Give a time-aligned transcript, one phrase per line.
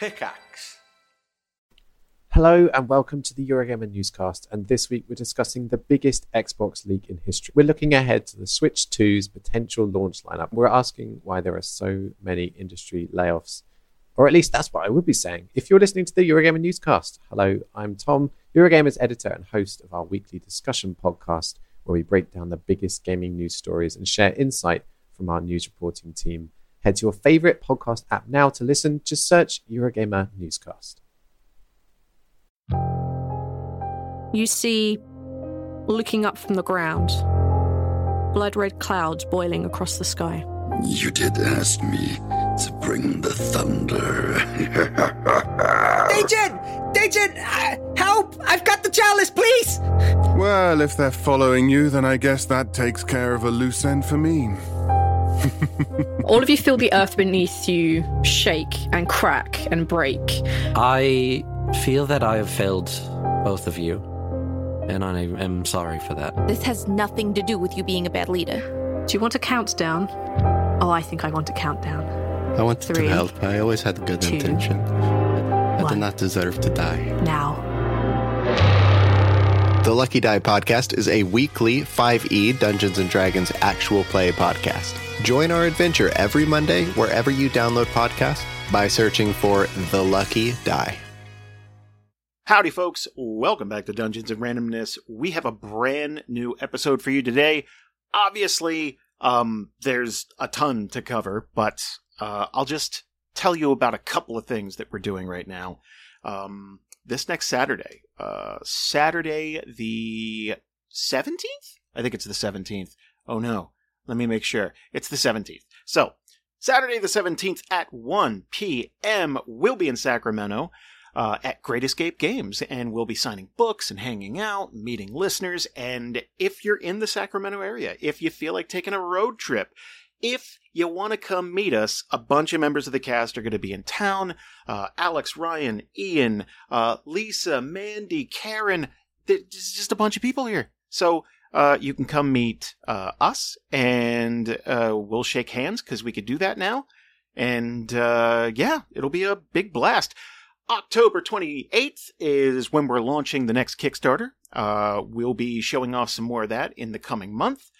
[0.00, 0.78] Pickaxe.
[2.30, 4.48] Hello and welcome to the Eurogamer newscast.
[4.50, 7.52] And this week we're discussing the biggest Xbox leak in history.
[7.54, 10.54] We're looking ahead to the Switch 2's potential launch lineup.
[10.54, 13.60] We're asking why there are so many industry layoffs.
[14.16, 15.50] Or at least that's what I would be saying.
[15.54, 19.92] If you're listening to the Eurogamer newscast, hello, I'm Tom, Eurogamer's editor and host of
[19.92, 24.32] our weekly discussion podcast, where we break down the biggest gaming news stories and share
[24.32, 26.52] insight from our news reporting team.
[26.82, 29.02] Head to your favorite podcast app now to listen.
[29.04, 31.00] Just search Eurogamer Newscast.
[34.32, 34.98] You see,
[35.86, 37.08] looking up from the ground,
[38.32, 40.44] blood red clouds boiling across the sky.
[40.84, 43.98] You did ask me to bring the thunder.
[46.08, 46.94] Dajin!
[46.94, 47.36] Dajin!
[47.36, 48.36] Uh, help!
[48.46, 49.78] I've got the chalice, please!
[50.38, 54.06] Well, if they're following you, then I guess that takes care of a loose end
[54.06, 54.48] for me.
[56.24, 60.20] All of you feel the earth beneath you shake and crack and break.
[60.76, 61.44] I
[61.84, 62.90] feel that I have failed
[63.44, 63.96] both of you,
[64.88, 66.48] and I am sorry for that.
[66.48, 68.60] This has nothing to do with you being a bad leader.
[69.06, 70.08] Do you want a countdown?
[70.82, 72.04] Oh, I think I want a countdown.
[72.58, 73.42] I wanted Three, to help.
[73.42, 74.80] I always had good two, intention.
[74.80, 76.00] I did one.
[76.00, 77.02] not deserve to die.
[77.22, 77.56] Now.
[79.84, 84.94] The Lucky Die podcast is a weekly 5e Dungeons and Dragons actual play podcast.
[85.22, 90.96] Join our adventure every Monday wherever you download podcasts by searching for The Lucky Die.
[92.44, 93.06] Howdy, folks.
[93.16, 94.98] Welcome back to Dungeons and Randomness.
[95.08, 97.66] We have a brand new episode for you today.
[98.14, 101.82] Obviously, um, there's a ton to cover, but
[102.18, 103.04] uh, I'll just
[103.34, 105.80] tell you about a couple of things that we're doing right now.
[106.24, 110.54] Um, this next Saturday, uh, Saturday the
[110.92, 111.36] 17th?
[111.94, 112.94] I think it's the 17th.
[113.28, 113.72] Oh no,
[114.06, 114.74] let me make sure.
[114.92, 115.64] It's the 17th.
[115.84, 116.14] So,
[116.58, 119.38] Saturday the 17th at 1 p.m.
[119.46, 120.70] We'll be in Sacramento
[121.14, 125.66] uh, at Great Escape Games, and we'll be signing books and hanging out, meeting listeners.
[125.74, 129.72] And if you're in the Sacramento area, if you feel like taking a road trip,
[130.20, 133.42] if you want to come meet us, a bunch of members of the cast are
[133.42, 134.34] going to be in town.
[134.68, 138.88] Uh, Alex, Ryan, Ian, uh, Lisa, Mandy, Karen.
[139.26, 140.70] There's just a bunch of people here.
[140.90, 146.12] So uh, you can come meet uh, us, and uh, we'll shake hands because we
[146.12, 146.86] could do that now.
[147.34, 150.14] And uh, yeah, it'll be a big blast.
[150.68, 154.30] October 28th is when we're launching the next Kickstarter.
[154.52, 157.70] Uh, we'll be showing off some more of that in the coming month,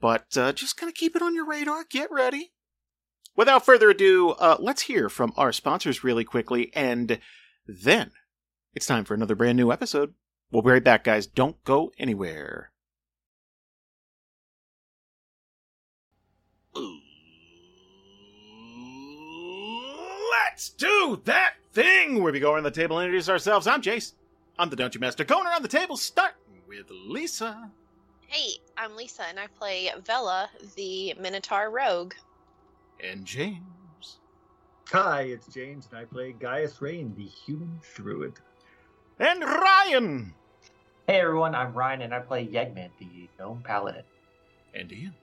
[0.00, 1.84] but uh, just kind of keep it on your radar.
[1.88, 2.52] Get ready.
[3.36, 7.18] Without further ado, let's hear from our sponsors really quickly, and
[7.66, 8.10] then
[8.74, 10.14] it's time for another brand new episode.
[10.50, 11.26] We'll be right back, guys.
[11.26, 12.71] Don't go anywhere.
[20.52, 23.66] Let's do that thing where we go around the table and introduce ourselves.
[23.66, 24.12] I'm Jace.
[24.58, 25.24] I'm the Dungeon Master.
[25.24, 26.36] Going around the table, starting
[26.68, 27.70] with Lisa.
[28.26, 32.12] Hey, I'm Lisa, and I play Vela, the Minotaur Rogue.
[33.02, 34.18] And James.
[34.88, 38.34] Hi, it's James, and I play Gaius Rayne, the human druid.
[39.18, 40.34] And Ryan.
[41.06, 44.04] Hey everyone, I'm Ryan, and I play Yegman, the gnome paladin.
[44.74, 45.14] And Ian.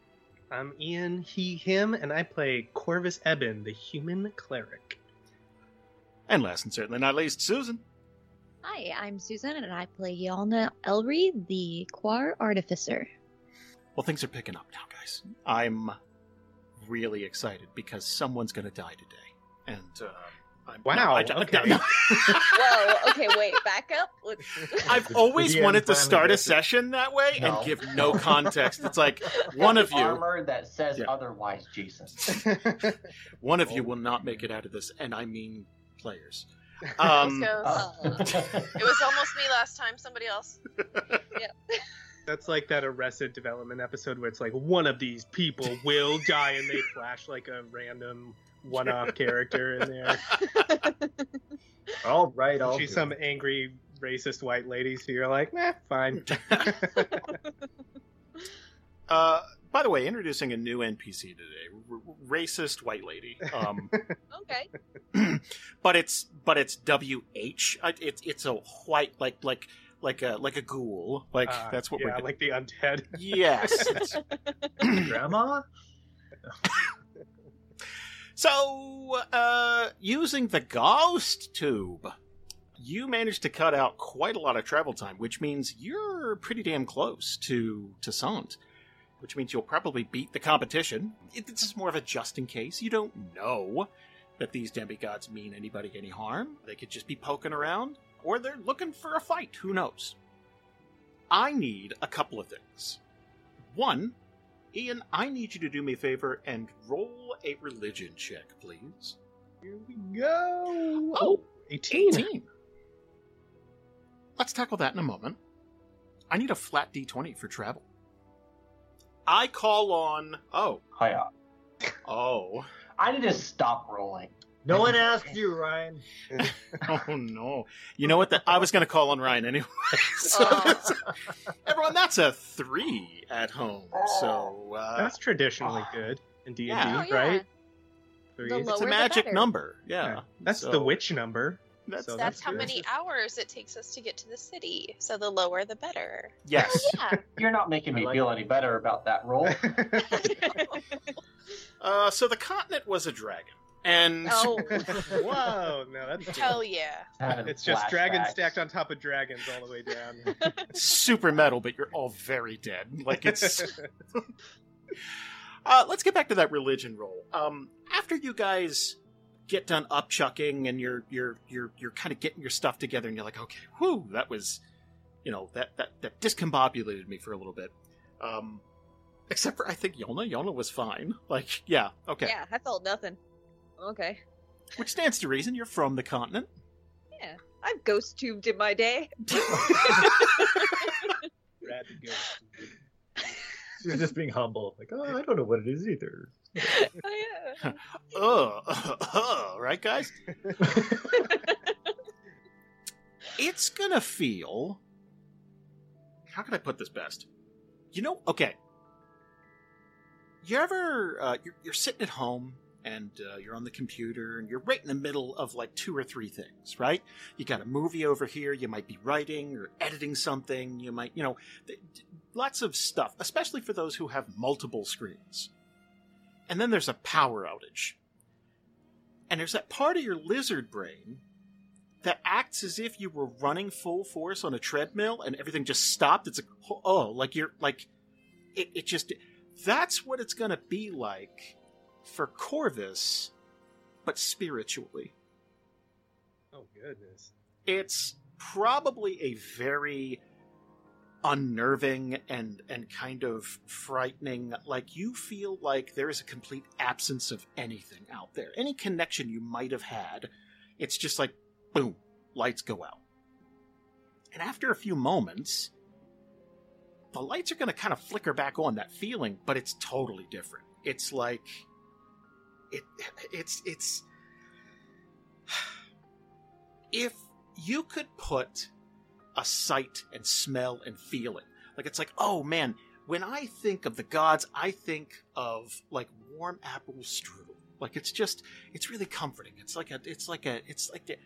[0.50, 4.99] I'm Ian, he, him, and I play Corvis Eben, the human cleric.
[6.30, 7.80] And last and certainly not least, Susan.
[8.62, 13.08] Hi, I'm Susan, and I play Yialna Elri, the Quar Artificer.
[13.96, 15.24] Well, things are picking up now, guys.
[15.46, 15.90] I'm
[16.88, 19.76] really excited because someone's going to die today.
[19.80, 20.12] And, uh,
[20.72, 21.62] I'm, Wow, no, I, okay.
[21.66, 21.80] no,
[22.12, 24.10] Whoa, okay, wait, back up.
[24.24, 24.46] Let's-
[24.90, 26.46] I've always Yeah, wanted to start a gets it.
[26.46, 27.58] session that way No.
[27.58, 28.82] and give no context.
[28.84, 29.24] It's like
[29.56, 31.06] one of you, Armor that says Yeah.
[31.08, 32.46] otherwise, Jesus.
[33.42, 33.76] one of Oh.
[33.76, 35.66] you will not make it out of this, and I mean
[36.00, 36.46] players.
[36.98, 37.44] Um.
[37.46, 38.24] Uh, It
[38.82, 39.98] was almost me last time.
[39.98, 40.62] Somebody else.
[42.26, 46.52] That's like that Arrested Development episode where it's like one of these people will die,
[46.52, 50.18] and they flash like a random one-off character in there.
[52.06, 53.18] All right, I'll She's some it.
[53.22, 56.24] angry racist white lady, so you're like, nah, fine.
[59.10, 63.38] uh, by the way, introducing a new NPC today, r- r- racist white lady.
[63.54, 63.90] Um,
[64.42, 65.40] Okay.
[65.84, 67.78] but it's but it's W H.
[67.84, 68.54] Uh, It's it's a
[68.88, 69.68] white like like
[70.02, 71.28] like a like a ghoul.
[71.34, 72.24] Like Uh, that's what yeah, we're doing.
[72.26, 73.06] like the undead.
[73.20, 73.88] Yes.
[73.90, 74.16] it's-
[75.10, 75.62] Grandma?
[78.36, 82.08] so, uh, using the Ghost Tube,
[82.78, 86.64] you managed to cut out quite a lot of travel time, which means you're pretty
[86.64, 88.58] damn close to to Sont.
[89.20, 91.14] Which means you'll probably beat the competition.
[91.34, 92.82] It, this is more of a just in case.
[92.82, 93.90] You don't know,
[94.40, 96.58] that these demigods mean anybody any harm.
[96.66, 99.56] They could just be poking around, or they're looking for a fight.
[99.62, 100.16] Who knows?
[101.30, 103.00] I need a couple of things.
[103.76, 104.14] One,
[104.76, 109.18] Ian, I need you to do me a favor and roll a religion check, please.
[109.62, 111.14] Here we go.
[111.20, 112.16] Oh, 18.
[112.20, 112.44] 18.
[114.38, 115.38] Let's tackle that in a moment.
[116.32, 117.82] I need a flat d20 for travel.
[119.32, 120.38] I call on.
[120.52, 120.82] Oh.
[121.00, 121.26] Hiya.
[122.08, 122.66] Oh.
[122.98, 124.30] I need to stop rolling.
[124.66, 126.02] No one asked you, Ryan.
[126.90, 127.66] oh no!
[127.96, 128.30] You know what?
[128.30, 129.66] The, I was going to call on Ryan anyway.
[130.20, 130.44] So,
[131.66, 133.84] everyone, that's a three at home.
[134.20, 137.04] So uh, That's traditionally good in D&D, Yeah.
[137.04, 137.16] Oh, yeah.
[137.16, 137.44] right?
[138.36, 138.50] The Three.
[138.52, 139.34] lower it's a magic better.
[139.36, 139.76] number.
[139.88, 140.20] Yeah, Yeah.
[140.42, 141.60] That's So- the witch number.
[141.90, 144.96] That's, So That's that's how many hours it takes us to get to the city.
[145.00, 146.30] So the lower the better.
[146.46, 146.86] yes.
[146.96, 147.18] Yeah.
[147.40, 148.34] You're not making me like feel it.
[148.34, 149.50] any better about that roll.
[151.82, 153.54] Uh, so the continent was a dragon,
[153.86, 154.60] and oh,
[155.24, 157.04] Whoa, no, that's hell yeah.
[157.22, 160.36] It's just dragons stacked on top of dragons all the way down.
[160.74, 162.88] super metal, but you're all very dead.
[163.06, 163.64] Like it's.
[165.66, 167.24] uh, let's get back to that religion roll.
[167.32, 168.98] Um, after you guys
[169.50, 173.18] get done upchucking and you're you're you're you're kind of getting your stuff together, and
[173.18, 174.62] you're like, okay, whoo, that was,
[175.26, 177.72] you know, that that that discombobulated me for a little bit.
[178.22, 178.62] Um,
[179.30, 180.32] except for I think Yona.
[180.32, 181.16] Yona was fine.
[181.28, 182.28] Like, yeah, okay.
[182.28, 183.18] Yeah, I felt nothing.
[183.84, 184.20] Okay.
[184.78, 185.56] Which stands to reason.
[185.56, 186.48] You're from the continent.
[187.20, 187.36] Yeah.
[187.64, 189.10] I've ghost tubed in my day.
[189.30, 189.40] Rad
[191.88, 192.14] to go.
[193.82, 194.76] She's just being humble.
[194.78, 196.30] Like, oh, I don't know what it is either.
[196.58, 197.24] oh,
[197.64, 197.72] yeah.
[198.16, 198.62] uh,
[199.14, 200.12] uh, right, guys?
[203.38, 204.80] it's gonna feel.
[206.32, 207.28] How can I put this best?
[207.92, 208.56] You know, okay.
[210.46, 212.54] You ever uh, you're, you're sitting at home
[212.86, 215.96] and uh, you're on the computer and you're right in the middle of like two
[215.96, 217.04] or three things, right?
[217.38, 218.54] You got a movie over here.
[218.54, 220.80] You might be writing or editing something.
[220.80, 221.38] You might, you know,
[221.68, 225.50] th- th- lots of stuff, especially for those who have multiple screens.
[226.50, 227.94] And then there's a power outage.
[229.30, 231.20] And there's that part of your lizard brain
[232.02, 235.92] that acts as if you were running full force on a treadmill and everything just
[235.92, 236.28] stopped.
[236.28, 237.88] It's like, oh, like you're like,
[238.56, 239.14] it, it just,
[239.66, 241.58] that's what it's going to be like
[242.04, 243.30] for Corvis,
[244.06, 245.14] but spiritually.
[246.52, 247.34] Oh goodness.
[247.68, 250.20] It's probably a very
[251.24, 254.54] unnerving and and kind of frightening.
[254.66, 258.52] Like you feel like there is a complete absence of anything out there.
[258.56, 260.30] Any connection you might have had
[260.80, 261.34] it's just like
[261.74, 261.96] boom
[262.34, 263.00] lights go out.
[264.34, 265.72] And after a few moments
[267.12, 270.28] the lights are going to kind of flicker back on that feeling but it's totally
[270.32, 270.66] different.
[270.84, 271.42] It's like
[272.72, 272.84] it
[273.34, 274.04] it's it's
[276.92, 277.14] if
[277.58, 278.70] you could put
[279.38, 281.46] a sight and smell and feeling
[281.78, 282.76] like it's like oh man
[283.08, 288.12] when i think of the gods i think of like warm apple strudel like it's
[288.12, 288.44] just
[288.74, 289.54] it's really comforting.
[289.58, 291.18] It's like a it's like a it's like the,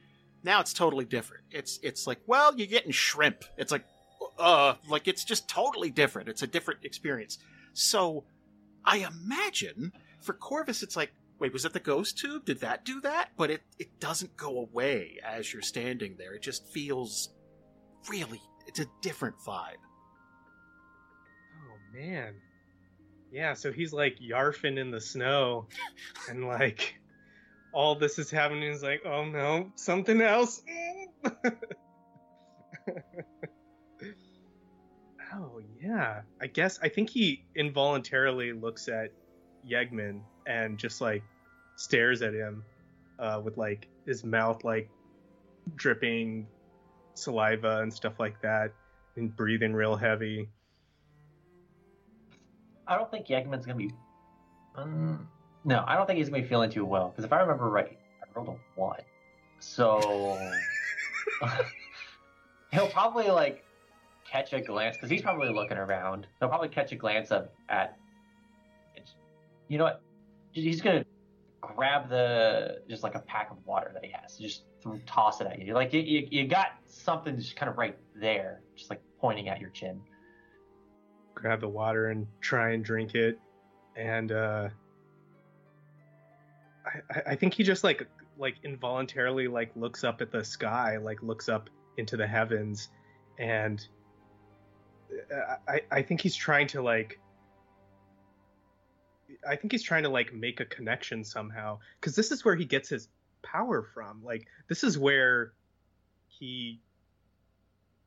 [0.43, 1.43] now it's totally different.
[1.51, 3.43] It's it's like well you're getting shrimp.
[3.57, 3.85] It's like
[4.37, 6.29] uh like it's just totally different.
[6.29, 7.37] It's a different experience.
[7.73, 8.23] So
[8.85, 12.45] i imagine for corvis it's like wait was it the ghost tube?
[12.45, 13.29] Did that do that?
[13.37, 16.33] But it it doesn't go away as you're standing there.
[16.33, 17.29] It just feels
[18.09, 19.77] really it's a different vibe
[21.73, 22.35] Oh man.
[23.31, 25.67] Yeah, so he's like yarfing in the snow,
[26.29, 26.99] and like
[27.73, 28.71] all this is happening.
[28.71, 30.61] He's like, oh no, something else.
[35.33, 39.09] oh yeah, I guess I think he involuntarily looks at
[39.67, 41.23] Yegman and just like
[41.75, 42.63] stares at him
[43.17, 44.89] uh, with like his mouth like
[45.75, 46.45] dripping
[47.13, 48.71] saliva and stuff like that,
[49.15, 50.49] and breathing real heavy.
[52.87, 53.91] I don't think Yegman's gonna be.
[54.75, 55.27] Um,
[55.63, 57.09] no, I don't think he's gonna be feeling too well.
[57.09, 58.99] Because if I remember right, I rolled a one,
[59.59, 60.37] so
[62.71, 63.63] he'll probably like
[64.29, 66.27] catch a glance because he's probably looking around.
[66.39, 67.97] He'll probably catch a glance of at.
[69.69, 70.01] You know what?
[70.51, 71.05] He's gonna
[71.61, 74.63] grab the just like a pack of water that he has, just
[75.05, 75.73] toss it at you.
[75.73, 79.59] Like you, you, you got something just kind of right there, just like pointing at
[79.61, 80.01] your chin.
[81.35, 83.39] grab the water and try and drink it
[83.95, 84.69] and uh
[86.85, 90.97] I, I- I think he just like like involuntarily like looks up at the sky
[90.97, 92.89] like looks up into the heavens
[93.39, 93.85] and
[95.33, 97.19] uh, I, I think he's trying to like
[99.47, 102.65] I think he's trying to like make a connection somehow because this is where he
[102.65, 103.09] gets his
[103.43, 104.23] power from.
[104.23, 105.53] Like this is where
[106.27, 106.79] he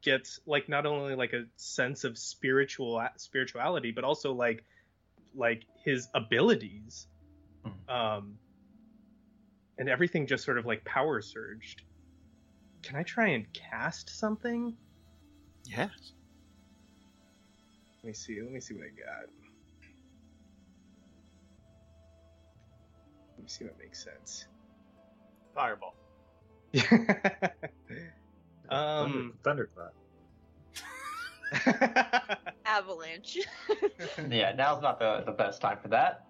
[0.02, 4.64] gets like not only like a sense of spiritual spirituality, but also like
[5.34, 7.06] like his abilities.
[7.88, 8.38] Um,
[9.78, 11.82] and everything just sort of like power surged.
[12.82, 14.76] Can I try and cast something?
[15.64, 15.90] Yes.
[18.02, 18.40] Let me see.
[18.40, 19.28] Let me see what I got.
[23.36, 24.46] Let me see what makes sense.
[25.56, 25.94] Fireball.
[28.68, 29.94] um, Thunderclap.
[32.66, 33.38] Avalanche.
[34.28, 36.26] yeah, now's not the, the best time for that.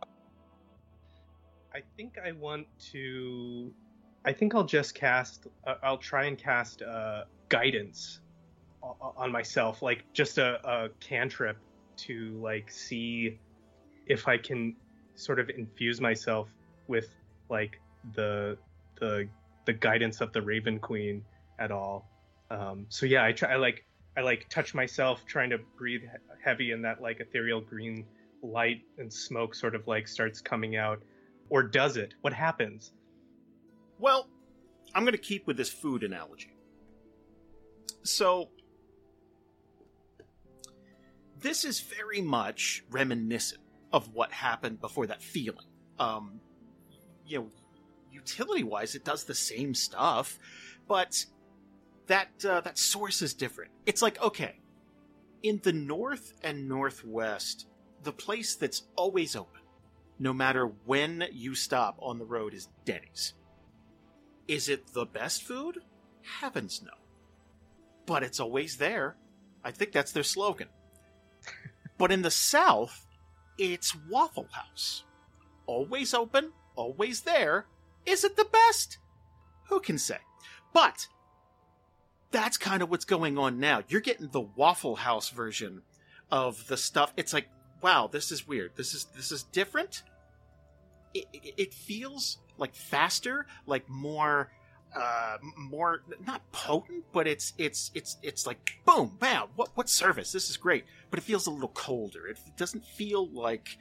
[1.74, 3.72] I think I want to.
[4.24, 5.48] I think I'll just cast.
[5.66, 8.20] Uh, I'll try and cast uh, guidance
[8.82, 11.58] on myself, like just a, a cantrip
[11.96, 13.38] to like see
[14.06, 14.76] if I can
[15.16, 16.48] sort of infuse myself
[16.86, 17.08] with
[17.50, 17.80] like
[18.14, 18.56] the
[19.00, 19.28] the
[19.64, 21.24] the guidance of the Raven Queen
[21.58, 22.08] at all.
[22.50, 23.52] Um, so yeah, I try.
[23.52, 23.84] I like
[24.16, 26.02] I like touch myself, trying to breathe
[26.44, 28.06] heavy, and that like ethereal green
[28.42, 31.02] light and smoke sort of like starts coming out.
[31.48, 32.14] Or does it?
[32.22, 32.92] What happens?
[33.98, 34.28] Well,
[34.94, 36.56] I'm going to keep with this food analogy.
[38.02, 38.50] So,
[41.40, 43.60] this is very much reminiscent
[43.92, 45.66] of what happened before that feeling.
[45.98, 46.40] Um,
[47.26, 47.50] you know,
[48.16, 50.38] utility wise, it does the same stuff,
[50.88, 51.26] but
[52.06, 53.70] that uh, that source is different.
[53.84, 54.60] It's like okay,
[55.42, 57.66] in the north and northwest,
[58.02, 59.62] the place that's always open,
[60.18, 63.34] no matter when you stop on the road, is Denny's.
[64.48, 65.78] Is it the best food?
[66.22, 66.92] Heavens no.
[68.06, 69.16] But it's always there.
[69.64, 70.68] I think that's their slogan.
[71.98, 73.06] but in the South,
[73.58, 75.04] it's Waffle House.
[75.66, 77.66] Always open, always there.
[78.06, 78.98] Is it the best?
[79.68, 80.18] Who can say?
[80.72, 81.08] But
[82.30, 83.82] that's kind of what's going on now.
[83.88, 85.82] You're getting the Waffle House version
[86.30, 87.12] of the stuff.
[87.16, 87.48] It's like,
[87.82, 88.72] wow, this is weird.
[88.76, 90.02] This is this is different.
[91.14, 94.50] It, it, it feels like faster, like more
[94.94, 100.30] uh more not potent but it's it's it's it's like boom bam what what service
[100.30, 103.78] this is great but it feels a little colder it doesn't feel like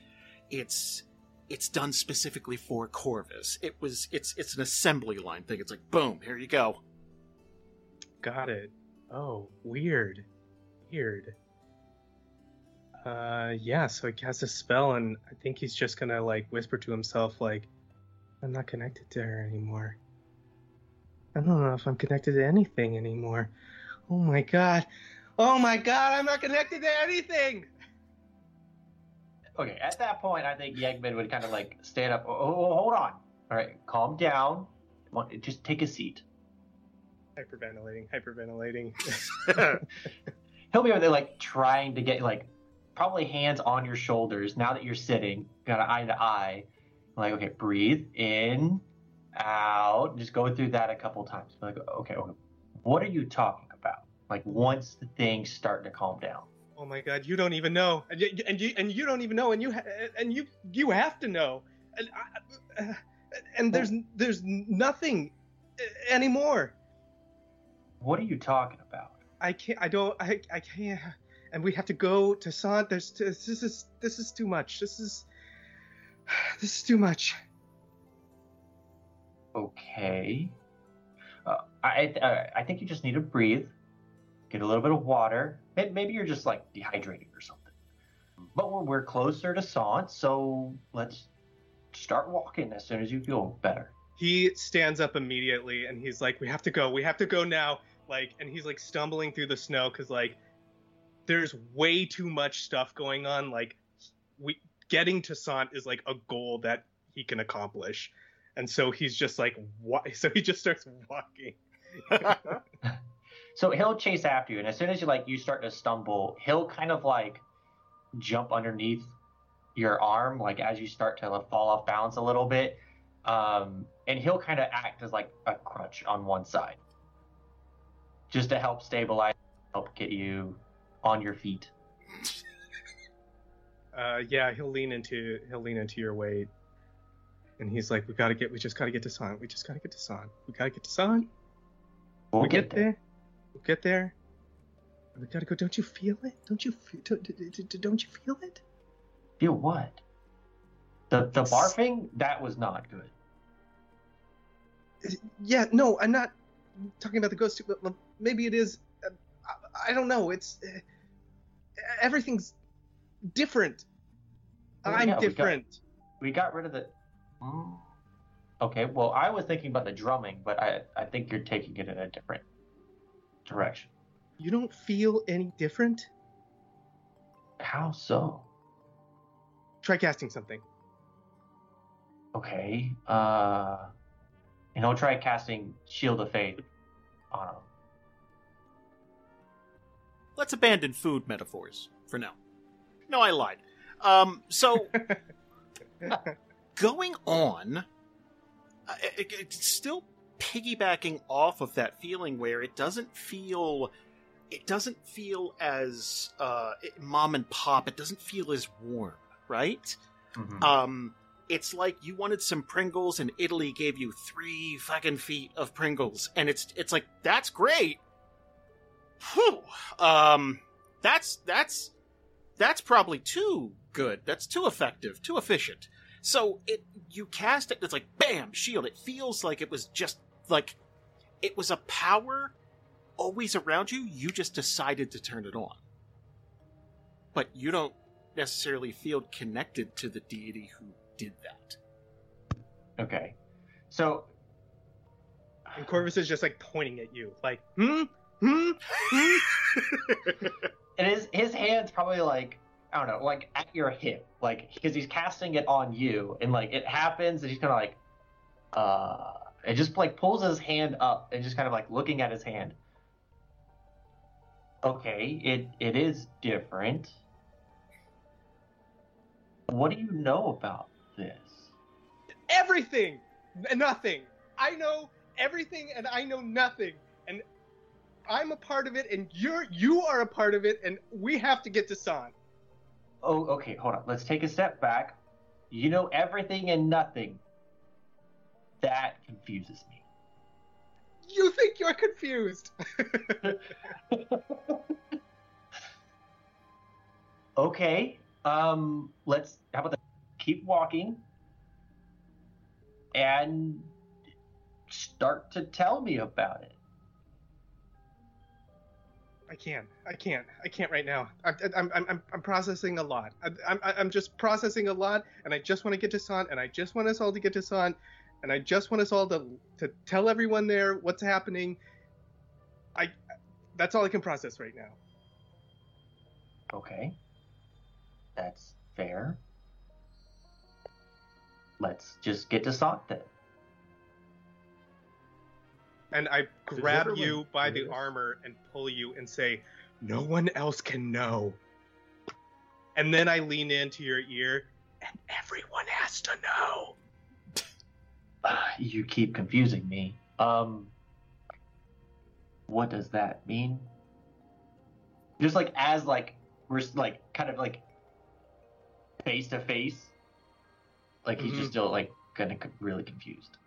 [0.49, 1.03] it's
[1.49, 5.91] it's done specifically for corvis it was it's it's an assembly line thing it's like
[5.91, 6.79] boom here you go
[8.25, 8.71] Got it.
[9.13, 10.25] Oh, weird.
[10.91, 11.35] Weird.
[13.05, 16.75] Uh, yeah, so he casts a spell, and I think he's just gonna, like, whisper
[16.75, 17.67] to himself, like,
[18.41, 19.97] I'm not connected to her anymore.
[21.35, 23.51] I don't know if I'm connected to anything anymore.
[24.09, 24.87] Oh my god.
[25.37, 27.67] Oh my god, I'm not connected to anything!
[29.57, 32.25] Okay, at that point, I think Yegman would kind of like stand up.
[32.27, 33.13] Oh, oh, hold on.
[33.49, 34.67] All right, calm down.
[35.39, 36.21] Just take a seat.
[37.37, 38.93] Hyperventilating, hyperventilating.
[40.73, 42.47] He'll be over there like trying to get like
[42.95, 46.63] probably hands on your shoulders now that you're sitting, got an eye to eye.
[47.15, 48.81] Like, okay, breathe in,
[49.37, 50.17] out.
[50.17, 51.53] Just go through that a couple times.
[51.61, 52.31] Like, okay, okay,
[52.83, 54.03] what are you talking about?
[54.29, 56.43] Like, once the things start to calm down.
[56.77, 59.37] Oh my god, you don't even know, and you and you, and you don't even
[59.37, 59.83] know, and you ha-
[60.17, 61.63] and you you have to know,
[61.97, 62.09] and
[62.77, 62.93] I, uh,
[63.57, 65.31] and there's there's nothing
[65.79, 66.73] uh, anymore.
[67.99, 69.11] What are you talking about?
[69.39, 69.79] I can't.
[69.81, 70.15] I don't.
[70.21, 70.99] I I can't.
[71.53, 72.89] And we have to go to Sont.
[72.89, 74.81] There's this is this is too much.
[74.81, 75.25] This is
[76.59, 77.35] this is too much.
[79.55, 80.51] Okay.
[81.45, 83.67] Uh, I uh, I think you just need to breathe,
[84.49, 85.57] get a little bit of water.
[85.75, 87.71] May- Maybe you're just like dehydrated or something.
[88.55, 91.27] But we're, we're closer to Sont, so let's
[91.93, 93.91] start walking as soon as you feel better.
[94.17, 96.89] He stands up immediately and he's like, "We have to go.
[96.89, 100.37] We have to go now." Like, and he's like stumbling through the snow because like
[101.25, 103.51] there's way too much stuff going on.
[103.51, 103.75] Like,
[104.39, 104.57] we
[104.89, 108.11] getting to Sont is like a goal that he can accomplish,
[108.55, 111.55] and so he's just like, "What?" So he just starts walking.
[113.55, 116.35] So he'll chase after you, and as soon as you like you start to stumble,
[116.41, 117.39] he'll kind of like
[118.19, 119.03] jump underneath
[119.75, 122.77] your arm, like as you start to like, fall off balance a little bit,
[123.23, 126.75] um, and he'll kind of act as like a crutch on one side,
[128.29, 129.35] just to help stabilize,
[129.73, 130.53] help get you
[131.03, 131.69] on your feet.
[133.97, 136.49] Uh, yeah, he'll lean into he'll lean into your weight,
[137.61, 138.51] and he's like, "We gotta get.
[138.51, 139.39] We just gotta get to Sont.
[139.39, 140.29] We just gotta get to Sont.
[140.49, 141.27] We gotta get to Sont.
[142.33, 142.97] We'll we get get there.
[143.55, 144.13] We'll get there.
[145.17, 145.55] We gotta go.
[145.55, 146.33] Don't you feel it?
[146.45, 146.99] Don't you feel?
[147.05, 148.59] Don't, don't you feel it?
[149.39, 150.01] Feel what?
[151.09, 153.09] The the barfing that was not good.
[155.41, 156.31] Yeah, no, I'm not
[156.99, 157.61] talking about the ghost.
[157.65, 158.79] But maybe it is.
[159.05, 159.09] uh,
[159.47, 160.31] I, I don't know.
[160.31, 160.79] It's uh,
[162.01, 162.53] everything's
[163.33, 163.85] different.
[164.83, 165.79] Well, I'm yeah, we got- different.
[166.19, 166.87] We got rid of the.
[167.41, 167.71] Hmm.
[168.61, 171.87] Okay, well, I was thinking about the drumming, but I I think you're taking it
[171.87, 172.43] in a different
[173.45, 173.89] direction.
[174.37, 176.09] You don't feel any different?
[177.59, 178.41] How so?
[179.81, 180.59] Try casting something.
[182.35, 182.91] Okay.
[183.07, 183.77] Uh,
[184.75, 186.59] and I'll try casting Shield of Faith
[187.31, 187.55] on him.
[190.37, 192.31] Let's abandon food metaphors for now.
[193.09, 193.57] No, I lied.
[194.01, 194.87] Um, so
[196.75, 197.77] going on,
[198.87, 200.03] uh, it, it's still
[200.45, 203.91] piggybacking off of that feeling where it doesn't feel,
[204.51, 207.87] it doesn't feel as uh, it- mom and pop.
[207.87, 209.13] It doesn't feel as warm,
[209.47, 209.95] right?
[210.61, 211.15] Um,
[211.49, 216.29] it's like you wanted some Pringles and Italy gave you three fucking feet of Pringles,
[216.35, 217.99] and it's it's like that's great.
[219.33, 219.61] Whew.
[219.99, 220.59] Um,
[221.01, 221.91] that's that's
[222.57, 224.21] that's probably too good.
[224.25, 225.87] That's too effective, too efficient.
[226.21, 228.85] So it you cast it, it's like bam, shield.
[228.85, 230.17] It feels like it was just
[230.49, 230.75] like
[231.41, 232.53] it was a power
[233.17, 234.01] always around you.
[234.01, 235.75] You just decided to turn it on,
[237.33, 237.93] but you don't
[238.37, 240.85] necessarily feel connected to the deity who
[241.17, 241.77] did that.
[243.03, 243.35] Okay.
[243.89, 244.25] So
[245.77, 248.03] And Corvis is just like pointing at you, like, hmm,
[248.41, 248.71] hmm,
[249.11, 249.37] hmm.
[250.97, 252.59] and his his hands probably like
[252.93, 256.51] I don't know, like at your hip, like because he's casting it on you, and
[256.51, 257.97] like it happens, and he's kind of like,
[258.73, 259.33] uh,
[259.65, 262.43] it just like pulls his hand up and just kind of like looking at his
[262.43, 262.73] hand.
[264.83, 267.09] Okay, it it is different.
[269.69, 271.55] What do you know about this?
[272.49, 273.19] everything,
[273.75, 274.21] nothing.
[274.57, 276.93] I know everything, and I know nothing,
[277.27, 277.41] and
[278.29, 281.37] I'm a part of it, and you're you are a part of it, and we
[281.37, 282.31] have to get to San.
[283.23, 284.03] Oh, okay, hold on.
[284.05, 285.17] Let's take a step back.
[285.69, 287.39] You know everything and nothing.
[288.81, 290.01] That confuses me.
[291.27, 292.71] You think you're confused?
[297.57, 298.19] Okay.
[298.43, 299.57] Um, let's.
[299.73, 299.99] How about that?
[300.39, 301.17] Keep walking.
[303.13, 303.81] And
[304.89, 306.73] start to tell me about it.
[309.49, 309.85] I can't.
[310.05, 310.45] I can't.
[310.63, 311.29] I can't right now.
[311.45, 313.31] I'm I'm I'm, I'm, I'm processing a lot.
[313.43, 316.47] I'm, I'm I'm just processing a lot, and I just want to get to San,
[316.51, 317.95] and I just want us all to get to San,
[318.45, 319.43] and I just want us all to
[319.79, 321.75] to tell everyone there what's happening.
[322.95, 323.09] I.
[323.75, 324.93] That's all I can process right now.
[326.71, 327.11] Okay.
[328.35, 329.35] That's fair.
[331.79, 333.17] Let's just get to Sont then.
[336.11, 337.89] And I grab everyone you by the this?
[337.91, 339.63] armor and pull you and say,
[340.01, 341.51] "No one else can know."
[342.95, 344.67] And then I lean into your ear,
[345.01, 346.95] and everyone has to know.
[348.79, 350.19] You keep confusing me.
[350.39, 350.87] Um,
[352.67, 353.79] what does that mean?
[355.41, 356.35] Just like as like
[356.69, 357.81] we're like kind of like
[359.23, 360.05] face to face,
[361.25, 361.57] like he's Mhm.
[361.57, 363.57] just still like kind of really confused.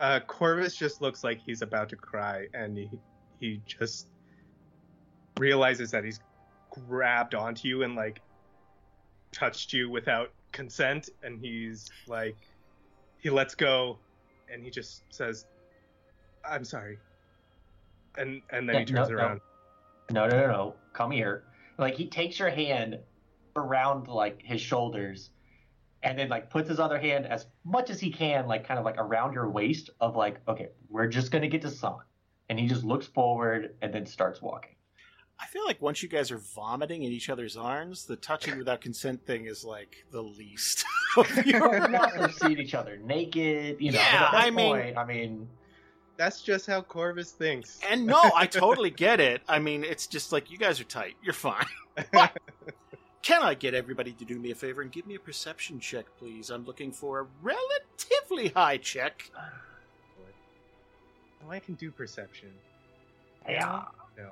[0.00, 2.90] Uh, Corvis just looks like he's about to cry, and he
[3.40, 4.08] he just
[5.38, 6.20] realizes that he's
[6.70, 8.20] grabbed onto you and like
[9.32, 12.36] touched you without consent, and he's like,
[13.18, 13.98] he lets go,
[14.52, 15.46] and he just says,
[16.44, 16.98] "I'm sorry,"
[18.16, 19.22] and and then he turns no, no.
[19.22, 19.40] around.
[20.10, 20.74] No, no, no, no.
[20.92, 21.44] Come here.
[21.78, 22.98] Like he takes your hand
[23.56, 25.30] around like his shoulders
[26.02, 28.84] and then like puts his other hand as much as he can, like kind of
[28.84, 31.96] like around your waist of like, okay, we're just gonna get to San.
[32.48, 34.74] And he just looks forward and then starts walking.
[35.40, 38.80] I feel like once you guys are vomiting in each other's arms, the touching without
[38.80, 40.84] consent thing is like the least.
[41.16, 43.98] of we your- also see each other naked, you know.
[43.98, 45.48] Yeah, but at that I mean- point, I mean
[46.16, 47.78] That's just how Corvis thinks.
[47.88, 49.42] And no, I totally get it.
[49.48, 51.14] I mean, it's just like you guys are tight.
[51.22, 51.66] You're fine.
[53.22, 56.06] Can I get everybody to do me a favor and give me a perception check,
[56.18, 56.50] please?
[56.50, 59.30] I'm looking for a relatively high check.
[61.40, 62.48] Oh, oh, I can do perception.
[63.48, 63.84] Yeah.
[64.16, 64.30] No.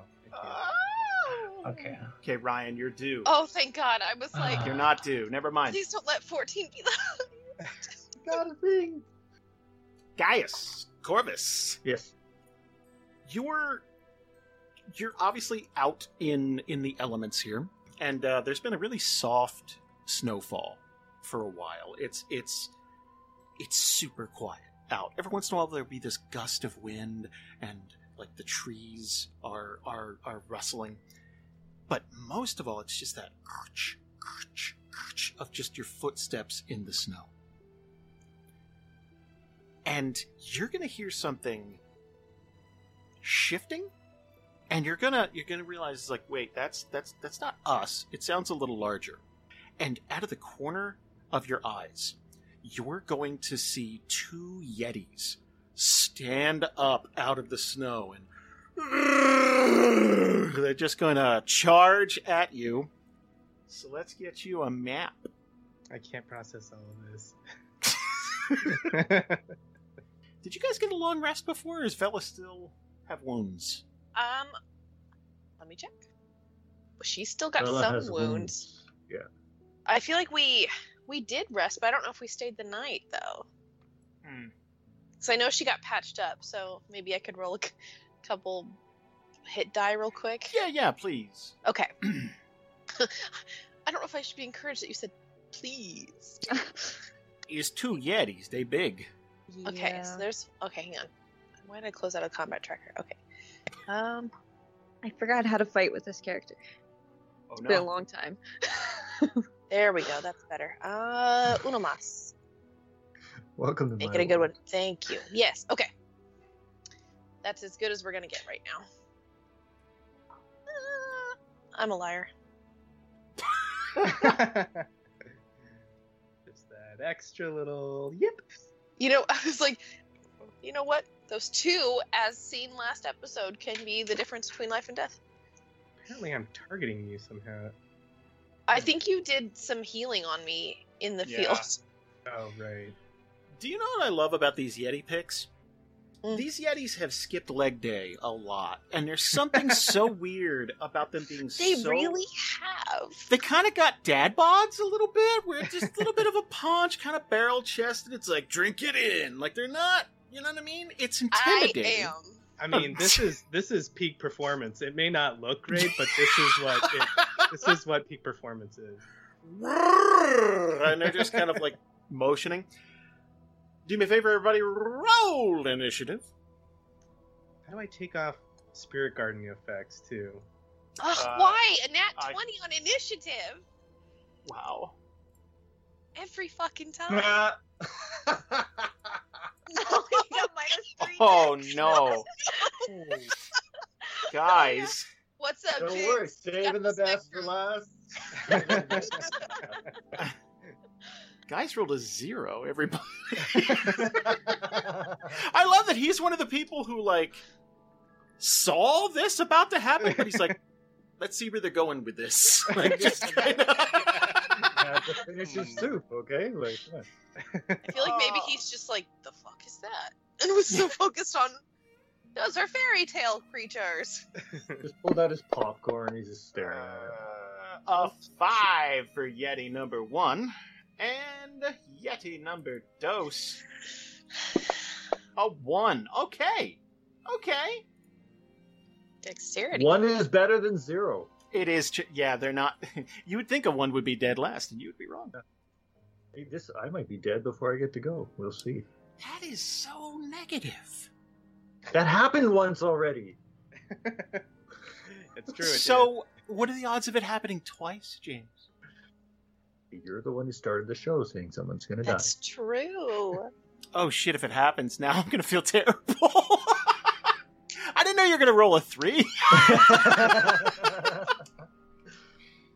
[1.65, 1.97] Okay.
[2.19, 3.23] Okay, Ryan, you're due.
[3.25, 4.01] Oh, thank God.
[4.01, 5.29] I was like, You're not due.
[5.29, 5.73] Never mind.
[5.73, 7.65] please don't let 14 be the.
[8.25, 9.01] Got a thing.
[10.17, 11.79] Gaius, Corvis.
[11.83, 12.13] Yes.
[13.29, 13.83] You're
[14.95, 17.67] you're obviously out in in the elements here,
[17.99, 20.77] and uh, there's been a really soft snowfall
[21.23, 21.95] for a while.
[21.99, 22.69] It's it's
[23.59, 25.13] it's super quiet out.
[25.19, 27.27] Every once in a while there'll be this gust of wind
[27.61, 27.79] and
[28.17, 30.97] like the trees are are are rustling.
[31.87, 33.29] But most of all it's just that
[35.39, 37.29] of just your footsteps in the snow.
[39.85, 41.79] And you're going to hear something
[43.21, 43.89] shifting
[44.69, 48.23] and you're gonna you're gonna realize it's like wait that's that's that's not us it
[48.23, 49.19] sounds a little larger
[49.81, 50.97] and out of the corner
[51.33, 52.15] of your eyes
[52.63, 55.37] you're going to see two yetis
[55.75, 62.87] stand up out of the snow and they're just gonna charge at you
[63.67, 65.13] so let's get you a map
[65.91, 67.33] I can't process all of this.
[70.43, 72.71] did you guys get a long rest before or does Vela still
[73.05, 74.47] have wounds Um,
[75.59, 75.91] let me check.
[77.03, 78.83] She's still got Vela some has wounds.
[79.09, 79.19] Yeah.
[79.85, 80.67] I feel like we
[81.07, 83.45] we did rest, but I don't know if we stayed the night though.
[84.25, 84.47] Hmm.
[85.19, 87.59] So I know she got patched up, so maybe I could roll a
[88.27, 88.67] couple
[89.47, 90.49] hit die real quick.
[90.53, 91.87] yeah yeah please Okay.
[92.03, 95.11] I don't know if I should be encouraged that you said
[95.51, 96.39] please.
[97.49, 99.07] is two yetis they big
[99.65, 101.05] Okay, so there's okay, hang on.
[101.67, 102.91] Why did I close out a combat tracker?
[102.99, 103.15] Okay.
[103.87, 104.29] Um
[105.03, 106.55] I forgot how to fight with this character.
[107.49, 108.37] oh It's been a long time.
[109.71, 110.77] there we go, that's better.
[110.81, 112.33] Uh uno mas.
[113.55, 114.51] Welcome to Make my it a good world.
[114.51, 114.59] one.
[114.67, 115.19] Thank you.
[115.31, 115.65] Yes.
[115.71, 115.89] Okay.
[117.43, 118.83] That's as good as we're gonna get right now.
[121.77, 122.27] I'm a liar.
[126.45, 128.33] Just that extra little yip.
[128.97, 129.77] You know, I was like,
[130.61, 131.03] you know what?
[131.29, 135.19] Those two, as seen last episode, can be the difference between life and death.
[136.03, 137.69] Apparently, I'm targeting you somehow.
[138.67, 141.37] I think you did some healing on me in the Yeah.
[141.37, 141.59] field.
[142.35, 142.91] Oh right.
[143.61, 145.47] Do you know what I love about these Yeti pics?
[146.27, 146.37] Mm.
[146.37, 151.25] These Yetis have skipped leg day a lot, and there's something so weird about them
[151.29, 151.89] being They so.
[151.89, 152.25] really
[152.61, 153.11] have.
[153.29, 156.27] They kind of got dad bods a little bit, where it's just a little bit
[156.27, 158.13] of a punch, kind of barrel chested.
[158.13, 160.07] It's like drink it in, like they're not.
[160.31, 160.89] You know what I mean?
[160.99, 161.85] It's intimidating.
[161.85, 162.05] I intimidating.
[162.05, 162.13] am.
[162.59, 164.81] I mean, this is this is peak performance.
[164.81, 167.07] It may not look great, but this is what it,
[167.51, 168.99] this is what peak performance is.
[169.63, 171.75] and they're just kind of like
[172.09, 172.65] motioning.
[173.87, 174.61] Do me a favor, everybody.
[174.61, 176.21] Roll initiative.
[177.65, 178.35] How do I take off
[178.73, 180.31] spirit gardening effects too?
[181.01, 181.77] Ugh, Uh, why?
[181.87, 183.61] A nat I- 20 on initiative?
[184.47, 184.91] Wow.
[186.15, 187.53] Every fucking time.
[189.69, 191.15] No, got minus three.
[191.19, 192.23] Oh no,
[194.33, 195.05] guys.
[195.39, 196.07] What's up, Don't Jinx?
[196.07, 197.89] worry, saving the best for last.
[201.47, 202.63] Gaius rolled a zero.
[202.63, 203.03] Everybody.
[203.55, 205.15] I
[205.65, 207.35] love that he's one of the people who like
[208.37, 210.59] saw this about to happen, but he's like,
[211.19, 213.77] "Let's see where they're going with this." Like, just kind of.
[213.77, 216.49] Had to finish his soup, okay?
[216.49, 217.01] Like, come
[217.69, 217.69] on.
[217.69, 220.11] I feel like maybe he's just like, the fuck is that?
[220.41, 221.49] And was so focused on
[222.35, 224.25] those are fairy tale creatures.
[224.81, 226.15] just pulled out his popcorn.
[226.15, 227.11] He's just staring at it.
[227.87, 230.51] Uh, a five for Yeti number one,
[230.99, 233.61] and Yeti number dose.
[235.37, 236.07] A one.
[236.17, 236.79] Okay.
[237.35, 237.85] Okay.
[239.21, 239.85] Dexterity.
[239.85, 241.27] One is better than zero.
[241.51, 241.91] It is.
[241.91, 242.83] Ch- yeah, they're not.
[243.25, 245.31] You would think a one would be dead last, and you would be wrong.
[246.33, 248.27] Hey, this I might be dead before I get to go.
[248.37, 248.83] We'll see.
[249.19, 251.09] That is so negative.
[251.93, 253.37] That happened once already.
[255.37, 255.65] It's true.
[255.65, 258.49] It So, what are the odds of it happening twice, James?
[260.03, 262.11] You're the one who started the show saying someone's gonna die.
[262.11, 263.49] That's true.
[263.93, 264.35] Oh shit!
[264.35, 265.97] If it happens, now I'm gonna feel terrible.
[267.95, 269.19] I didn't know you were gonna roll a three.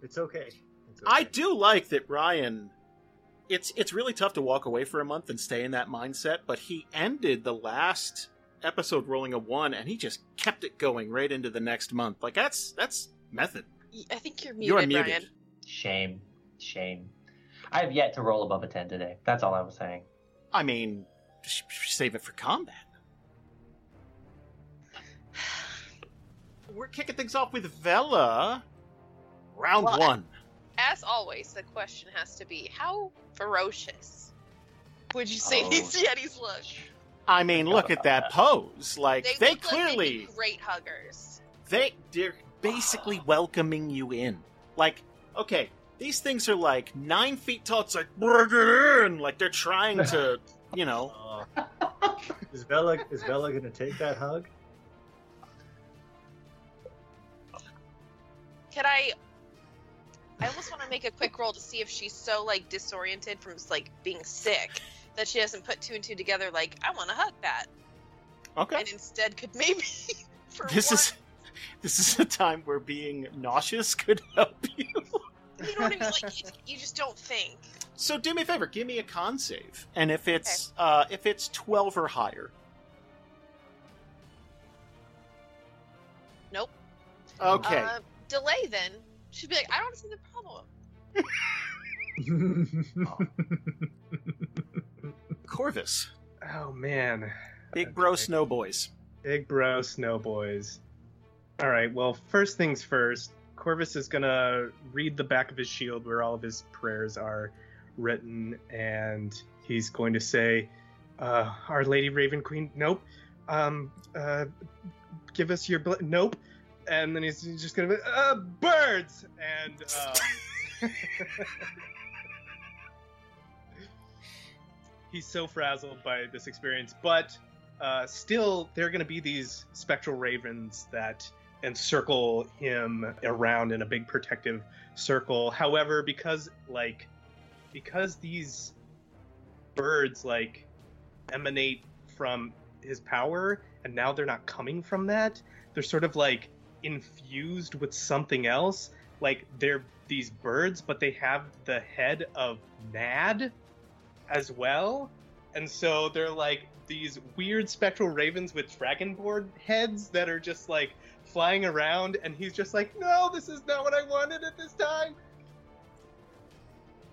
[0.02, 0.50] it's okay.
[0.90, 1.06] It's okay.
[1.06, 2.70] I do like that Ryan.
[3.50, 6.40] It's it's really tough to walk away for a month and stay in that mindset,
[6.48, 8.30] but he ended the last
[8.64, 12.24] episode rolling a one, and he just kept it going right into the next month.
[12.24, 13.66] Like that's that's method.
[14.10, 15.12] I think you're muted, You're muted.
[15.12, 15.30] Ryan.
[15.66, 16.22] Shame.
[16.62, 17.10] Shame.
[17.72, 19.18] I have yet to roll above a 10 today.
[19.26, 20.04] That's all I was saying.
[20.54, 21.06] I mean,
[21.44, 22.76] sh- sh- save it for combat.
[26.76, 28.64] We're kicking things off with Vela.
[29.58, 30.26] Round Well, one.
[30.78, 34.32] As always, the question has to be how ferocious
[35.14, 35.70] would you say Oh.
[35.70, 36.62] these Yetis look?
[37.28, 38.98] I mean, look at that pose.
[38.98, 41.42] Like They, they, look clearly like they'd great huggers.
[41.70, 44.40] they they're basically welcoming you in.
[44.78, 45.04] Like,
[45.38, 45.70] okay,
[46.02, 47.82] These things are like nine feet tall.
[47.82, 50.40] It's like bring it in, like they're trying to,
[50.74, 51.14] you know.
[51.56, 52.16] Uh,
[52.52, 54.48] is Vela is Vela gonna take that hug?
[58.72, 59.12] Can I?
[60.40, 63.40] I almost want to make a quick roll to see if she's so like disoriented
[63.40, 64.82] from like being sick
[65.16, 66.50] that she doesn't put two and two together.
[66.52, 67.68] Like I want to hug that,
[68.58, 68.78] Okay.
[68.80, 69.84] and instead could maybe.
[70.50, 71.14] For This is
[71.84, 74.88] this is a time where being nauseous could help you.
[75.62, 76.00] You know what I mean?
[76.00, 77.58] Like you, you just don't think.
[77.96, 81.26] So do me a favor, give me a con save, and if it's uh, if
[81.26, 82.52] it's twelve or higher,
[86.52, 86.70] Nope.
[87.40, 87.80] okay.
[87.80, 88.92] Uh, delay then.
[89.32, 90.66] She'd be like, I don't see the problem.
[95.48, 96.08] Corvis,
[96.54, 97.32] Oh man,
[97.74, 98.90] big bro snow boys.
[99.24, 100.80] big bro snow boys.
[101.62, 101.94] All right.
[101.94, 103.32] Well, first things first.
[103.62, 107.52] Corvis is gonna read the back of his shield where all of his prayers are
[107.96, 110.68] written, and he's going to say,
[111.20, 113.04] uh, "Our Lady Raven Queen." Nope.
[113.48, 113.92] Um.
[114.16, 114.46] Uh.
[115.36, 115.78] Give us your.
[115.78, 116.36] Bl- nope.
[116.88, 119.76] And then he's just gonna be, uh, birds and.
[120.82, 120.90] Um,
[125.12, 127.38] he's so frazzled by this experience, but
[127.80, 131.30] uh, still, there are going to be these spectral ravens that
[131.64, 134.64] encircle him around in a big protective
[134.96, 135.52] circle.
[135.52, 137.08] However, because like
[137.72, 138.74] because these
[139.76, 140.66] birds like
[141.32, 145.42] emanate from his power, and now they're not coming from that,
[145.74, 146.50] they're sort of like
[146.84, 148.92] infused with something else.
[149.20, 152.58] Like they're these birds, but they have the head of
[152.92, 153.52] Nad
[154.30, 155.10] as well.
[155.56, 160.92] And so they're like these weird spectral ravens with dragonborn heads that are just like
[161.32, 164.74] flying around and he's just like, "No, this is not what I wanted at this
[164.74, 165.16] time."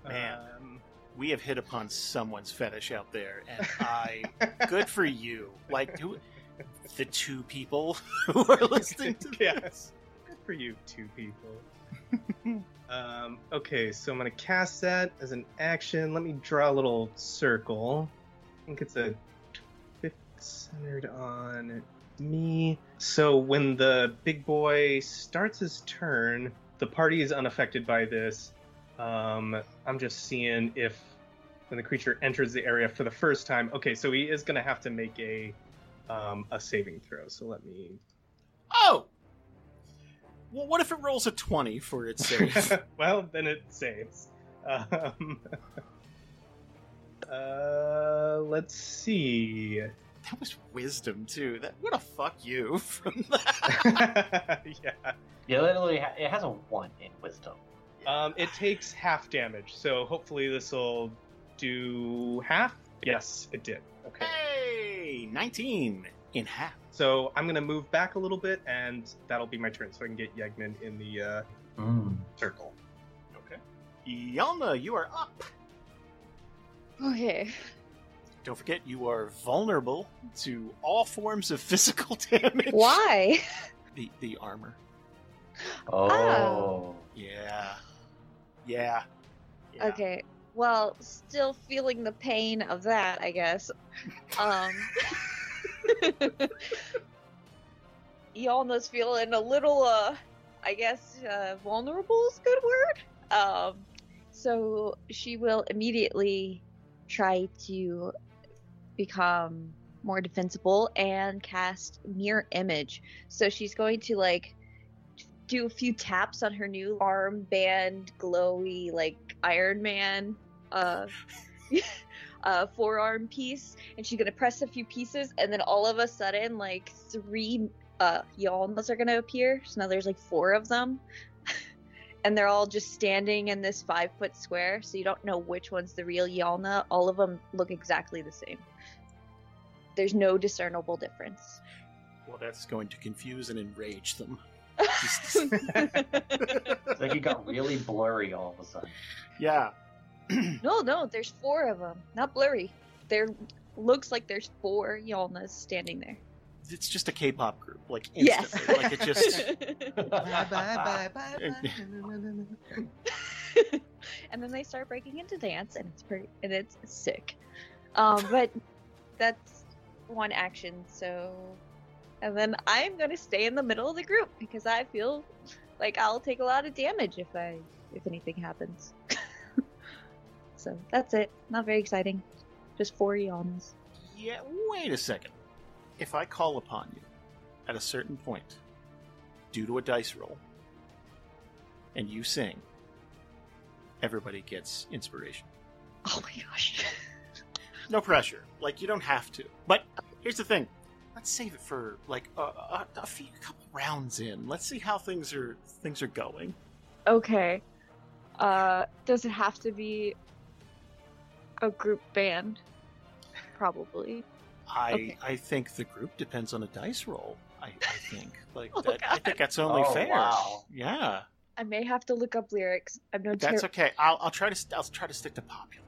[0.07, 0.81] Man, Um,
[1.17, 4.23] we have hit upon someone's fetish out there, and I,
[4.69, 5.51] good for you.
[5.71, 6.17] Like, who,
[6.97, 7.95] the two people
[8.27, 9.93] who are listening to yes.
[10.27, 12.63] Good for you, two people.
[12.89, 16.15] um, okay, so I'm gonna cast that as an action.
[16.15, 18.09] Let me draw a little circle.
[18.63, 19.15] I think it's a
[20.01, 21.83] fifth centered on
[22.21, 22.79] me.
[22.99, 28.53] So when the big boy starts his turn, the party is unaffected by this.
[28.99, 30.99] Um, I'm just seeing if
[31.69, 33.71] when the creature enters the area for the first time.
[33.75, 35.53] Okay, so he is gonna have to make a
[36.09, 37.29] um, a saving throw.
[37.29, 37.99] So let me
[38.73, 39.07] Oh!
[40.53, 42.83] Well, what if it rolls a 20 for its save?
[42.99, 44.29] well, then it saves.
[44.67, 45.41] Um,
[47.33, 49.83] uh, let's see.
[50.31, 51.59] That was wisdom, too.
[51.61, 54.63] That What a fuck you from that.
[54.85, 55.13] yeah.
[55.47, 57.55] Yeah, literally, ha- it has a one in wisdom.
[58.07, 61.11] Um, it takes half damage, so hopefully this will
[61.57, 62.75] do half.
[63.03, 63.79] Yes, it did.
[64.07, 64.25] Okay.
[64.27, 65.29] Hey!
[65.33, 66.75] 19 in half.
[66.91, 70.09] So I'm gonna move back a little bit, and that'll be my turn, so I
[70.09, 71.43] can get Yegman in the uh,
[71.79, 72.17] Mm.
[72.37, 72.73] circle.
[73.37, 73.61] Okay.
[74.07, 75.45] Yialna, you are up.
[77.03, 77.51] Okay.
[78.45, 80.09] Don't forget, you are vulnerable
[80.43, 82.71] to all forms of physical damage.
[82.71, 83.41] Why?
[83.95, 84.75] The, the armor.
[85.93, 86.95] Oh.
[87.15, 87.75] Yeah.
[88.67, 89.03] Yeah.
[89.75, 89.87] Yeah.
[89.87, 90.23] Okay.
[90.55, 93.71] Well, still feeling the pain of that, I guess.
[94.39, 94.73] Um
[98.37, 100.15] Yialna's feeling a little uh
[100.65, 102.99] I guess uh vulnerable is a good word.
[103.71, 103.87] Um
[104.31, 106.63] so she will immediately
[107.09, 108.13] try to
[108.99, 113.03] become more defensible and cast mirror image.
[113.29, 114.55] So she's going to like
[115.49, 120.37] do a few taps on her new armband, glowy like Iron Man
[120.73, 121.07] uh,
[122.45, 126.09] uh forearm piece, and she's gonna press a few pieces, and then all of a
[126.09, 127.69] sudden like three
[128.01, 129.63] uh Yialnas are gonna appear.
[129.67, 131.01] So now there's like four of them.
[132.25, 135.71] And they're all just standing in this five foot square, so you don't know which
[135.73, 136.85] one's the real Yialna.
[136.91, 138.59] All of them look exactly the same.
[139.99, 141.61] There's no discernible difference.
[142.29, 144.39] Well, that's going to confuse and enrage them.
[144.79, 145.35] It's
[147.01, 148.91] like it got really blurry all of a sudden.
[149.41, 149.71] Yeah.
[150.63, 151.97] No, no, there's four of them.
[152.15, 152.71] Not blurry.
[153.09, 153.27] There
[153.77, 156.17] looks like there's four Yialnas standing there.
[156.71, 158.53] It's just a K-pop group, like Yes.
[158.55, 158.85] instantly.
[158.85, 159.47] like it just.
[159.97, 161.39] bye bye bye
[164.31, 167.35] and then they start breaking into dance, and it's pretty, and it's sick.
[167.97, 168.51] Um, but
[169.17, 169.58] that's
[170.09, 170.85] one action.
[170.91, 171.33] So,
[172.23, 175.25] and then I'm gonna stay in the middle of the group because I feel
[175.79, 177.57] like I'll take a lot of damage if I
[177.95, 178.93] if anything happens.
[180.57, 181.31] so that's it.
[181.51, 182.23] Not very exciting.
[182.77, 183.75] Just four yawns.
[184.17, 185.33] Yeah, wait a second.
[185.99, 187.03] If I call upon you
[187.69, 188.57] at a certain point,
[189.53, 190.37] due to a dice roll,
[191.97, 192.61] and you sing,
[194.03, 195.47] everybody gets inspiration.
[196.11, 196.83] Oh my gosh.
[197.91, 198.45] No pressure.
[198.61, 199.45] Like, you don't have to.
[199.67, 199.85] But
[200.21, 200.67] here's the thing.
[201.15, 204.47] Let's save it for like a, a, a few a couple rounds in.
[204.47, 206.55] Let's see how things are things are going.
[207.09, 207.61] Okay.
[208.39, 210.15] Uh, does it have to be
[211.61, 212.61] a group band?
[213.57, 214.25] Probably.
[214.69, 215.19] I Okay.
[215.23, 217.37] I think the group depends on a dice roll.
[217.61, 220.09] I, I think like Oh, that, I think that's only Oh, fair.
[220.11, 220.65] wow.
[220.73, 221.23] Yeah,
[221.57, 223.01] I may have to look up lyrics.
[223.13, 223.91] I'm no that's okay.
[223.99, 225.88] I'll, I'll try to I'll try to stick to popular.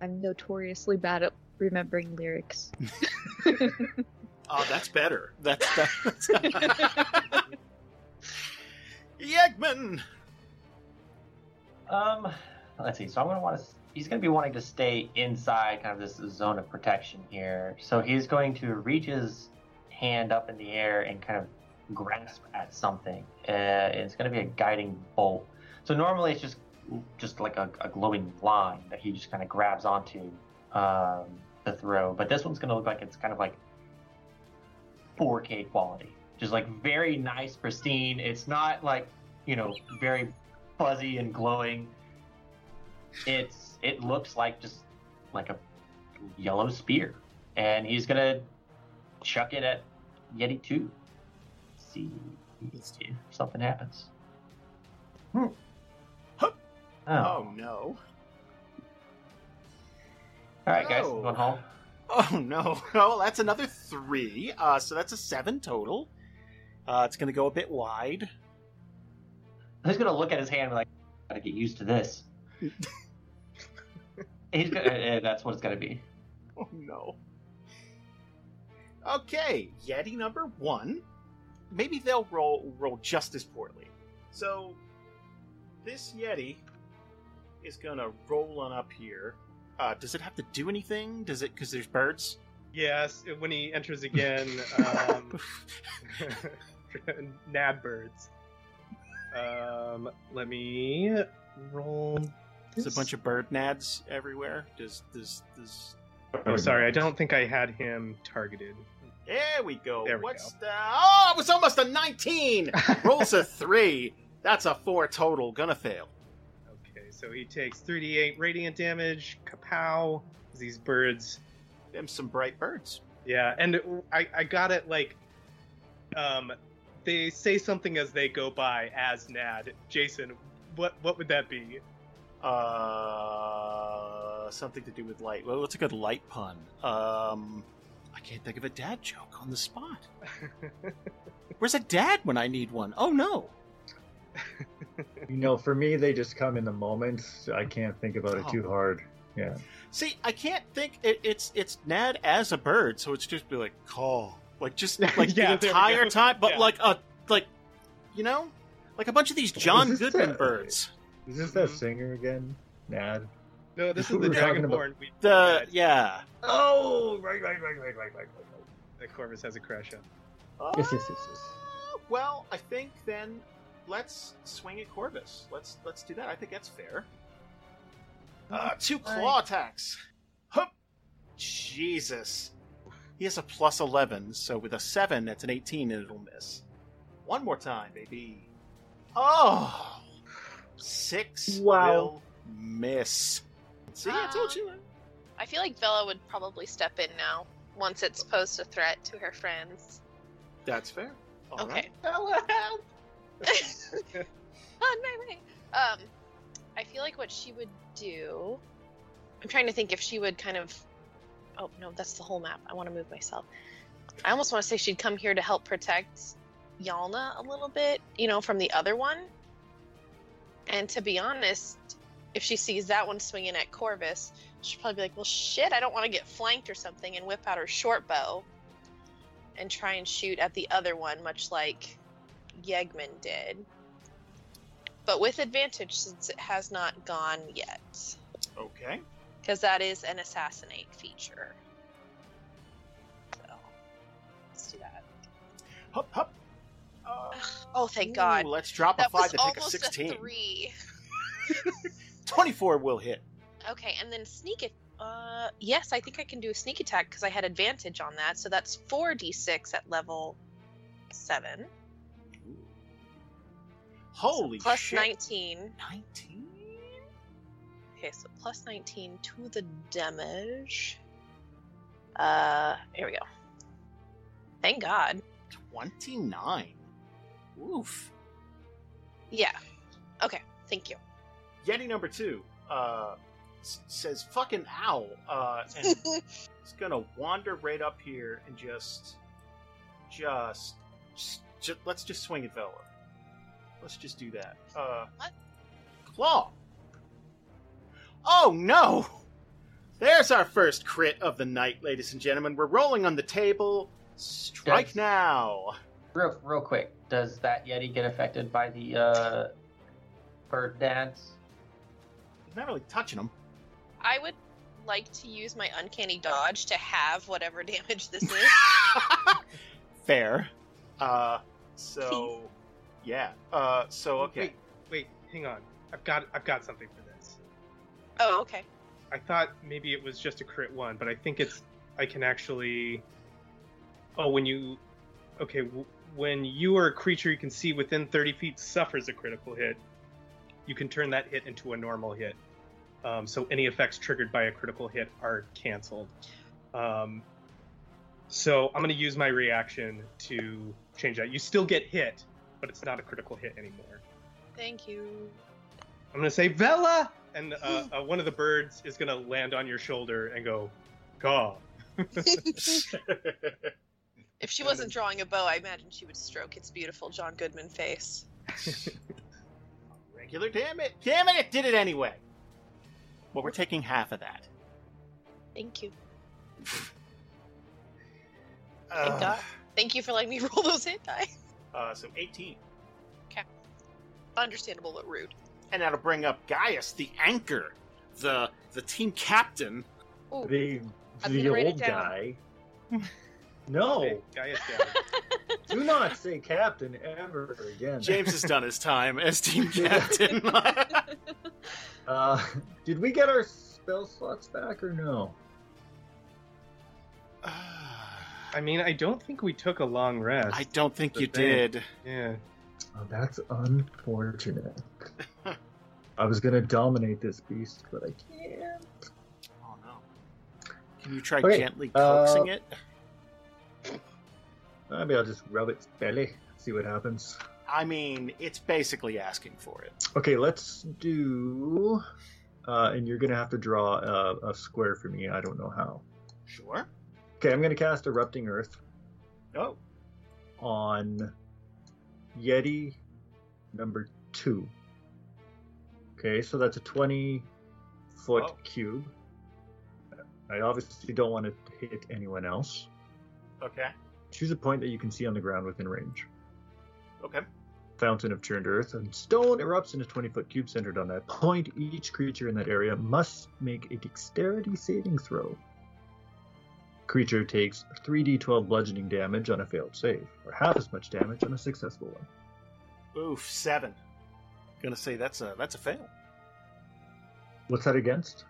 [0.00, 2.72] I'm notoriously bad at remembering lyrics.
[4.48, 5.32] Oh, that's better.
[5.42, 6.28] That's that's.
[9.20, 10.00] Yegman.
[11.88, 12.28] Um,
[12.78, 13.08] let's see.
[13.08, 13.64] So I'm gonna want to.
[13.94, 17.76] He's gonna be wanting to stay inside kind of this zone of protection here.
[17.80, 19.48] So he's going to reach his
[19.88, 21.46] hand up in the air and kind of
[21.94, 23.24] grasp at something.
[23.48, 25.48] Uh, it's gonna be a guiding bolt.
[25.84, 26.56] So normally it's just
[27.18, 30.20] just like a, a glowing line that he just kind of grabs onto
[30.72, 31.24] um,
[31.64, 32.12] the throw.
[32.12, 33.54] But this one's gonna look like it's kind of like
[35.18, 38.20] 4K quality, just like very nice, pristine.
[38.20, 39.08] It's not like
[39.46, 40.32] you know very
[40.78, 41.88] fuzzy and glowing.
[43.26, 44.80] It's it looks like just
[45.32, 45.56] like a
[46.36, 47.14] yellow spear,
[47.56, 48.40] and he's gonna
[49.22, 49.82] chuck it at
[50.36, 50.90] Yeti two.
[51.78, 52.10] See
[52.72, 52.84] if
[53.30, 54.06] something happens.
[55.32, 55.46] Hmm.
[57.06, 57.96] Oh, no.
[60.66, 61.58] All right, guys, going home.
[62.08, 62.80] Oh no.
[62.94, 64.52] Oh, that's another three.
[64.58, 66.08] Uh, so that's a seven total.
[66.86, 68.28] Uh, it's going to go a bit wide.
[69.84, 70.88] He's gonna look at his hand and be like,
[71.28, 72.24] "Gotta get used to this."
[74.52, 74.90] He's gonna.
[74.90, 76.00] uh, that's what it's gonna be.
[76.56, 77.14] Oh no.
[79.08, 81.02] Okay, Yeti number one.
[81.70, 83.86] Maybe they'll roll roll just as poorly.
[84.32, 84.74] So
[85.84, 86.56] this Yeti
[87.66, 89.34] is gonna roll on up here.
[89.78, 91.24] Uh, does it have to do anything?
[91.24, 91.54] Does it?
[91.54, 92.38] Because there's birds.
[92.72, 94.48] Yes, when he enters again,
[94.78, 95.38] um,
[97.52, 98.30] nad birds.
[99.34, 101.14] Um, let me
[101.72, 102.18] roll.
[102.74, 104.66] There's a bunch of bird nads everywhere.
[104.76, 105.94] Does does does?
[106.44, 108.76] Oh, sorry, I don't think I had him targeted.
[109.26, 110.04] There we go.
[110.06, 110.70] There we What's the?
[110.70, 112.70] Oh, it was almost a 19.
[113.02, 114.14] Rolls a three.
[114.42, 115.50] That's a four total.
[115.50, 116.08] Gonna fail.
[117.16, 119.38] So he takes 3d8 radiant damage.
[119.46, 120.20] Kapow!
[120.58, 121.40] These birds.
[121.92, 123.00] Them some bright birds.
[123.24, 123.80] Yeah, and
[124.12, 125.16] I, I got it like,
[126.14, 126.52] um,
[127.04, 129.72] they say something as they go by as Nad.
[129.88, 130.32] Jason,
[130.76, 131.80] what what would that be?
[132.42, 135.46] Uh, something to do with light.
[135.46, 136.56] Well, what's a good light pun?
[136.82, 137.64] Um,
[138.14, 140.06] I can't think of a dad joke on the spot.
[141.58, 142.94] Where's a dad when I need one?
[142.96, 143.48] Oh no.
[145.28, 147.22] You know, for me, they just come in the moment.
[147.52, 148.70] I can't think about it too Oh.
[148.70, 149.02] hard.
[149.36, 149.56] Yeah.
[149.90, 150.98] See, I can't think.
[151.02, 155.00] It, it's it's Nad as a bird, so it's just be like call, like just
[155.16, 156.58] like Yeah, the entire time, but Yeah.
[156.58, 157.46] like a like,
[158.14, 158.48] you know,
[158.96, 160.90] like a bunch of these John Goodman that- birds.
[161.28, 161.76] Is this that mm-hmm.
[161.76, 162.54] singer again?
[162.88, 163.26] Nad?
[163.76, 164.78] No, this is the talking about?
[164.78, 166.20] Dragonborn The yeah.
[166.42, 168.26] Oh, right, right, right, right, right, right, right.
[169.00, 170.00] that Corvis has a crush on.
[170.64, 171.40] Uh, yes, yes, yes, yes.
[172.08, 173.40] Well, I think then
[173.88, 175.44] let's swing at Corvis.
[175.50, 176.28] Let's let's do that.
[176.28, 177.04] I think that's fair.
[178.50, 179.96] Uh, two claw attacks.
[180.48, 180.72] Hup.
[181.36, 182.52] Jesus.
[183.18, 186.62] He has a plus eleven, so with a seven, that's an eighteen, and it'll miss.
[187.24, 188.46] One more time, baby.
[189.16, 190.00] Oh,
[190.76, 191.92] six Wow.
[191.92, 192.22] will
[192.58, 193.42] miss.
[193.94, 194.70] See, I told you.
[195.38, 197.46] I feel like Vela would probably step in now
[197.76, 200.00] once it's posed a threat to her friends.
[200.66, 201.12] That's fair.
[201.50, 201.90] All okay.
[202.04, 202.78] right.
[204.14, 204.24] On
[204.80, 205.38] my way.
[205.72, 205.98] Um,
[206.76, 208.58] I feel like what she would do.
[209.42, 210.74] I'm trying to think if she would kind of.
[211.58, 212.60] Oh no, that's the whole map.
[212.66, 213.44] I want to move myself.
[214.24, 216.20] I almost want to say she'd come here to help protect
[216.82, 219.18] Yialna a little bit, you know, from the other one.
[220.68, 221.78] And to be honest,
[222.34, 224.32] if she sees that one swinging at Corvis,
[224.62, 227.26] she'll probably be like, "Well, shit, I don't want to get flanked or something," and
[227.26, 228.44] whip out her short bow
[229.56, 231.98] and try and shoot at the other one, much like
[232.64, 233.64] Yegman did.
[235.04, 238.16] But with advantage since it has not gone yet.
[238.58, 239.00] Okay.
[239.40, 241.54] Because that is an assassinate feature.
[243.36, 243.54] So,
[244.50, 245.04] let's do that.
[245.92, 246.32] Hup hup.
[247.74, 248.46] Oh, thank God.
[248.46, 250.16] Ooh, let's drop a five to take a sixteen.
[250.16, 250.72] three.
[252.26, 253.22] 24 will hit.
[253.70, 254.72] Okay, and then sneak it.
[254.98, 258.16] Uh, yes, I think I can do a sneak attack because I had advantage on
[258.16, 258.38] that.
[258.38, 260.36] So that's four d6 at level
[261.12, 261.66] seven.
[264.16, 264.98] Holy Plus shit.
[264.98, 265.72] 19.
[265.90, 266.46] 19?
[267.98, 270.98] Okay, so plus 19 to the damage.
[272.16, 273.18] Uh, here we go.
[274.62, 275.20] Thank God.
[275.72, 276.66] 29.
[277.62, 278.10] Oof.
[279.30, 279.50] Yeah.
[280.22, 280.40] Okay,
[280.70, 280.96] thank you.
[281.66, 283.16] Yeti number two uh,
[283.60, 285.08] s- says fucking owl.
[285.28, 286.48] Uh, and it's
[286.78, 289.16] gonna wander right up here and just,
[290.10, 290.74] just,
[291.14, 292.70] just, ju- let's just swing at Vela.
[293.82, 294.56] Let's just do that.
[294.74, 295.30] Uh, what?
[296.14, 296.50] Claw.
[298.24, 299.06] Oh no!
[299.98, 302.56] There's our first crit of the night, ladies and gentlemen.
[302.56, 303.88] We're rolling on the table.
[304.16, 304.94] Strike Yes.
[304.96, 305.70] now.
[306.14, 309.48] Real, real quick, does that Yeti get affected by the uh,
[310.48, 311.32] bird dance?
[312.46, 313.30] He's not really touching him.
[314.00, 314.34] I would
[314.86, 318.44] like to use my uncanny dodge to have whatever damage this is.
[320.06, 320.48] Fair.
[321.00, 321.38] Uh,
[321.74, 322.40] so,
[323.06, 323.30] yeah.
[323.52, 324.40] Uh, so okay.
[324.40, 324.52] Wait,
[324.90, 325.60] wait, hang on.
[325.92, 327.36] I've got I've got something for this.
[328.20, 328.62] oh, okay.
[329.12, 331.62] I thought maybe it was just a crit one, but I think it's
[331.98, 333.02] I can actually.
[334.18, 334.76] Oh, when you,
[335.40, 335.84] okay, w-
[336.16, 339.76] when you or a creature you can see within 30 feet suffers a critical hit,
[340.64, 342.34] you can turn that hit into a normal hit.
[343.04, 346.08] Um, so any effects triggered by a critical hit are canceled.
[346.72, 347.22] Um,
[348.28, 351.30] so I'm going to use my reaction to change that.
[351.30, 352.24] You still get hit,
[352.66, 354.00] but it's not a critical hit anymore.
[354.56, 355.06] Thank you.
[356.12, 359.68] I'm gonna say Vela, and uh, uh, one of the birds is gonna land on
[359.68, 360.68] your shoulder and go,
[361.20, 361.54] "Caw."
[364.38, 367.70] If she wasn't drawing a bow, I imagine she would stroke its beautiful John Goodman
[367.70, 368.26] face.
[370.14, 370.92] Regular, damn it.
[371.02, 372.12] Damn it, it did it anyway.
[373.32, 374.46] Well, we're taking half of that.
[375.54, 375.90] Thank you.
[376.66, 376.90] Thank
[378.90, 379.38] Uh, God.
[379.74, 381.28] Thank you for letting me roll those hit die.
[381.76, 382.56] Uh, so 18.
[383.30, 383.42] Okay.
[384.36, 385.34] Understandable, but rude.
[385.72, 387.74] And that'll bring up Gaius, the anchor,
[388.20, 389.84] the the team captain.
[390.34, 390.46] Ooh.
[390.48, 390.80] The
[391.28, 392.34] the gonna write it old guy.
[393.68, 394.86] No, Gaius down.
[395.68, 398.00] do not say captain ever again.
[398.00, 400.40] James has done his time as team captain.
[402.06, 402.40] Uh,
[402.84, 405.34] did we get our spell slots back or no?
[408.56, 410.56] I mean, I don't think we took a long rest.
[410.56, 411.72] I don't think you thing.
[411.72, 411.82] did.
[412.06, 412.36] Yeah.
[412.96, 414.80] Oh, that's unfortunate.
[416.18, 418.86] I was gonna dominate this beast, but I can't.
[419.62, 420.70] Oh no.
[421.02, 422.62] Can you try Okay, gently uh, coaxing it?
[424.88, 427.36] Maybe I'll just rub its belly, see what happens.
[427.68, 430.08] I mean, it's basically asking for it.
[430.16, 432.02] Okay, let's do.
[432.66, 435.28] Uh, and you're gonna have to draw a, a square for me.
[435.28, 436.00] I don't know how.
[436.46, 436.88] Sure.
[437.46, 438.76] Okay, I'm gonna cast Erupting Earth
[439.54, 439.76] Oh.
[440.58, 441.32] on
[442.36, 442.96] Yeti
[443.72, 444.68] number two.
[446.18, 447.44] Okay, so that's a 20
[448.16, 448.58] foot Oh.
[448.64, 449.06] cube.
[450.50, 452.88] I obviously don't want to hit anyone else.
[453.62, 453.90] Okay.
[454.32, 456.26] Choose a point that you can see on the ground within range.
[457.22, 457.42] Okay.
[457.98, 461.28] Fountain of Churned Earth and stone erupts in a 20 foot cube centered on that
[461.28, 461.68] point.
[461.76, 465.56] Each creature in that area must make a dexterity saving throw.
[467.06, 471.52] Creature takes 3d12 bludgeoning damage on a failed save, or half as much damage on
[471.52, 473.24] a successful one.
[473.24, 473.94] Oof, seven.
[474.82, 476.08] Gonna say that's a that's a fail.
[477.68, 478.44] What's that against?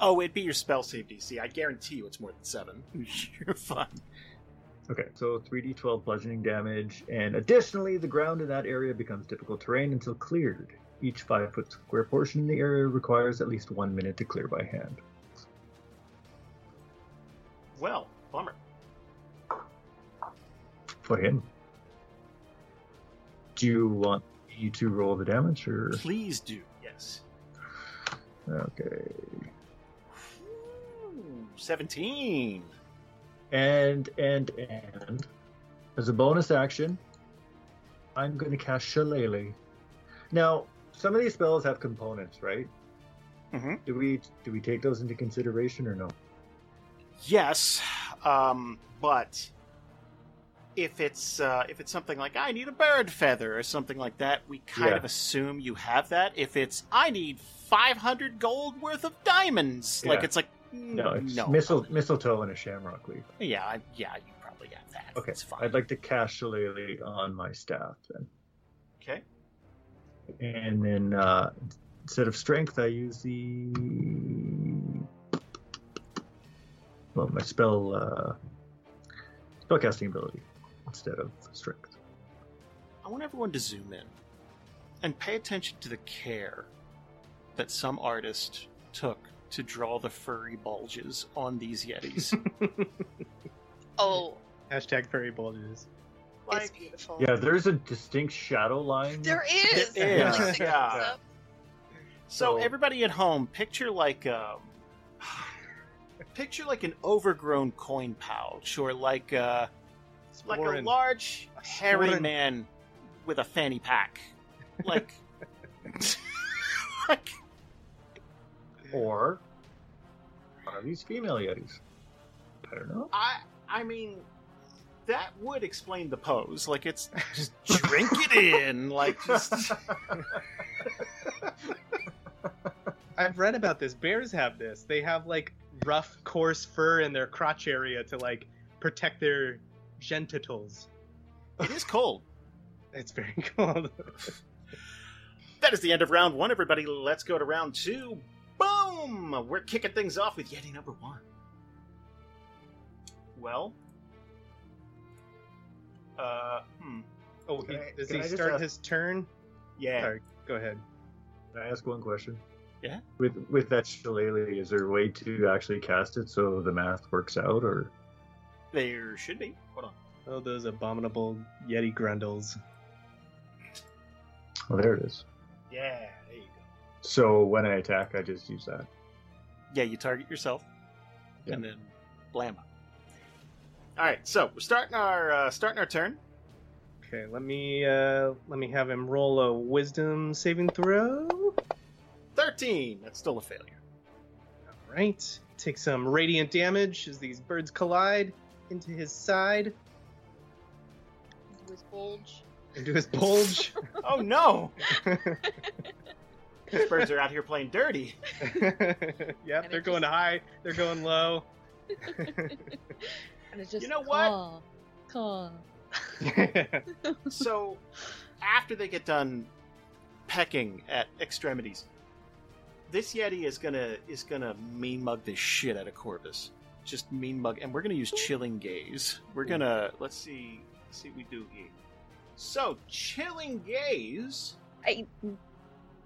[0.00, 1.40] Oh, it'd be your spell save DC.
[1.40, 2.82] I guarantee you it's more than seven.
[2.94, 3.86] You're fine.
[4.90, 9.92] Okay, so 3d12 bludgeoning damage, and additionally, the ground in that area becomes difficult terrain
[9.92, 10.74] until cleared.
[11.00, 14.46] Each 5 foot square portion in the area requires at least one minute to clear
[14.46, 14.98] by hand.
[17.80, 18.54] Well, bummer.
[21.02, 21.42] For him.
[23.56, 25.90] Do you want me to roll the damage, or?
[25.90, 26.60] Please do.
[26.82, 27.20] Yes.
[28.48, 29.12] Okay.
[30.42, 32.62] Ooh, Seventeen.
[33.52, 35.26] And, and, and,
[35.96, 36.98] as a bonus action,
[38.16, 39.52] I'm going to cast Shillelagh.
[40.32, 42.66] Now, some of these spells have components, right?
[43.52, 43.74] Mm-hmm.
[43.86, 46.08] Do we do we take those into consideration or no?
[47.22, 47.80] Yes,
[48.24, 49.50] um, but
[50.76, 54.18] if it's uh, if it's something like I need a bird feather or something like
[54.18, 54.96] that, we kind Yeah.
[54.96, 56.32] of assume you have that.
[56.36, 61.24] If it's I need five hundred gold worth of diamonds, like it's like No, mm,
[61.26, 63.22] it's no, mistle, mistletoe and a shamrock leaf.
[63.38, 65.12] yeah, yeah, you probably have that.
[65.16, 65.60] Okay, it's fine.
[65.62, 68.26] I'd like to cast Shillelagh on my staff then.
[69.00, 69.22] Okay.
[70.40, 71.50] And then uh,
[72.02, 73.70] instead of strength, I use the
[77.14, 78.32] well, my spell uh,
[79.68, 80.40] spellcasting ability
[80.86, 81.96] instead of strength.
[83.04, 84.04] I want everyone to zoom in
[85.02, 86.64] and pay attention to the care
[87.56, 89.18] that some artist took
[89.50, 92.34] to draw the furry bulges on these yetis.
[93.96, 94.34] Oh,
[94.72, 95.86] Hashtag furry bulges.
[96.50, 97.16] it's beautiful.
[97.20, 99.22] Yeah, there's a distinct shadow line.
[99.22, 99.90] There is.
[99.90, 100.88] There is, Like yeah.
[100.92, 101.20] months up.
[102.26, 104.56] So everybody at home, picture like um,
[106.34, 109.66] picture like an overgrown coin pouch, or like uh,
[110.46, 110.84] like a Sporran.
[110.84, 112.20] large hairy sporran.
[112.20, 112.66] man
[113.26, 114.20] with a fanny pack,
[114.84, 115.12] like.
[117.08, 117.30] like
[118.92, 119.38] Or
[120.64, 121.80] one of these female yetis.
[122.70, 123.08] I don't know.
[123.12, 124.16] I I mean
[125.06, 126.66] that would explain the pose.
[126.66, 128.32] Like it's just drink it
[128.70, 129.52] in, like just
[133.16, 133.94] I've read about this.
[133.94, 134.82] Bears have this.
[134.82, 135.52] They have like
[135.84, 138.46] rough, coarse fur in their crotch area to like
[138.80, 139.58] protect their
[140.00, 140.88] genitals.
[141.60, 142.22] it is cold.
[142.96, 143.90] It's very cold.
[145.60, 146.84] That is the end of round one, everybody.
[146.84, 148.18] Let's go to round two.
[148.58, 149.46] Boom!
[149.48, 151.20] We're kicking things off with Yeti number one.
[153.38, 153.72] Well,
[156.18, 157.00] uh, hmm.
[157.48, 159.26] Oh, he, I- does he start ask- his turn?
[159.78, 160.02] Yeah.
[160.02, 160.78] Sorry, go ahead.
[161.54, 162.36] Can I ask one question?
[162.84, 163.00] Yeah.
[163.16, 167.10] With with that shillelagh, is there a way to actually cast it so the math
[167.10, 167.90] works out, or
[168.72, 169.54] There should be.
[169.72, 169.92] Hold on.
[170.26, 171.34] Oh, those abominable
[171.66, 172.58] Yeti grundles.
[174.70, 175.24] oh, there it is.
[175.72, 176.46] Yeah, there you go.
[177.00, 178.86] So when I attack, I just use that.
[179.74, 180.62] Yeah, you target yourself,
[181.46, 181.54] Yeah.
[181.54, 181.76] and then
[182.34, 182.56] blam.
[183.98, 186.18] All right, so we're starting our uh, starting our turn.
[187.06, 191.54] Okay, let me uh let me have him roll a wisdom saving throw.
[192.34, 193.00] Thirteen.
[193.02, 193.78] That's still a failure.
[194.88, 195.38] Alright.
[195.56, 198.32] Take some radiant damage as these birds collide
[198.70, 199.72] into his side,
[201.60, 202.42] Into his bulge.
[202.74, 203.72] into his bulge.
[204.06, 204.70] Oh no!
[206.70, 208.16] These birds are out here playing dirty.
[209.46, 211.44] yep, they're going high, they're going low.
[212.18, 214.28] And it's just You know what?
[214.30, 214.60] caw,
[215.08, 215.50] caw.
[217.30, 217.76] so
[218.42, 219.46] after they get done
[220.26, 221.84] pecking at extremities,
[222.94, 226.50] this Yeti is gonna is gonna mean mug the shit out of Corvis.
[226.84, 229.18] Just mean mug, and we're gonna use chilling gaze.
[229.34, 231.66] We're gonna let's see let's see what we do here.
[232.36, 234.54] So chilling gaze.
[234.86, 235.06] I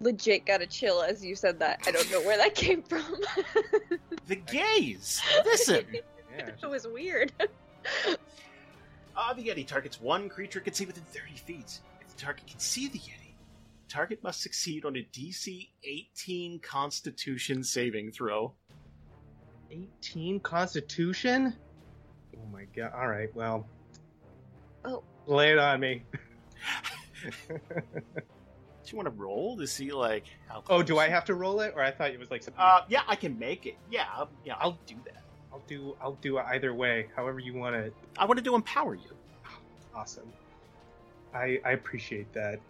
[0.01, 1.83] legit got a chill as you said that.
[1.87, 3.05] I don't know where that came from.
[4.27, 5.23] The gaze.
[5.47, 5.87] Listen.
[6.39, 7.33] it was weird.
[9.17, 11.81] Uh, the Yeti targets one creature it can see within 30 feet.
[12.03, 13.28] If the target can see the Yeti, the
[13.89, 18.53] target must succeed on a DC 18 Constitution saving throw.
[19.71, 21.55] 18 Constitution?
[22.37, 22.93] Oh my god.
[22.95, 23.67] Alright, well.
[24.85, 25.03] Oh.
[25.27, 26.03] Lay it on me.
[28.89, 30.65] Do you want to roll to see like how?
[30.71, 31.75] Oh, do I have to roll it?
[31.77, 32.59] Or I thought it was like something.
[32.59, 33.77] Uh, yeah, I can make it.
[33.91, 35.23] Yeah, I'll, yeah, I'll do that.
[35.53, 37.93] I'll do I'll do it either way, however you want it.
[38.17, 39.11] I wanted to empower you.
[39.95, 40.33] Awesome.
[41.35, 42.61] I I appreciate that.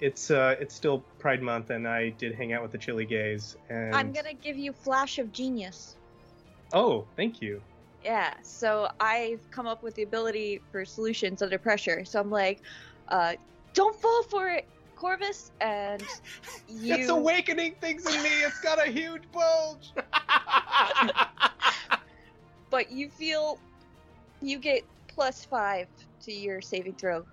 [0.00, 3.56] It's uh it's still Pride Month and I did hang out with the Chili Gays
[3.68, 5.96] and I'm gonna give you flash of genius.
[6.72, 7.60] Oh, thank you.
[8.04, 12.04] Yeah, so I've come up with the ability for solutions under pressure.
[12.04, 12.60] So I'm like,
[13.08, 13.34] uh,
[13.74, 16.02] don't fall for it, Corvis, and
[16.68, 16.94] you.
[16.94, 18.28] It's awakening things in me.
[18.28, 19.92] It's got a huge bulge.
[22.70, 23.58] but you feel
[24.40, 25.88] you get plus five
[26.22, 27.24] to your saving throw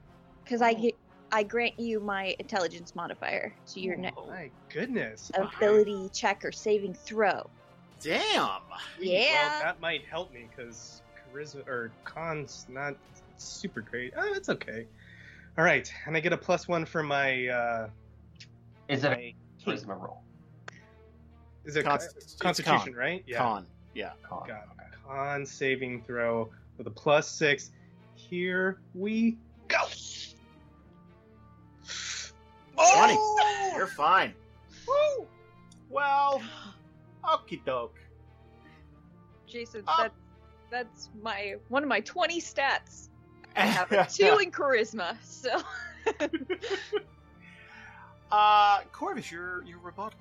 [0.43, 0.95] because I get
[1.36, 5.30] I grant you my intelligence modifier to your ne- Oh My goodness.
[5.36, 7.50] ability check or saving throw.
[8.00, 8.62] Damn.
[8.98, 9.50] Yeah.
[9.50, 11.02] Well, that might help me because
[11.34, 12.96] charisma or con's not
[13.36, 14.14] super great.
[14.16, 14.88] Oh, it's okay.
[15.58, 17.48] All right, and I get a plus one for my.
[17.50, 17.90] uh
[18.88, 20.22] Is it a charisma roll?
[21.66, 22.96] Is it Const- con- Constitution, con.
[22.96, 23.26] right?
[23.36, 23.66] Con.
[23.94, 24.12] Yeah.
[24.24, 24.48] Con.
[24.48, 25.06] Got it.
[25.06, 27.72] Con saving throw with a plus six.
[28.16, 29.36] Here we
[29.68, 29.80] go.
[32.76, 33.14] 20.
[33.76, 34.34] You're fine.
[35.90, 36.42] Well,
[37.24, 37.98] okie doke.
[39.48, 39.96] Jason, Oh.
[40.04, 40.12] that
[40.72, 43.10] that's my one of my twenty stats.
[43.56, 45.62] I have two in charisma, so
[48.32, 50.20] Uh, Corvis, your your rebuttal.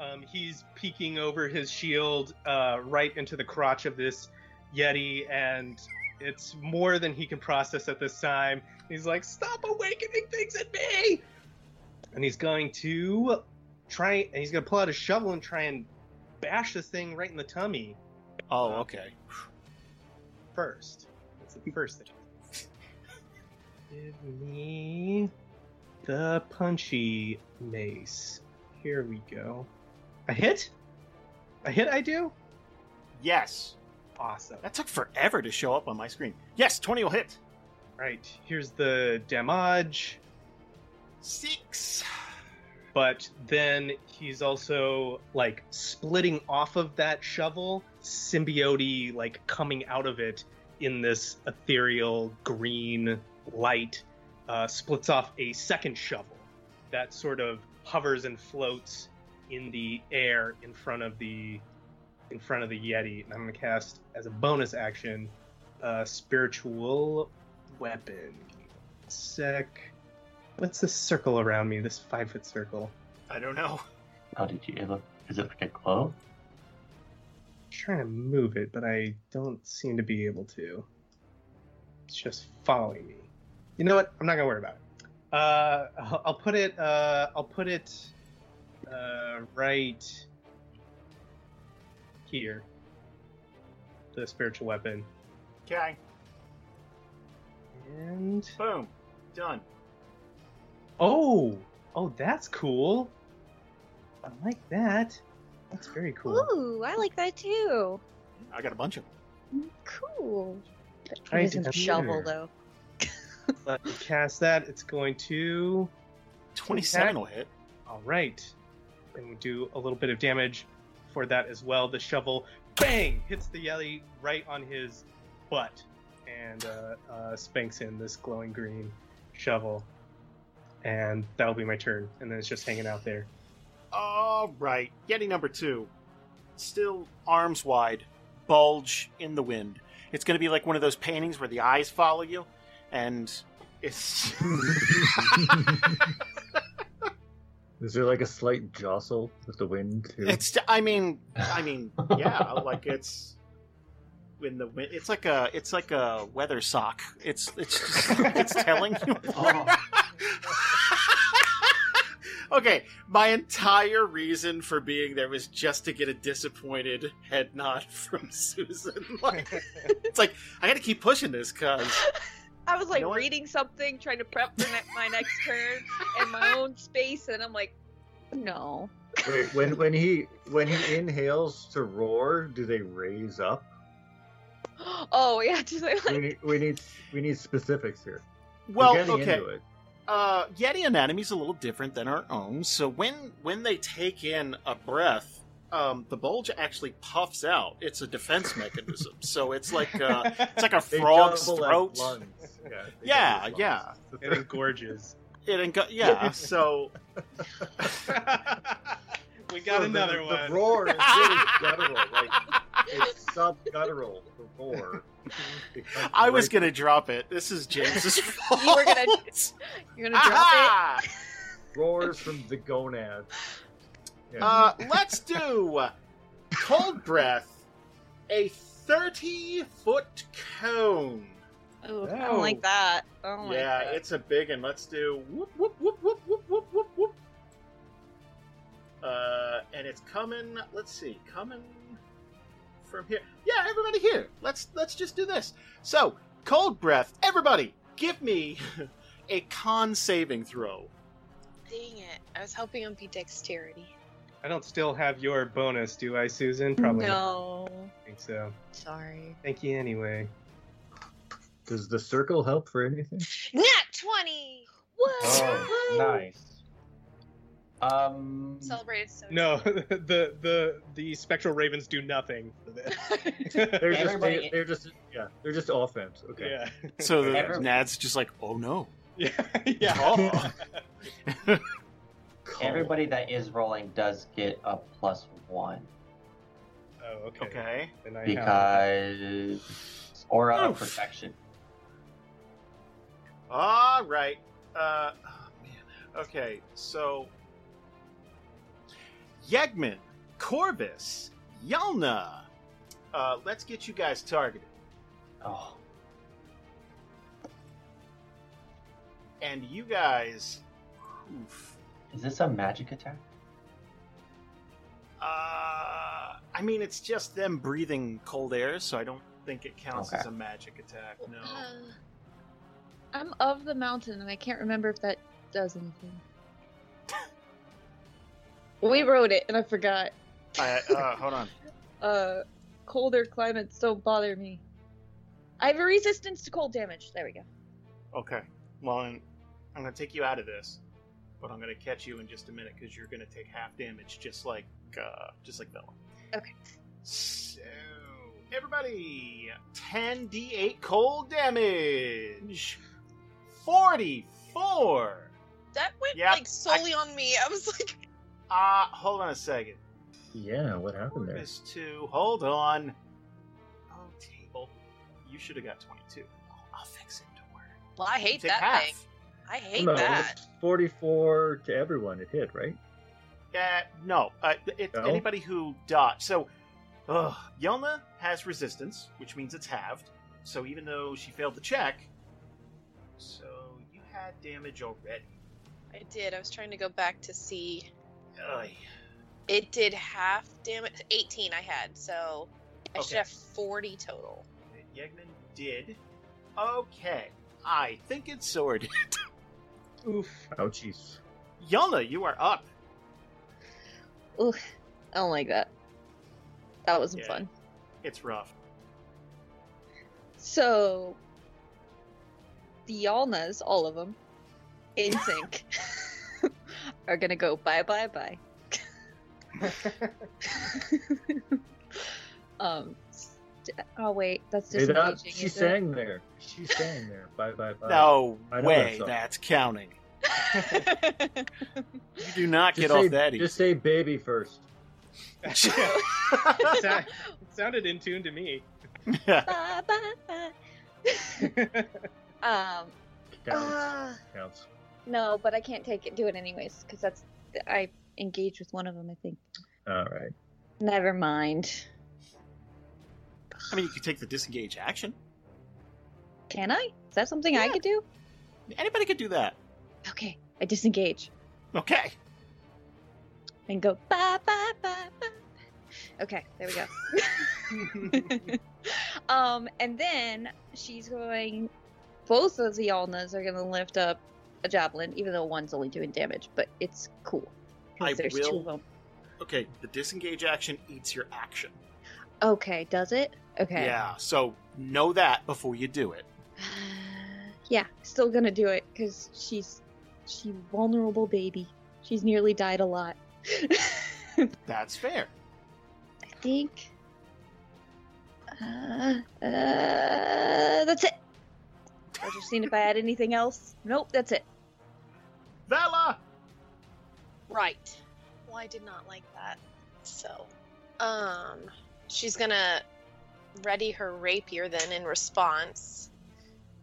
[0.00, 4.28] Um, he's peeking over his shield uh, right into the crotch of this
[4.74, 5.78] Yeti, and
[6.22, 8.62] it's more than he can process at this time.
[8.88, 11.22] He's like, "Stop awakening things in me!"
[12.14, 13.42] and he's going to
[13.88, 14.28] try.
[14.32, 15.84] And he's going to pull out a shovel and try and
[16.40, 17.96] bash this thing right in the tummy
[18.50, 19.14] Oh, um, okay.
[20.54, 21.08] first.
[21.40, 22.66] That's the first thing.
[23.90, 25.30] Give me
[26.04, 28.42] the punchy mace.
[28.82, 29.66] Here we go.
[30.28, 30.70] A hit?
[31.64, 32.30] A hit, I do?
[33.22, 33.76] Yes.
[34.22, 34.58] Awesome.
[34.62, 36.32] That took forever to show up on my screen.
[36.54, 37.36] Yes, 20 will hit.
[37.98, 40.20] Right, here's the damage.
[41.20, 42.04] Six.
[42.94, 50.20] But then he's also like splitting off of that shovel, symbiote like coming out of
[50.20, 50.44] it
[50.78, 53.18] in this ethereal green
[53.52, 54.04] light,
[54.48, 56.36] uh, splits off a second shovel
[56.92, 59.08] that sort of hovers and floats
[59.50, 61.58] in the air in front of the
[62.30, 63.24] in front of the yeti.
[63.24, 65.28] And I'm gonna cast as a bonus action,
[65.82, 67.30] uh, spiritual
[67.78, 68.34] weapon.
[68.48, 69.66] Give me one Sec.
[70.58, 71.80] What's this circle around me?
[71.80, 72.90] This five foot circle.
[73.30, 73.80] I don't know.
[74.36, 74.74] How did you?
[74.78, 74.92] ever?
[74.92, 76.12] look, is it like a glow?
[77.72, 80.84] trying to move it, but I don't seem to be able to.
[82.06, 83.16] It's just following me.
[83.76, 84.12] You know what?
[84.20, 85.06] I'm not gonna worry about it.
[85.32, 86.78] Uh, I'll, I'll put it.
[86.78, 87.90] Uh, I'll put it
[88.92, 90.04] uh, right
[92.32, 92.62] here.
[94.14, 95.04] The spiritual weapon.
[95.66, 95.96] Okay.
[97.86, 98.88] And boom,
[99.34, 99.60] done.
[100.98, 101.56] Oh,
[101.94, 103.08] oh, that's cool.
[104.24, 105.20] I like that.
[105.70, 106.38] That's very cool.
[106.52, 108.00] Ooh, I like that too.
[108.52, 109.04] I got a bunch of
[109.50, 109.70] them.
[109.84, 110.56] Cool.
[111.08, 112.48] But Right, it isn't a shovel though.
[113.66, 114.68] Let me cast that.
[114.68, 115.88] It's going to
[116.54, 117.16] 27 attack.
[117.16, 117.46] will hit.
[117.88, 118.44] All right.
[119.16, 120.66] And we do a little bit of damage
[121.12, 121.88] for that as well.
[121.88, 122.46] The shovel,
[122.76, 125.04] bang, hits the yeti right on his
[125.50, 125.82] butt
[126.26, 128.90] and uh, uh, spanks in this glowing green
[129.32, 129.84] shovel.
[130.84, 132.08] And that'll be my turn.
[132.20, 133.26] And then it's just hanging out there.
[133.92, 134.90] All right.
[135.08, 135.86] Yeti number two.
[136.56, 138.04] Still arms wide,
[138.46, 139.80] bulge in the wind.
[140.12, 142.44] It's going to be like one of those paintings where the eyes follow you,
[142.90, 143.32] and
[143.80, 144.34] it's.
[147.82, 150.28] Is there like a slight jostle with the wind too?
[150.28, 150.56] It's.
[150.68, 151.18] I mean.
[151.36, 151.90] I mean.
[152.16, 152.52] Yeah.
[152.52, 153.36] Like it's.
[154.38, 157.00] When the wind, it's like a, it's like a weather sock.
[157.24, 159.16] It's, it's, just, it's telling you.
[159.36, 159.76] Oh.
[162.58, 167.84] okay, my entire reason for being there was just to get a disappointed head nod
[167.84, 169.18] from Susan.
[169.22, 169.48] Like,
[170.04, 171.88] it's like I got to keep pushing this because
[172.66, 173.16] I was like know what?
[173.18, 175.78] reading something, trying to prep for ne- my next turn
[176.22, 177.74] in my own space, and I'm like,
[178.32, 178.88] no.
[179.28, 183.64] Wait, when when he when he inhales to roar, do they raise up?
[185.12, 186.80] Oh yeah, just like, We need we need
[187.12, 188.20] we need specifics here.
[188.68, 189.34] We're Well, okay.
[189.34, 189.62] into it.
[190.08, 192.64] uh, Yeti anatomy is a little different than our own.
[192.64, 195.41] So when when they take in a breath,
[195.72, 197.76] um, the bulge actually puffs out.
[197.80, 199.14] It's a defense mechanism.
[199.20, 201.98] so it's like uh, it's like a frog's throat.
[201.98, 202.26] lungs.
[202.70, 203.82] Yeah, Yeah, double as yeah.
[203.82, 203.98] lungs.
[204.22, 205.16] It engorges.
[205.46, 206.30] It ain't go- yeah.
[206.30, 206.90] So
[209.52, 210.48] we got So another the, one.
[210.50, 212.30] The roar is really guttural, like
[212.88, 214.22] it's sub guttural.
[214.38, 215.02] The roar.
[216.14, 217.26] I was right- gonna drop it.
[217.30, 218.62] This is James's fault.
[218.62, 219.06] you were gonna,
[219.96, 221.00] you're gonna drop Aha!
[221.76, 223.32] roars from the gonads.
[224.32, 224.46] Yeah.
[224.46, 225.82] Uh, let's do
[226.50, 227.48] cold breath,
[228.30, 230.24] a thirty foot
[230.60, 231.26] cone.
[231.84, 231.90] it.
[231.90, 233.02] Ooh, I don't like that.
[233.24, 233.94] I don't like yeah, that.
[233.94, 234.62] it's a big one.
[234.62, 237.14] Let's do whoop whoop whoop whoop whoop whoop whoop whoop.
[239.02, 240.56] Uh, and it's coming.
[240.72, 241.62] Let's see, coming
[242.84, 243.20] from here.
[243.46, 244.28] Yeah, everybody here.
[244.40, 245.54] Let's let's just do this.
[245.82, 246.14] So,
[246.44, 247.18] cold breath.
[247.22, 248.58] Everybody, give me
[249.28, 250.86] a con saving throw.
[251.68, 252.20] Dang it.
[252.36, 253.86] I was hoping it would be dexterity.
[254.44, 256.74] I don't still have your bonus, do I, Susan?
[256.74, 257.06] Probably.
[257.06, 257.14] not.
[257.14, 257.68] No.
[257.70, 258.52] I think so.
[258.72, 259.36] Sorry.
[259.42, 260.26] Thank you anyway.
[261.66, 263.20] Does the circle help for anything?
[263.54, 264.64] Nat 20!
[264.96, 265.12] What?
[265.24, 266.52] Oh, nice.
[267.82, 272.94] Um, Celebrated so No, the the the spectral ravens do nothing for this.
[273.52, 276.22] They're just they, they're just yeah they're just offense.
[276.30, 276.50] Okay.
[276.50, 278.86] yeah, So the Every- Nad's just like, oh no.
[279.16, 279.30] yeah,
[279.66, 280.52] yeah.
[281.48, 281.58] Oh.
[282.60, 285.86] Everybody that is rolling does get a plus one
[287.04, 287.46] Oh, okay.
[287.46, 287.90] Okay.
[288.04, 291.34] Then I have- because aura of protection.
[293.50, 294.38] All right.
[294.74, 296.22] Uh, oh, man.
[296.24, 297.26] Okay, so
[299.50, 299.98] Yegman,
[300.38, 301.30] Corvis,
[301.66, 302.42] Yialna.
[303.12, 304.66] Uh, let's get you guys targeted.
[305.44, 305.74] Oh,
[309.42, 310.60] And you guys,
[311.42, 311.71] oof,
[312.14, 313.16] Is this a magic attack?
[315.20, 320.12] Uh, I mean, it's just them breathing cold air, so I don't think it counts
[320.12, 320.18] Okay.
[320.20, 321.18] as a magic attack.
[321.30, 321.38] No.
[321.38, 321.92] Uh,
[323.14, 325.18] I'm of the mountain, and I can't remember if that
[325.52, 326.20] does anything.
[328.80, 330.10] we wrote it, and I forgot.
[330.58, 331.48] I, uh, hold on.
[332.02, 332.42] Uh,
[332.84, 334.58] colder climates don't bother me.
[335.60, 337.12] I have a resistance to cold damage.
[337.14, 337.42] There we go.
[338.12, 338.40] Okay.
[338.80, 339.20] Well, I'm,
[339.76, 340.80] I'm going to take you out of this,
[341.42, 343.46] but I'm going to catch you in just a minute because you're going to take
[343.52, 344.64] half damage, just like
[344.98, 345.92] uh, just like Vela.
[346.34, 346.54] Okay.
[347.02, 347.60] So,
[348.56, 352.78] everybody, 10d8 cold damage.
[353.64, 355.30] 44.
[355.74, 357.34] That went Yep, like solely on me.
[357.36, 357.96] I was like,
[358.50, 359.76] Uh, hold on a second.
[360.34, 361.36] Yeah, what happened there?
[361.36, 362.06] Miss two.
[362.10, 362.94] Hold on.
[363.90, 364.68] Oh, table.
[365.30, 366.22] You should have got 22.
[366.74, 367.26] I'll fix it.
[367.34, 367.64] Don't worry.
[367.96, 368.82] well, I hate Take that half.
[368.84, 368.94] thing.
[369.52, 370.40] I hate no, that.
[370.62, 372.20] 44 to everyone.
[372.20, 372.74] It hit, right?
[373.54, 374.32] Uh, no.
[374.42, 375.04] Uh, it, No?
[375.04, 376.22] Anybody who dodged.
[376.22, 376.48] So,
[377.06, 380.08] uh, Yialna has resistance, which means it's halved.
[380.44, 382.00] So even though she failed the check,
[383.18, 383.44] so
[383.92, 385.22] you had damage already.
[385.92, 386.32] I did.
[386.32, 387.92] I was trying to go back to see.
[388.54, 388.66] Ugh.
[389.48, 390.94] It did half damage.
[391.10, 392.48] 18 I had, so
[392.96, 394.46] I should have 40 total.
[394.96, 395.96] Yegman did.
[396.58, 397.28] Okay.
[397.64, 398.90] I think it's sorted.
[400.08, 400.48] Oof.
[400.58, 401.18] Ouchies.
[401.68, 402.64] Yialna, you are up.
[404.38, 404.56] Ugh,
[405.12, 405.68] I don't like that.
[406.86, 407.28] That wasn't Yeah.
[407.28, 407.48] fun.
[408.02, 408.52] It's rough.
[410.36, 411.16] So,
[412.86, 414.14] the Yialnas, all of them,
[414.96, 415.64] in sync,
[417.08, 418.36] are gonna go bye bye bye.
[422.60, 422.96] um, st-
[423.98, 425.32] oh wait, that's Hey, that, disengaging.
[425.32, 425.94] she is it?
[425.94, 426.20] there.
[426.38, 427.28] She sang there.
[427.36, 427.88] Bye bye bye.
[427.88, 429.88] No way that that's counting.
[430.54, 433.38] you do not Just get say, off that easy.
[433.44, 434.60] Just say baby first.
[435.44, 437.06] it
[437.52, 438.62] sounded in tune to me.
[439.26, 440.50] Bye bye bye.
[442.42, 442.86] um,
[443.44, 443.72] Counts.
[443.74, 444.66] ah, Counts.
[445.06, 446.14] no, but I can't take it.
[446.16, 447.24] Do it anyways because that's
[447.66, 447.88] I
[448.18, 449.10] engaged with one of them.
[449.10, 449.36] I think.
[449.88, 450.30] All right.
[450.80, 451.84] Never mind.
[453.70, 455.12] I mean, you could take the disengage action.
[456.48, 456.88] Can I?
[457.08, 458.02] Is that something I could do?
[458.78, 459.54] Anybody could do that.
[460.08, 461.30] Okay, I disengage
[461.74, 462.12] Okay.
[463.68, 465.28] and go bye bye bye bye.
[466.20, 468.58] Okay, there we go.
[469.28, 471.68] um, and then she's going.
[472.26, 474.20] Both of the Alnas are going to lift up
[474.64, 477.50] a javelin, even though one's only doing damage, but it's cool.
[478.00, 478.80] I there's two will- of them.
[479.40, 481.70] Okay, the disengage action eats your action.
[482.42, 483.34] Okay, does it?
[483.60, 483.84] Okay.
[483.84, 486.24] Yeah, so know that before you do it.
[487.68, 489.80] Yeah, still gonna do it because she's
[490.26, 491.66] she's vulnerable baby.
[492.02, 493.16] She's nearly died a lot.
[494.66, 495.26] That's fair.
[496.22, 496.90] I think.
[498.60, 501.14] Uh, uh, that's it.
[502.20, 503.74] I was just seeing if I had anything else.
[503.84, 504.44] Nope, that's it.
[505.68, 506.18] Vela!
[507.48, 507.96] Right.
[508.46, 509.58] Well, I did not like that.
[510.02, 510.46] So,
[511.00, 511.58] um,
[512.08, 512.82] she's gonna
[513.62, 516.10] ready her rapier then in response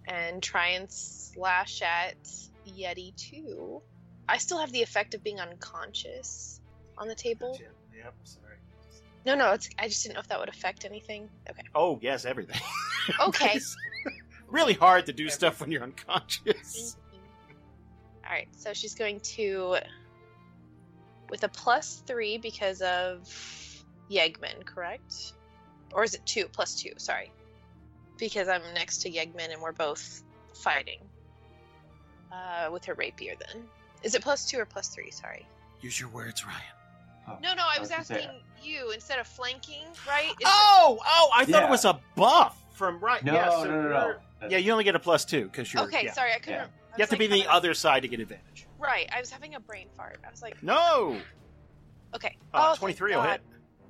[0.08, 2.16] and try and slash at
[2.68, 3.82] Yeti 2.
[4.28, 6.62] I still have the effect of being unconscious
[6.98, 7.54] on the table.
[7.54, 7.72] Gotcha.
[7.98, 8.56] Yep, sorry.
[9.26, 11.30] No, no, it's I just didn't know if that would affect anything.
[11.50, 11.64] Okay.
[11.76, 12.60] Oh, yes, everything.
[13.20, 13.60] Okay.
[14.48, 16.96] really hard to do stuff when you're unconscious.
[18.24, 19.78] All right, so she's going to
[21.30, 23.28] with a plus three because of
[24.12, 25.34] Yegman, correct?
[25.94, 26.92] Or is it two plus two?
[26.98, 27.32] Sorry,
[28.18, 30.24] because I'm next to Yegman and we're both
[30.54, 31.00] fighting
[32.32, 33.34] uh, with her rapier.
[33.40, 33.64] Then
[34.04, 35.12] is it plus two or plus three?
[35.12, 35.46] Sorry.
[35.82, 37.40] Use your words, Ryan.
[37.44, 40.30] No, no, I I was was gonna asking you instead of flanking, right?
[40.32, 41.68] Is Oh, oh, I thought Yeah.
[41.68, 43.24] it was a buff from right.
[43.24, 44.06] No, yeah, so no, no, no.
[44.08, 45.84] you're- Yeah, you only get a plus two because you're.
[45.84, 46.14] Okay, yeah.
[46.14, 46.60] sorry, I couldn't.
[46.60, 48.66] I You was have to like be the having- other side to get advantage.
[48.80, 50.20] Right, I was having a brain fart.
[50.26, 51.18] I was like, No.
[52.16, 52.36] okay.
[52.54, 53.30] Uh, oh, thank 23 will God.
[53.32, 53.42] hit.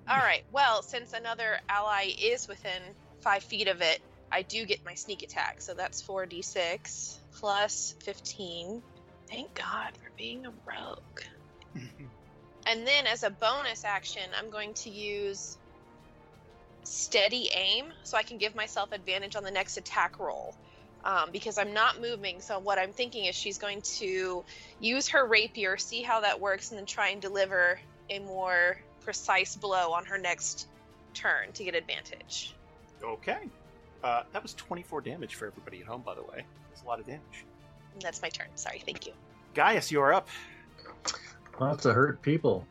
[0.09, 0.43] All right.
[0.51, 2.81] Well, since another ally is within
[3.21, 3.99] five feet of it,
[4.31, 5.61] I do get my sneak attack.
[5.61, 8.81] So that's 4d6 plus 15.
[9.29, 11.21] Thank God for being a rogue.
[12.67, 15.57] and then as a bonus action, I'm going to use
[16.83, 20.55] steady aim so I can give myself advantage on the next attack roll.
[21.05, 24.43] Um, because I'm not moving, so what I'm thinking is she's going to
[24.81, 27.79] use her rapier, see how that works, and then try and deliver
[28.09, 28.75] a more
[29.09, 30.67] precise blow on her next
[31.15, 32.53] turn to get advantage.
[33.03, 33.49] Okay.
[34.03, 36.45] Uh, that was 24 damage for everybody at home, by the way.
[36.69, 37.43] That's a lot of damage.
[37.93, 38.49] And that's my turn.
[38.53, 39.13] Sorry, thank you.
[39.55, 40.27] Gaius, you are up.
[41.59, 42.67] Lots of hurt people.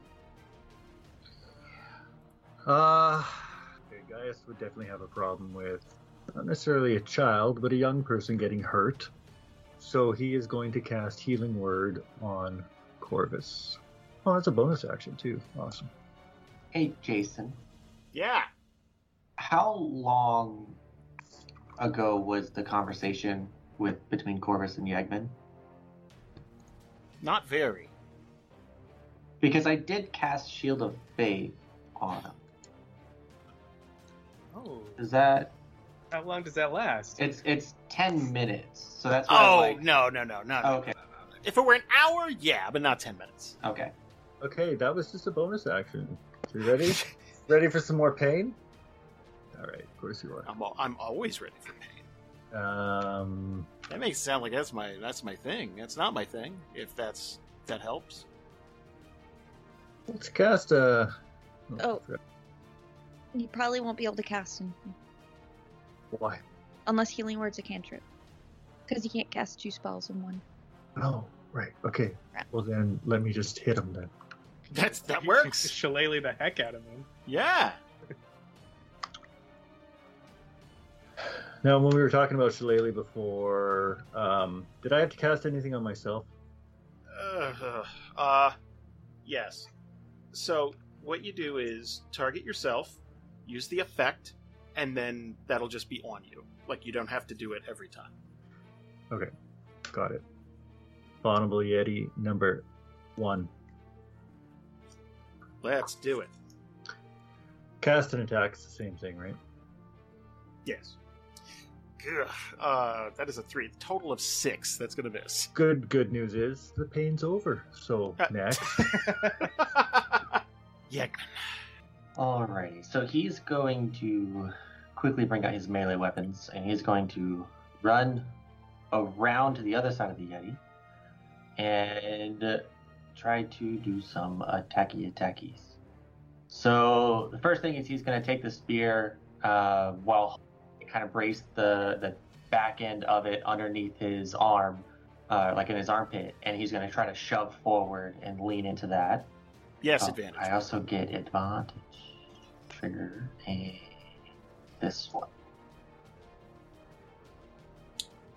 [2.64, 3.24] Uh,
[3.88, 5.84] okay, Gaius would definitely have a problem with
[6.36, 9.08] not necessarily a child, but a young person getting hurt.
[9.80, 12.64] So he is going to cast Healing Word on
[13.00, 13.78] Corvis.
[14.24, 15.40] Oh, that's a bonus action too.
[15.58, 15.90] Awesome.
[16.78, 17.52] Hey, Jason.
[18.12, 18.42] Yeah.
[19.34, 20.76] How long
[21.80, 23.48] ago was the conversation
[23.78, 25.26] with between Corvis and Yegman?
[27.20, 27.88] Not very.
[29.40, 31.50] Because I did cast Shield of Faith
[31.96, 32.30] on him.
[34.54, 34.82] Oh.
[34.98, 35.50] Is that?
[36.12, 37.18] How long does that last?
[37.18, 38.86] It's it's ten minutes.
[39.00, 39.28] So that's.
[39.28, 40.62] What I Oh was like, no no no no.
[40.62, 40.92] no, Okay.
[40.94, 41.36] no, no, no.
[41.44, 43.56] If it were an hour, yeah, but not ten minutes.
[43.64, 43.90] Okay.
[44.44, 46.16] Okay, that was just a bonus action.
[46.54, 46.92] You ready?
[47.48, 48.54] ready for some more pain?
[49.58, 50.44] All right, of course you are.
[50.48, 52.60] I'm al- I'm always ready for pain.
[52.62, 55.72] Um, That makes it sound like that's my that's my thing.
[55.76, 56.56] That's not my thing.
[56.74, 58.24] If that's if that helps.
[60.06, 61.14] let's cast a.
[61.80, 62.00] Oh.
[63.34, 64.94] You probably won't be able to cast anything
[66.18, 66.38] Why?
[66.86, 68.02] unless healing word's a cantrip.
[68.86, 70.40] Because you can't cast two spells in one.
[71.02, 71.72] Oh, right.
[71.84, 72.12] Okay.
[72.52, 74.08] Well then, let me just hit him then.
[74.72, 75.68] That's that works.
[75.70, 77.04] Shillelagh the heck out of him.
[77.26, 77.72] Yeah.
[81.64, 85.74] Now, when we were talking about Shillelagh before, um, did I have to cast anything
[85.74, 86.24] on myself?
[87.20, 87.82] Uh,
[88.16, 88.52] uh,
[89.24, 89.66] yes.
[90.32, 92.96] So what you do is target yourself,
[93.46, 94.34] use the effect,
[94.76, 96.44] and then that'll just be on you.
[96.68, 98.12] Like you don't have to do it every time.
[99.10, 99.30] Okay,
[99.90, 100.22] got it.
[101.22, 102.62] Vulnerable Yeti number
[103.16, 103.48] one.
[105.68, 106.28] Let's do it.
[107.80, 109.36] Cast and attack is the same thing, right?
[110.64, 110.96] Yes.
[112.20, 113.70] Ugh, uh, that is a three.
[113.78, 114.76] Total of six.
[114.76, 115.48] That's gonna miss.
[115.54, 117.64] Good good news is the pain's over.
[117.72, 118.60] So Uh, next,
[120.90, 121.06] Yeah.
[122.16, 124.50] Alrighty, so he's going to
[124.96, 127.46] quickly bring out his melee weapons, and he's going to
[127.82, 128.24] run
[128.92, 130.56] around to the other side of the Yeti
[131.58, 132.58] and uh,
[133.18, 135.60] try to do some attacky attackies.
[136.46, 140.40] So the first thing is he's going to take the spear uh, while
[140.86, 142.14] kind of brace the the
[142.50, 144.82] back end of it underneath his arm,
[145.28, 148.64] uh, like in his armpit, and he's going to try to shove forward and lean
[148.64, 149.26] into that.
[149.82, 150.36] Yes, Oh, advantage.
[150.40, 151.74] I also get advantage
[152.70, 153.72] trigger and
[154.80, 155.28] this one.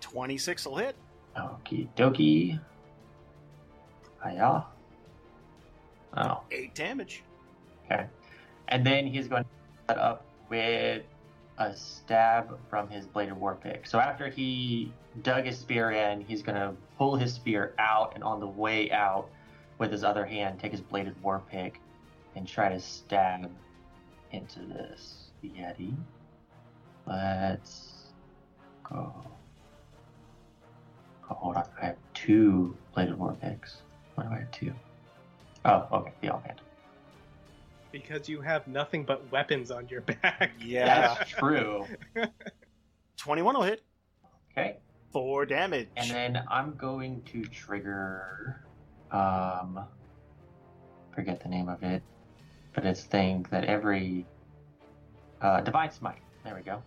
[0.00, 0.94] Twenty-six will hit.
[1.36, 2.60] Okie dokie.
[4.24, 4.64] Hiya.
[6.16, 7.22] Oh, Eight damage.
[7.86, 8.06] okay.
[8.68, 9.48] And then he's going to
[9.88, 11.02] set up with
[11.58, 13.86] a stab from his bladed war pick.
[13.86, 14.92] So after he
[15.22, 18.90] dug his spear in, he's going to pull his spear out, and on the way
[18.90, 19.28] out,
[19.78, 21.80] with his other hand, take his bladed war pick
[22.36, 23.50] and try to stab
[24.30, 25.94] into this Yeti.
[27.06, 28.04] Let's
[28.84, 29.12] go.
[31.30, 31.64] Oh, hold on.
[31.80, 33.82] I have two bladed war picks.
[34.22, 34.72] Why do I have two?
[35.64, 36.12] Oh, okay.
[36.20, 36.60] The offhand.
[37.90, 40.52] Because you have nothing but weapons on your back.
[40.60, 41.14] Yeah.
[41.14, 41.86] That's true.
[43.16, 43.82] Twenty-one will hit.
[44.52, 44.76] Okay.
[45.12, 45.88] Four damage.
[45.96, 48.64] And then I'm going to trigger
[49.10, 49.80] um
[51.14, 52.02] forget the name of it.
[52.74, 54.24] But it's thing that every
[55.40, 56.22] uh Divine Smite.
[56.44, 56.82] There we go.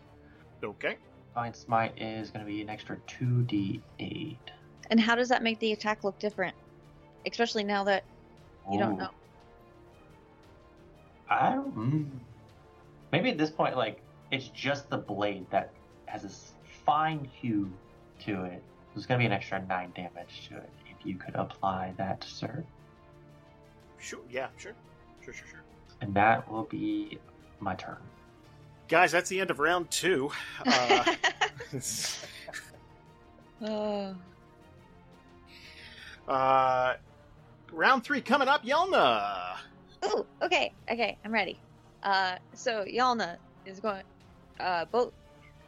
[0.63, 0.97] Okay.
[1.33, 4.51] Divine Smite is gonna be an extra two D eight.
[4.89, 6.55] And how does that make the attack look different?
[7.25, 8.03] Especially now that
[8.71, 9.09] you don't know.
[11.29, 12.09] I don't mm.
[13.11, 14.01] maybe at this point like
[14.31, 15.71] it's just the blade that
[16.05, 16.51] has this
[16.85, 17.71] fine hue
[18.25, 18.63] to it.
[18.93, 22.63] There's gonna be an extra nine damage to it if you could apply that, sir.
[23.97, 24.19] Sure.
[24.29, 24.47] Yeah.
[24.57, 24.73] Sure.
[25.23, 25.33] Sure.
[25.33, 25.47] Sure.
[25.47, 25.63] Sure.
[26.01, 27.17] And that will be
[27.59, 27.97] my turn.
[28.87, 30.31] Guys, that's the end of round two.
[30.65, 31.03] Uh,
[33.61, 34.15] Oh.
[36.27, 36.95] uh,
[37.71, 38.63] round three coming up.
[38.63, 39.55] Yialna.
[40.05, 41.61] Ooh, okay, okay, I'm ready.
[42.03, 44.03] Uh, so Yialna is going.
[44.59, 45.13] Uh, both,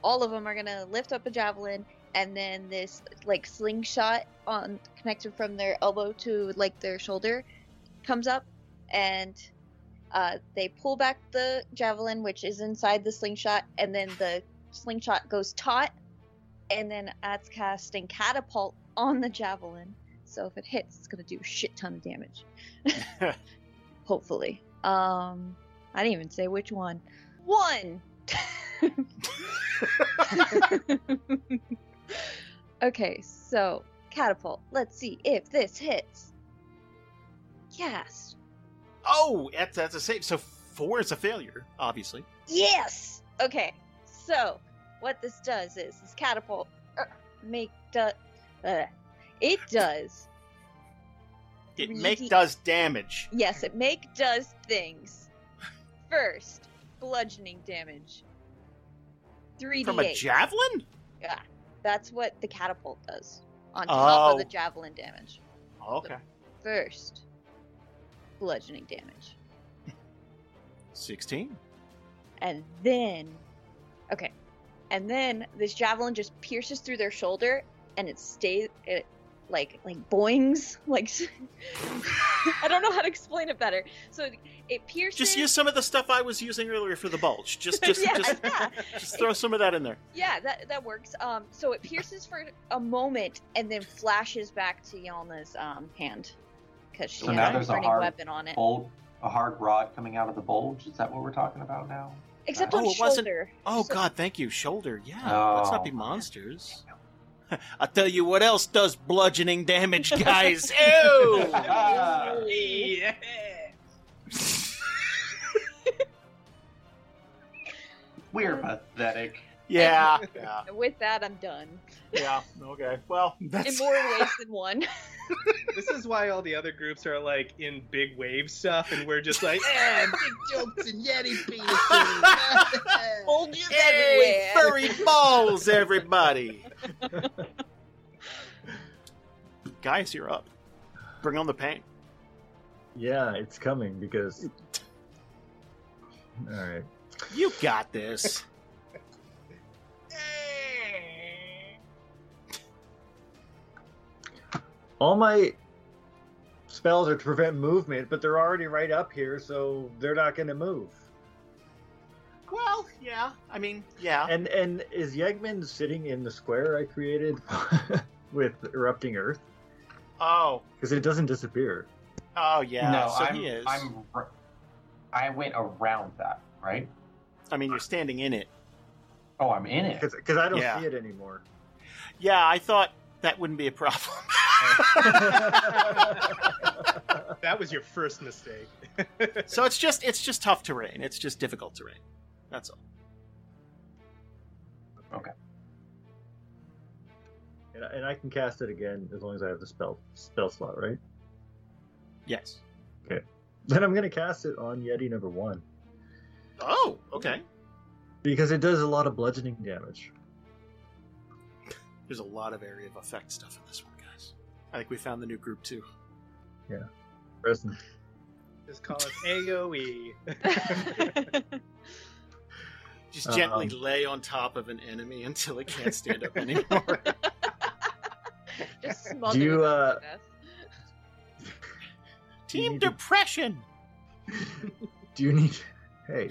[0.03, 1.85] all of them are gonna lift up a javelin,
[2.15, 7.43] and then this like slingshot on connected from their elbow to like their shoulder
[8.05, 8.45] comes up,
[8.91, 9.35] and
[10.11, 15.27] uh, they pull back the javelin, which is inside the slingshot, and then the slingshot
[15.29, 15.91] goes taut,
[16.69, 19.95] and then that's casting catapult on the javelin.
[20.37, 22.45] So if it hits, it's gonna do a shit ton of damage.
[24.05, 24.61] Hopefully.
[24.83, 25.55] Um,
[25.95, 27.01] I didn't even say which one.
[27.43, 27.99] One.
[32.83, 33.81] okay, so
[34.11, 34.61] catapult.
[34.71, 36.33] Let's see if this hits.
[37.71, 38.35] Yes.
[39.07, 40.23] Oh, that's, that's a save.
[40.23, 42.23] So four is a failure, obviously.
[42.47, 43.23] Yes.
[43.41, 43.73] Okay.
[44.05, 44.59] So,
[44.99, 47.05] what this does is this catapult uh,
[47.41, 48.09] make do,
[48.63, 48.85] uh,
[49.41, 50.26] it does.
[51.77, 53.29] It 3D make does damage.
[53.31, 55.29] Yes, it make does things.
[56.09, 56.69] First,
[56.99, 58.23] bludgeoning damage.
[59.59, 60.85] Three From a javelin?
[61.21, 61.39] Yeah,
[61.83, 63.41] that's what the catapult does
[63.73, 64.37] on top of Oh.
[64.37, 65.41] the javelin damage.
[65.81, 66.17] Oh, okay.
[66.63, 67.21] First,
[68.39, 69.37] bludgeoning damage,
[70.93, 71.55] 16.
[72.41, 73.29] and then,
[74.11, 74.31] okay,
[74.91, 77.63] and then this javelin just pierces through their shoulder,
[77.97, 78.67] and it stays.
[78.85, 79.05] It
[79.49, 81.09] like like boings like
[82.63, 83.83] I don't know how to explain it better.
[84.11, 84.27] So
[84.69, 85.17] it pierces.
[85.17, 87.59] Just use some of the stuff I was using earlier for the bulge.
[87.59, 88.69] Just, just, Yeah, just, yeah.
[88.93, 89.97] just throw some of that in there.
[90.13, 91.13] Yeah, that that works.
[91.21, 96.31] Um, so it pierces for a moment and then flashes back to Yialna's um hand
[96.91, 98.55] because she So has now a there's a burning hard weapon on it.
[98.55, 98.89] bolt,
[99.23, 100.87] a hard rod coming out of the bulge.
[100.87, 102.11] Is that what we're talking about now?
[102.47, 103.51] Except Oh, on it wasn't- shoulder.
[103.65, 104.49] Oh So- God, thank you.
[104.49, 105.01] Shoulder.
[105.05, 105.15] Yeah,
[105.55, 105.71] let's Oh.
[105.73, 106.83] not be monsters.
[107.79, 110.71] I tell you what else does bludgeoning damage, guys.
[110.71, 111.45] Ew!
[112.47, 113.13] yeah.
[118.33, 119.39] We're pathetic.
[119.67, 120.19] Yeah.
[120.35, 120.61] Yeah.
[120.73, 121.67] With that, I'm done.
[122.13, 122.41] Yeah.
[122.61, 122.97] Okay.
[123.07, 124.83] Well, In more ways than one.
[125.75, 129.19] This is why all the other groups are like in big wave stuff, and we're
[129.19, 133.25] just like, eh, big jokes and Yeti penises.
[133.25, 134.87] Bulges Hey, everywhere.
[134.95, 136.63] furry balls, everybody.
[139.81, 140.49] guys, you're up.
[141.21, 141.81] Bring on the pain.
[142.95, 144.49] Yeah, it's coming because.
[146.49, 146.83] All right.
[147.35, 148.45] You got this.
[154.99, 155.53] All my
[156.67, 160.47] spells are to prevent movement, but they're already right up here, so they're not going
[160.47, 160.89] to move.
[162.51, 163.31] Well, yeah.
[163.51, 164.25] I mean, yeah.
[164.29, 167.37] And and is Yegman sitting in the square I created
[168.31, 169.39] with erupting earth?
[170.19, 170.61] Oh.
[170.75, 171.85] Because it doesn't disappear.
[172.37, 172.91] Oh yeah.
[172.91, 173.65] no, so I'm, he is.
[173.67, 173.95] I'm.
[174.15, 174.27] r-
[175.11, 176.87] I went around that, right?
[177.51, 178.47] I mean, you're standing in it.
[179.39, 180.01] Oh, I'm in it.
[180.01, 180.79] Because I don't Yeah.
[180.79, 181.41] see it anymore.
[182.19, 182.91] Yeah, I thought
[183.21, 184.01] that wouldn't be a problem.
[187.41, 188.67] That was your first mistake.
[189.45, 191.01] so it's just it's just tough terrain.
[191.01, 191.99] It's just difficult terrain.
[192.49, 192.79] That's all.
[195.13, 195.31] Okay.
[197.75, 199.99] And, I- and I can cast it again as long as I have the spell
[200.15, 200.97] spell slot, right?
[202.25, 202.59] Yes.
[203.05, 203.21] Okay.
[203.67, 205.61] Then I'm going to cast it on Yeti number one
[206.61, 207.41] Oh, okay.
[208.23, 210.11] because it does a lot of bludgeoning damage.
[212.07, 213.96] There's a lot of area of effect stuff in this one, guys.
[214.73, 215.81] I think we found the new group too.
[216.69, 216.83] Yeah.
[217.41, 217.75] Present.
[218.67, 220.11] Just call it AOE.
[223.11, 226.99] Just gently Um, lay on top of an enemy until it can't stand up anymore.
[228.83, 230.19] Just Do you, uh, to death.
[232.47, 233.57] Team depression.
[235.15, 235.55] Do you need?
[236.05, 236.29] Hey,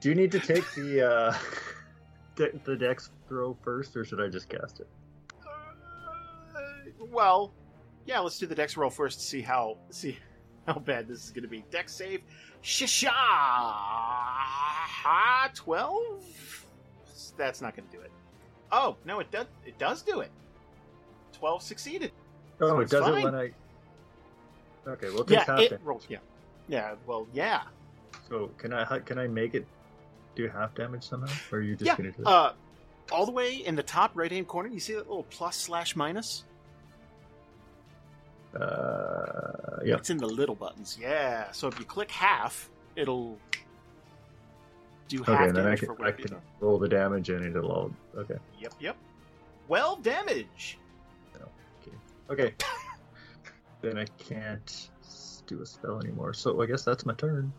[0.00, 1.34] do you need to take the uh,
[2.36, 4.88] de- the dex throw first, or should I just cast it?
[7.10, 7.52] Well,
[8.06, 8.20] yeah.
[8.20, 10.18] Let's do the dex roll first to see how see
[10.66, 11.64] how bad this is going to be.
[11.70, 12.22] Dex save,
[12.62, 13.12] shisha,
[15.54, 16.24] twelve.
[17.36, 18.10] That's not going to do it.
[18.70, 19.46] Oh no, it does.
[19.66, 20.30] It does do it.
[21.32, 22.12] Twelve succeeded.
[22.60, 23.18] Oh, So it it's does fine.
[23.20, 23.50] it when I.
[24.86, 26.06] Okay, well, Yeah, half it rolls.
[26.08, 26.18] Yeah,
[26.68, 26.94] yeah.
[27.06, 27.62] Well, yeah.
[28.28, 29.66] So can I can I make it
[30.34, 31.96] do half damage somehow, or are you just yeah.
[31.96, 32.26] gonna do it?
[32.26, 32.52] Uh,
[33.10, 35.96] all the way in the top right hand corner, you see that little plus slash
[35.96, 36.44] minus?
[38.58, 39.96] Uh, yeah.
[39.96, 40.98] It's in the little buttons.
[41.00, 41.50] Yeah.
[41.52, 43.38] So if you click half, it'll
[45.08, 46.42] do half Okay, then I damage can, for I whatever you can do.
[46.60, 47.90] roll the damage and it'll all.
[48.16, 48.36] Okay.
[48.60, 48.96] Yep, yep.
[49.68, 50.78] Well, damage.
[52.30, 52.54] Okay.
[53.82, 54.88] then I can't
[55.46, 56.32] do a spell anymore.
[56.32, 57.52] So I guess that's my turn.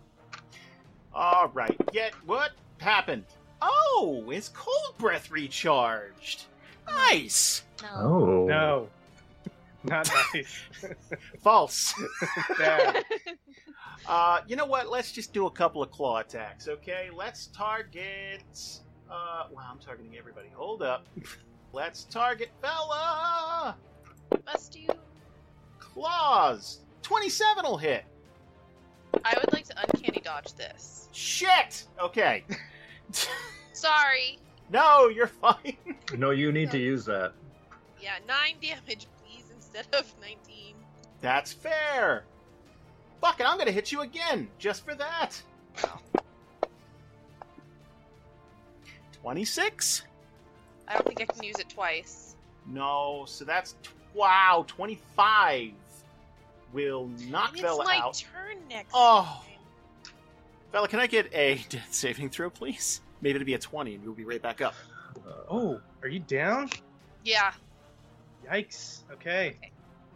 [1.14, 1.80] All right.
[1.92, 3.26] Yet what happened?
[3.62, 6.46] Oh, it's cold breath recharged.
[6.88, 7.64] Nice.
[7.94, 8.46] Oh.
[8.46, 8.90] No.
[9.90, 10.62] Not nice.
[11.44, 11.94] False.
[12.58, 13.04] Bad.
[14.08, 14.90] Uh, you know what?
[14.90, 17.10] Let's just do a couple of claw attacks, okay?
[17.14, 18.44] Let's target.
[19.12, 20.48] Uh, wow, I'm targeting everybody.
[20.56, 21.08] Hold up.
[21.74, 23.76] Let's target Vela.
[24.46, 24.88] Bust you.
[25.80, 26.80] Claws.
[27.02, 28.06] 27 will hit.
[29.26, 31.10] I would like to uncanny dodge this.
[31.12, 31.86] Shit.
[32.02, 32.46] Okay.
[33.74, 34.40] Sorry.
[34.72, 35.78] no, you're fine.
[36.18, 37.34] No, you need to use that.
[38.02, 39.13] Yeah, nine damage, please,
[39.76, 40.76] instead of nineteen.
[41.22, 42.26] That's fair.
[43.22, 45.42] fuck it, I'm gonna hit you again, just for that.
[49.22, 50.04] 26?
[50.88, 52.36] I don't think I can use it twice.
[52.68, 53.76] No, so that's
[54.14, 55.72] wow, 25
[56.74, 58.24] will knock And it's my out.
[58.34, 58.92] turn next.
[58.94, 59.44] Oh.
[60.72, 63.02] Vela, can I get a death saving throw, please?
[63.22, 64.74] Maybe it'll be a 20 and we'll be right back up.
[65.50, 66.70] Oh, are you down?
[67.24, 67.54] Yeah.
[68.52, 69.00] Yikes.
[69.12, 69.58] Okay.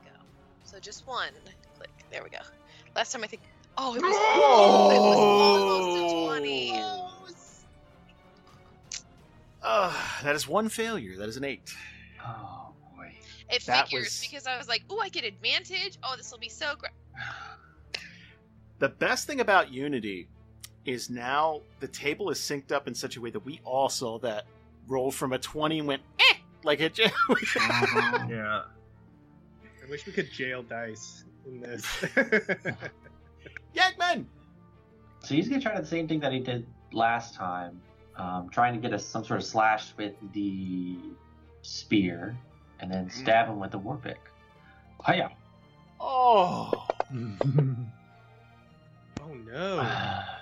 [0.04, 0.12] Go.
[0.64, 1.32] So just one.
[1.78, 1.90] Click.
[2.12, 2.40] There we go.
[2.96, 3.42] Last time I think.
[3.78, 4.90] Oh, it was, Oh!
[4.90, 6.82] it was almost a 20.
[9.64, 11.16] Uh, that is one failure.
[11.18, 11.62] That is an 8.
[12.26, 13.14] Oh, boy.
[13.52, 15.98] It That figures was- because I was like, "Ooh, I get advantage.
[16.04, 16.92] Oh, this will be so great."
[18.80, 20.28] The best thing about Unity
[20.86, 24.20] is now the table is synced up in such a way that we all saw
[24.20, 24.46] that
[24.88, 27.14] roll from a 20 and went, eh, like it just.
[28.30, 28.64] yeah.
[29.84, 31.86] I wish we could jail dice in this.
[33.76, 34.26] Yagman!
[35.24, 37.82] So he's gonna try the same thing that he did last time,
[38.16, 40.98] um, trying to get us some sort of slash with the
[41.62, 42.38] spear,
[42.80, 44.20] and then stab him with the war pick.
[45.06, 45.32] Hiya!
[46.00, 46.88] Oh.
[49.22, 50.24] oh no.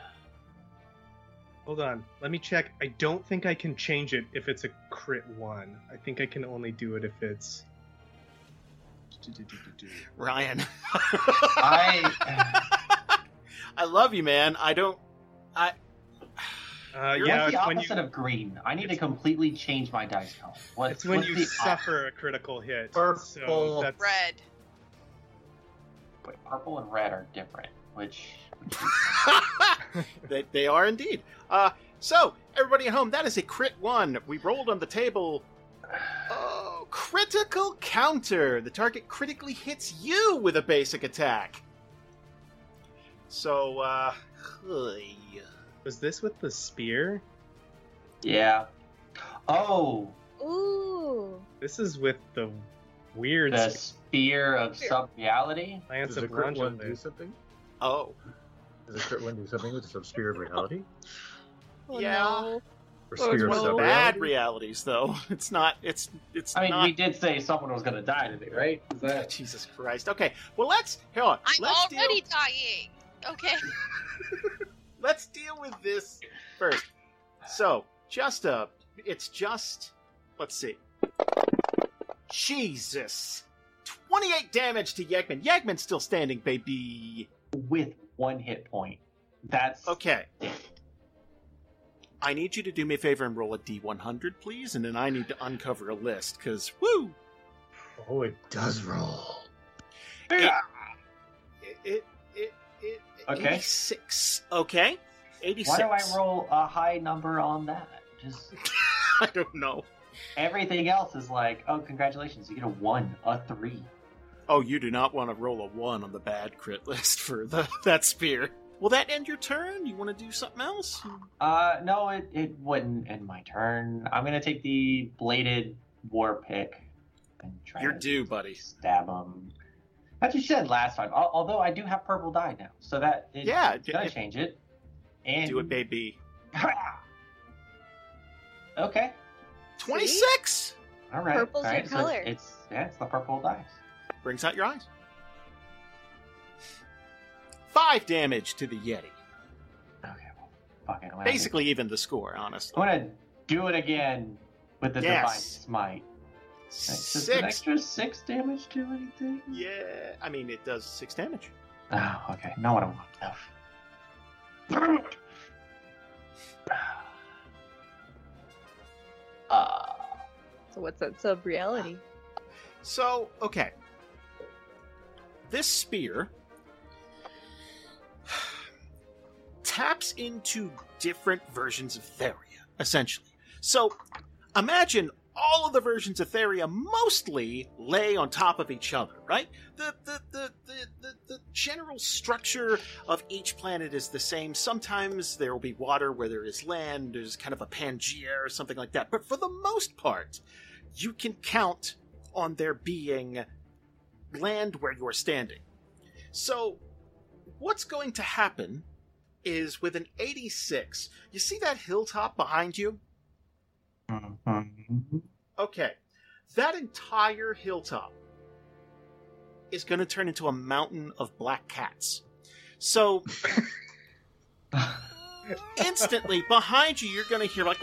[1.66, 2.04] Hold on.
[2.22, 2.72] Let me check.
[2.82, 5.76] I don't think I can change it if it's a crit one.
[5.92, 7.66] I think I can only do it if it's.
[10.18, 10.62] Ryan.
[10.94, 12.12] I
[13.78, 14.56] I love you, man.
[14.58, 14.98] I don't.
[15.56, 15.72] I.
[16.96, 18.60] Uh, You're yeah, like the it's when opposite you- of green.
[18.66, 20.56] I need to completely change my dice count.
[20.76, 22.92] What, It's when what's you the suffer a critical hit.
[22.94, 23.22] Purple.
[23.22, 24.36] So that's Red.
[26.26, 27.70] Wait, purple and red are different.
[27.96, 28.28] Which?
[30.30, 31.22] they, they are indeed.
[31.50, 34.18] Uh, so, everybody at home, that is a crit one.
[34.28, 35.44] We rolled on the table.
[36.30, 38.62] Oh, critical counter.
[38.62, 41.62] The target critically hits you with a basic attack.
[43.28, 44.14] So, uh.
[44.68, 45.16] hey.
[45.84, 47.22] Was this with the spear?
[48.24, 48.66] Yeah.
[49.48, 50.10] Oh,
[50.42, 51.42] Ooh.
[51.60, 52.50] This is with the
[53.16, 55.82] weird the sp- spear of sub-reality.
[55.90, 57.32] Lance Does of a crit one do something?
[57.82, 58.14] Oh.
[58.88, 60.82] Does a crit one do something with the subsphere of reality?
[61.88, 62.14] Oh, yeah.
[62.14, 62.62] no.
[63.12, 65.16] Or Well, sphere of one of the bad realities, though.
[65.30, 65.76] It's not.
[65.84, 66.10] It's.
[66.34, 66.84] It's I mean, not.
[66.86, 68.82] we did say someone was gonna die today, right?
[68.96, 69.30] Is that...
[69.38, 70.10] Jesus Christ.
[70.10, 70.34] Okay.
[70.58, 70.98] Well, let's.
[71.14, 71.40] Hold on.
[71.46, 72.30] I'm let's already deal.
[72.32, 72.90] dying.
[73.34, 73.56] Okay.
[75.00, 76.20] Let's deal with this
[76.58, 76.86] first.
[77.48, 78.66] So, just uh,
[79.06, 79.92] it's just.
[80.40, 80.76] Let's see.
[82.32, 83.44] Jesus.
[84.10, 85.44] 28 damage to Yegman.
[85.44, 87.30] Yegman's still standing, baby.
[87.70, 89.00] With one hit point.
[89.50, 90.26] That's Okay.
[92.22, 94.96] I need you to do me a favor and roll a d100, please, and then
[94.96, 97.12] I need to uncover a list, because, woo!
[98.10, 99.44] Oh, it does roll.
[100.32, 100.52] It,
[101.84, 102.04] it,
[102.36, 103.56] it, it, Okay.
[103.56, 104.42] 86.
[104.52, 104.98] Okay.
[105.44, 105.70] 86.
[105.70, 107.88] Why do I roll a high number on that?
[108.22, 108.54] Just
[109.22, 109.84] I don't know.
[110.36, 113.84] everything else is like, oh, congratulations, you get a one, a three.
[114.48, 117.46] Oh, you do not want to roll a 1 on the bad crit list for
[117.46, 118.50] the, that spear.
[118.80, 119.86] Will that end your turn?
[119.86, 121.02] You want to do something else?
[121.40, 124.08] Uh, no, it, it wouldn't end my turn.
[124.12, 125.76] I'm gonna take the bladed
[126.12, 126.82] war pick
[127.42, 128.54] and try You're to due, buddy.
[128.54, 129.50] stab him.
[130.20, 131.10] That's what you said last time.
[131.14, 134.36] Although I do have purple dye now, so that it, Yeah, it's gonna it- change
[134.36, 134.60] it.
[135.26, 136.20] And Do it, baby.
[138.78, 139.14] okay,
[139.80, 140.76] 26!
[141.14, 141.36] all right.
[141.38, 142.14] Purple's all your right, so color.
[142.26, 143.66] It's, it's yeah, it's the purple dice.
[144.26, 144.88] Brings out your eyes.
[147.70, 149.04] 5 damage to the Yeti.
[150.04, 150.50] Okay, well,
[150.88, 151.06] fuck it.
[151.06, 152.82] I'm gonna- Basically, even the score, honestly.
[152.82, 153.12] I'm gonna
[153.46, 154.36] do it again
[154.82, 155.44] with the divine Yes.
[155.64, 156.04] smite.
[156.66, 157.44] It's just an Six.
[157.44, 159.44] extra six damage to anything.
[159.48, 161.52] Yeah, I mean, it does 6 damage.
[161.92, 162.56] Oh, okay.
[162.58, 163.00] Not what I want.
[169.50, 169.94] Uh,
[170.74, 171.98] So what's that sub reality?
[172.82, 173.72] So, okay.
[175.52, 176.30] This spear
[179.64, 183.28] taps into different versions of Theria, essentially.
[183.62, 183.96] So,
[184.56, 189.48] imagine all of the versions of Theria mostly lay on top of each other, right?
[189.76, 194.54] The, the, the, the, the, general structure of each planet is the same.
[194.54, 198.50] Sometimes there will be water where there is land, there's kind of a Pangea or
[198.50, 199.12] something like that.
[199.12, 200.40] But for the most part,
[200.96, 201.96] you can count
[202.34, 203.44] on there being
[204.36, 205.60] land where you're standing.
[206.32, 206.78] So,
[207.60, 208.84] what's going to happen
[209.44, 213.00] is with an 86, you see that hilltop behind you?
[214.10, 215.18] Mm-hmm.
[215.58, 215.92] Okay.
[216.56, 218.12] That entire hilltop
[219.72, 222.24] is going to turn into a mountain of black cats.
[222.80, 223.24] So
[225.78, 227.82] instantly behind you, you're going to hear like,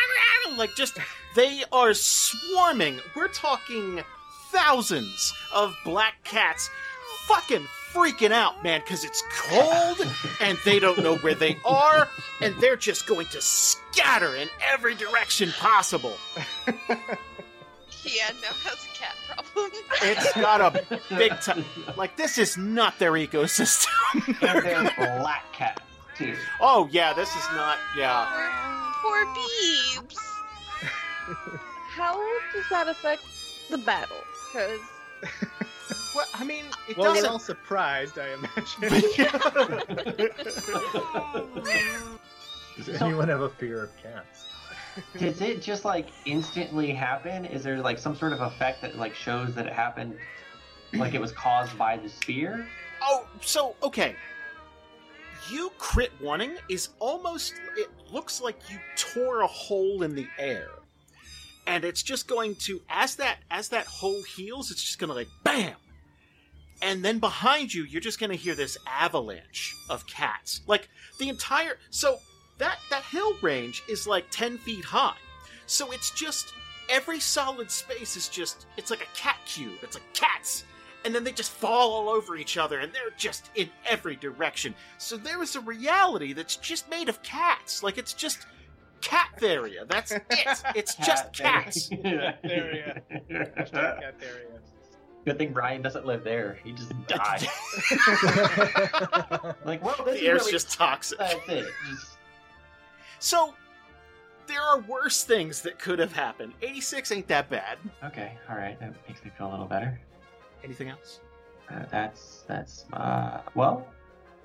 [0.56, 0.98] like just
[1.34, 3.00] they are swarming.
[3.16, 4.02] We're talking
[4.54, 6.70] thousands of black cats,
[7.26, 10.00] fucking freaking out, man, because it's cold
[10.40, 12.08] and they don't know where they are,
[12.40, 16.16] and they're just going to scatter in every direction possible.
[18.06, 19.70] Yeah, no has a cat problem.
[20.02, 21.64] It's got a big time.
[21.96, 23.86] Like this is not their ecosystem.
[24.42, 24.90] And there's
[25.22, 25.80] black cats,
[26.18, 26.36] too.
[26.60, 27.78] oh yeah, this is not.
[27.96, 28.26] Yeah.
[29.00, 30.18] Poor Beebs.
[31.96, 32.20] How
[32.52, 33.22] does that affect
[33.70, 34.18] the battle?
[34.54, 34.80] Because
[36.14, 37.30] Well, I mean, it well, they're doesn't.
[37.30, 39.02] all surprised, I imagine.
[42.76, 44.46] Does anyone have a fear of cats?
[45.18, 47.44] Does it just like instantly happen?
[47.46, 50.16] Is there like some sort of effect that like shows that it happened,
[50.92, 52.66] like it was caused by the spear?
[53.02, 54.14] Oh, so okay.
[55.50, 57.54] You crit warning is almost.
[57.76, 60.68] It looks like you tore a hole in the air,
[61.66, 65.14] and it's just going to as that as that hole heals, it's just going to
[65.14, 65.76] like bam,
[66.82, 70.60] and then behind you, you're just going to hear this avalanche of cats.
[70.66, 70.88] Like
[71.18, 71.78] the entire.
[71.90, 72.18] So
[72.58, 75.16] that that hill range is like ten feet high,
[75.66, 76.52] so it's just
[76.88, 79.78] every solid space is just it's like a cat cube.
[79.82, 80.64] It's like cats
[81.04, 84.74] and then they just fall all over each other and they're just in every direction.
[84.98, 87.82] So there is a reality that's just made of cats.
[87.82, 88.46] Like it's just
[89.04, 89.88] Cattheria.
[89.88, 90.24] That's it.
[90.74, 91.88] It's just cats.
[91.92, 93.00] Cattheria.
[93.30, 94.58] Hashtag Cattheria.
[95.24, 96.58] Good thing Brian doesn't live there.
[96.64, 97.46] He just died.
[99.64, 101.18] like, well, this The air's really- just toxic.
[101.18, 101.66] That's it.
[101.88, 102.18] Just-
[103.20, 103.54] So
[104.46, 106.52] there are worse things that could have happened.
[106.62, 107.78] 86 ain't that bad.
[108.04, 109.98] Okay, all right, that makes me feel a little better.
[110.62, 111.20] Anything else?
[111.70, 113.86] Uh, that's that's uh well.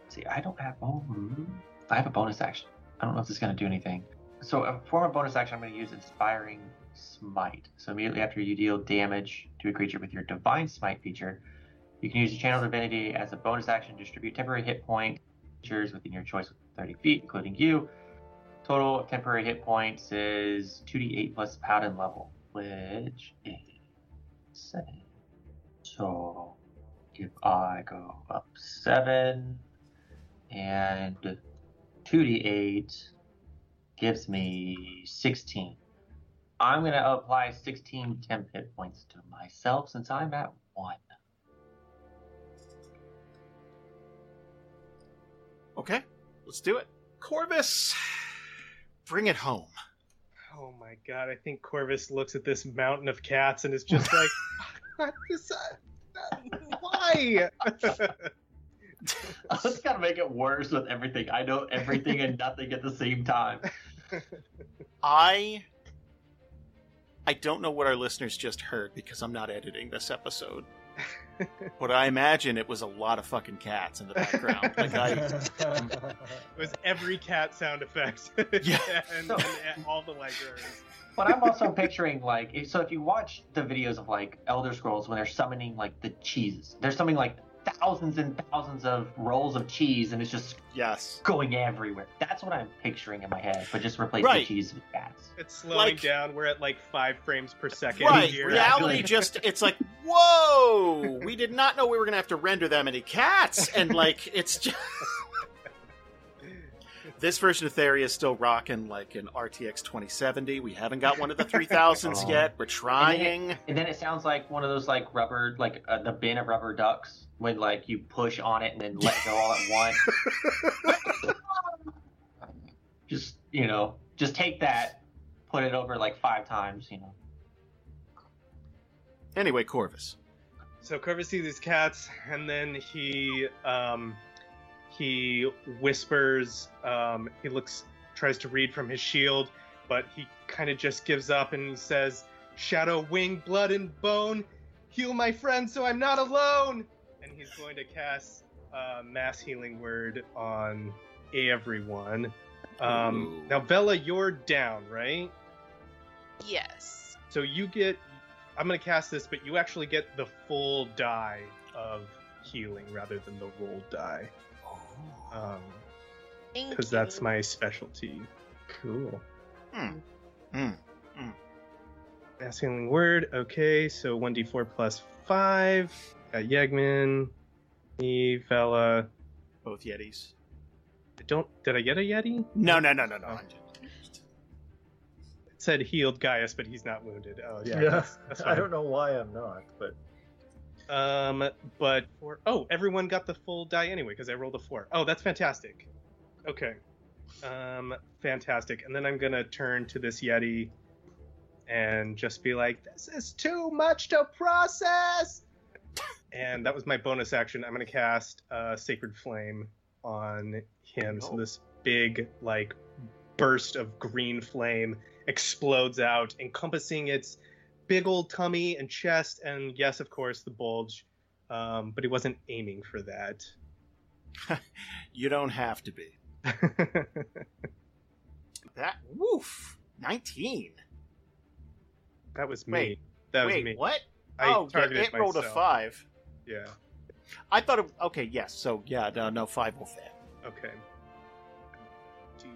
[0.07, 1.43] See, I don't have oh, hmm.
[1.89, 2.69] I have a bonus action.
[3.01, 4.03] I don't know if this is gonna do anything.
[4.41, 6.61] So, a form of bonus action, I'm gonna use Inspiring
[6.93, 7.69] Smite.
[7.77, 11.41] So immediately after you deal damage to a creature with your Divine Smite feature,
[12.01, 15.19] you can use your Channel Divinity as a bonus action to distribute temporary hit point
[15.61, 17.89] creatures within your choice of 30 feet, including you.
[18.65, 23.55] Total temporary hit points is 2d8 plus Paladin level, which is
[24.53, 24.85] 7.
[25.81, 26.55] So
[27.15, 29.59] if I go up 7
[30.51, 31.37] and
[32.05, 33.09] 2d8
[33.99, 35.75] gives me 16.
[36.59, 40.95] I'm going to apply 16 temp hit points to myself since I'm at 1.
[45.77, 46.03] Okay,
[46.45, 46.87] let's do it.
[47.21, 47.95] Corvis,
[49.05, 49.67] bring it home.
[50.57, 54.11] Oh my god, I think Corvis looks at this mountain of cats and is just
[54.13, 54.29] like,
[54.97, 55.79] "What is that?
[56.81, 57.49] why?
[59.49, 61.29] I just got to make it worse with everything.
[61.31, 63.59] I know everything and nothing at the same time.
[65.03, 65.63] I
[67.27, 70.65] I don't know what our listeners just heard because I'm not editing this episode.
[71.79, 74.73] but I imagine it was a lot of fucking cats in the background.
[74.77, 76.17] Like I it
[76.57, 78.31] was every cat sound effect.
[78.63, 78.79] Yeah.
[79.17, 79.43] and, and,
[79.75, 80.83] and all the libraries.
[81.15, 84.73] But I'm also picturing like if, so if you watch the videos of like Elder
[84.73, 87.37] Scrolls when they're summoning like the cheeses, they're summoning like
[87.75, 92.07] thousands and thousands of rolls of cheese and it's just yes going everywhere.
[92.19, 94.47] That's what I'm picturing in my head, but just replace Right.
[94.47, 95.29] the cheese with cats.
[95.37, 96.33] It's slowing Like- down.
[96.33, 98.05] We're at like five frames per second.
[98.07, 98.47] Right, here.
[98.47, 99.75] reality just it's like,
[100.05, 103.93] whoa, we did not know we were gonna have to render that many cats and
[103.93, 104.75] like it's just
[107.19, 110.61] This version of Theria is still rocking like an RTX 2070.
[110.61, 112.29] We haven't got one of the 3000s Oh.
[112.29, 112.53] yet.
[112.57, 113.19] We're And trying.
[113.47, 116.13] then, it, and then it sounds like one of those like rubber, like uh, the
[116.13, 119.53] bin of rubber ducks when like you push on it and then let go all
[119.53, 121.35] at once.
[123.07, 125.01] just you know, just take that,
[125.51, 126.87] put it over like five times.
[126.89, 127.13] You know.
[129.35, 130.15] Anyway, Corvis.
[130.81, 134.15] So Corvis sees these cats, and then he um,
[134.99, 135.49] he
[135.79, 136.67] whispers.
[136.83, 139.49] Um, he looks, tries to read from his shield,
[139.87, 144.43] but he kind of just gives up, and he says, "Shadow, wing, blood, and bone,
[144.89, 146.85] heal my friend, so I'm not alone."
[147.23, 148.43] And he's going to cast
[148.73, 150.93] uh, mass healing word on
[151.33, 152.31] everyone.
[152.81, 155.31] Um, now, Vela, you're down, right?
[156.45, 157.17] Yes.
[157.29, 157.97] So you get.
[158.57, 161.43] I'm gonna cast this, but you actually get the full die
[161.73, 162.01] of
[162.43, 164.29] healing rather than the rolled die.
[165.33, 165.61] Um,
[166.53, 168.21] because that's my specialty.
[168.81, 169.21] Cool.
[169.73, 169.99] Hmm.
[170.53, 170.69] Hmm.
[172.39, 173.29] Mass healing word.
[173.33, 176.15] Okay, so 1d4 plus 5.
[176.31, 177.27] Got Yegman,
[177.99, 179.07] me, Vela.
[179.63, 180.33] both Yetis.
[181.19, 181.47] I don't.
[181.63, 182.45] Did I get a Yeti?
[182.55, 183.27] No, no, no, no, no.
[183.27, 183.39] I'm
[183.83, 183.91] It
[185.57, 187.41] said healed Gaius, but he's not wounded.
[187.45, 187.81] Oh yeah.
[187.81, 189.95] Yeah, That's, that's I don't know why I'm not, but
[190.89, 191.47] Um,
[191.77, 194.87] but for oh, everyone got the full die anyway because I rolled a four.
[194.91, 195.87] Oh, that's fantastic.
[196.47, 196.73] Okay,
[197.43, 198.83] um, fantastic.
[198.85, 200.69] And then I'm gonna turn to this Yeti
[201.67, 205.43] and just be like, "This is too much to process."
[206.31, 207.63] and that was my bonus action.
[207.63, 209.67] I'm gonna cast uh, Sacred Flame
[210.03, 211.21] on him.
[211.21, 212.73] So this big like
[213.37, 214.95] burst of green flame
[215.27, 217.37] explodes out, encompassing its
[217.89, 221.05] big old tummy and chest, and yes, of course, the bulge.
[221.49, 223.43] Um, but he wasn't aiming for that.
[225.11, 226.11] You don't have to be.
[228.79, 230.71] That woof, nineteen.
[232.35, 232.71] That was me.
[232.71, 232.99] Wait,
[233.33, 233.75] that was wait, me.
[233.75, 233.99] what?
[234.39, 236.01] I oh, yeah, it rolled a five.
[236.47, 236.67] Yeah.
[237.51, 237.79] I thought.
[237.79, 238.53] It, okay, yes.
[238.53, 240.15] So yeah, no, no five will fail.
[240.45, 240.73] Okay.
[242.41, 242.47] Do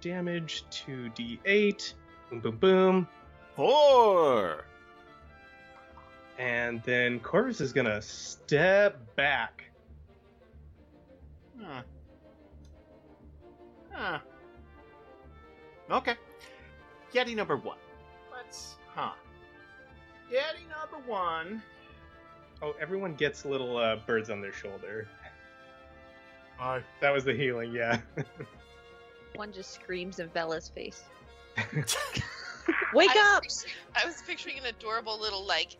[0.00, 1.92] damage to D8.
[2.30, 3.08] Boom, boom, boom.
[3.54, 4.64] Four.
[6.38, 9.64] And then Corvis is gonna step back.
[11.60, 11.82] Huh.
[13.90, 14.18] Huh.
[15.90, 16.14] Okay.
[17.14, 17.78] Yeti number one.
[18.32, 18.76] Let's.
[18.94, 19.12] Huh.
[20.30, 21.62] Yeti number one.
[22.62, 25.08] Oh, everyone gets little uh, birds on their shoulder.
[26.58, 28.00] Uh, that was the healing, yeah.
[29.34, 31.04] One just screams in Vela's face.
[32.94, 33.44] Wake I up!
[33.44, 35.76] Was I was picturing an adorable little like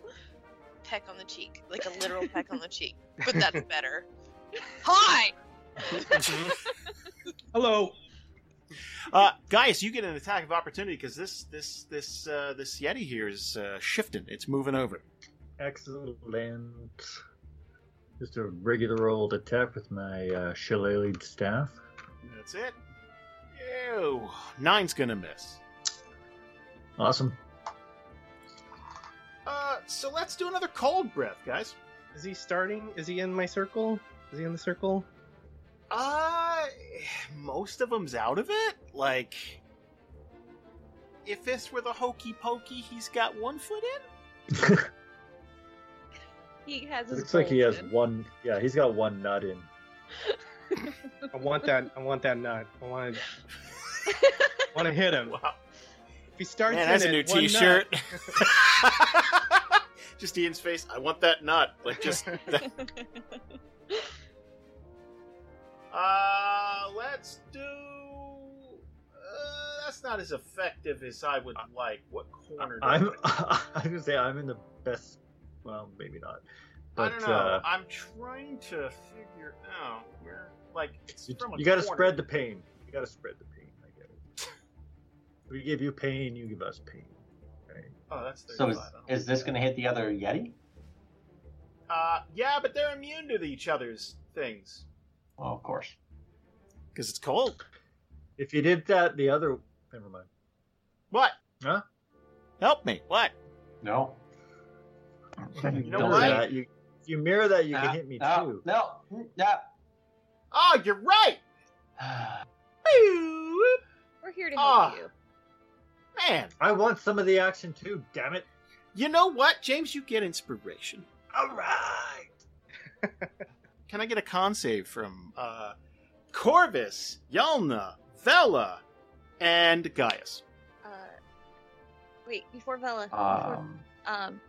[0.86, 2.94] peck on the cheek, like a literal peck on the cheek,
[3.24, 4.06] but that's better.
[4.82, 5.32] Hi.
[7.52, 7.90] Hello.
[9.12, 13.06] Uh, guys, you get an attack of opportunity because this this this uh, this Yeti
[13.06, 14.24] here is uh, shifting.
[14.28, 15.02] It's moving over.
[15.60, 16.16] excellent.
[18.18, 21.70] Just a regular old attack with my uh, shillelagh'd staff.
[22.34, 22.72] That's it.
[23.94, 24.28] Ew.
[24.58, 25.58] Nine's gonna miss.
[26.98, 27.36] Awesome.
[29.46, 31.74] Uh, so let's do another cold breath, guys.
[32.14, 32.88] Is he starting?
[32.96, 34.00] Is he in my circle?
[34.32, 35.04] Is he in the circle?
[35.90, 36.64] Uh,
[37.36, 38.74] most of them's out of it.
[38.92, 39.34] Like,
[41.26, 43.84] if this were the hokey pokey, he's got one foot
[44.64, 44.78] in.
[46.66, 48.26] He has his Looks like he has one.
[48.42, 49.58] Yeah, he's got one nut in.
[51.32, 51.92] I want that.
[51.96, 52.66] I want that nut.
[52.82, 53.20] I want to.
[54.74, 55.30] want to hit him.
[55.42, 55.54] Wow.
[56.36, 57.96] If he starts Man, in that's a new one T-shirt.
[60.18, 60.86] just Ian's face.
[60.94, 61.70] I want that nut.
[61.82, 62.28] Like just.
[65.94, 67.60] uh, let's do.
[67.60, 68.74] Uh,
[69.86, 72.02] that's not as effective as I would like.
[72.10, 72.78] What corner?
[72.82, 73.12] I'm.
[73.24, 75.20] I- I was gonna say I'm in the best.
[75.64, 76.34] Well, maybe not.
[76.34, 76.38] I
[76.96, 77.34] But don't know.
[77.34, 81.96] uh, I'm trying to figure out where, like, it's from a you got to corner.
[81.96, 82.62] spread the pain.
[82.86, 83.55] You got to spread the pain.
[85.50, 85.62] I get it.
[85.62, 87.04] We give you pain, you give us pain.
[87.72, 87.84] Right?
[88.10, 88.92] Oh, that's So is, 35.
[89.08, 90.52] is this going to hit the other Yeti?
[91.88, 94.84] Uh, yeah, but they're immune to each other's things
[95.38, 95.88] Well, of course.
[96.92, 97.64] because it's cold.
[98.38, 99.58] If you did that, the other.
[99.92, 100.26] Never mind.
[101.10, 101.30] What?
[101.62, 101.82] Huh?
[102.60, 103.00] Help me.
[103.08, 103.30] What?
[103.82, 104.14] No.
[105.62, 106.20] You know Mirror what?
[106.20, 106.66] that, you,
[107.02, 108.62] if you mirror that, you Ah, can hit me no, too.
[108.64, 108.90] No,
[109.38, 109.46] no.
[110.52, 111.38] Oh, you're right.
[114.24, 114.94] We're here to help Ah.
[114.96, 115.10] you.
[116.28, 118.02] Man, I want some of the action too.
[118.12, 118.44] Damn it!
[118.94, 119.94] you know what, James?
[119.94, 121.04] You get inspiration.
[121.36, 122.30] All right.
[123.88, 125.74] Can I get a con save from uh,
[126.32, 127.94] Corvis, Yialna,
[128.24, 128.80] Vela,
[129.40, 130.42] and Gaius?
[130.84, 130.88] Uh,
[132.26, 133.04] wait, before Vela.
[133.04, 133.18] before,
[133.56, 134.40] Um, um,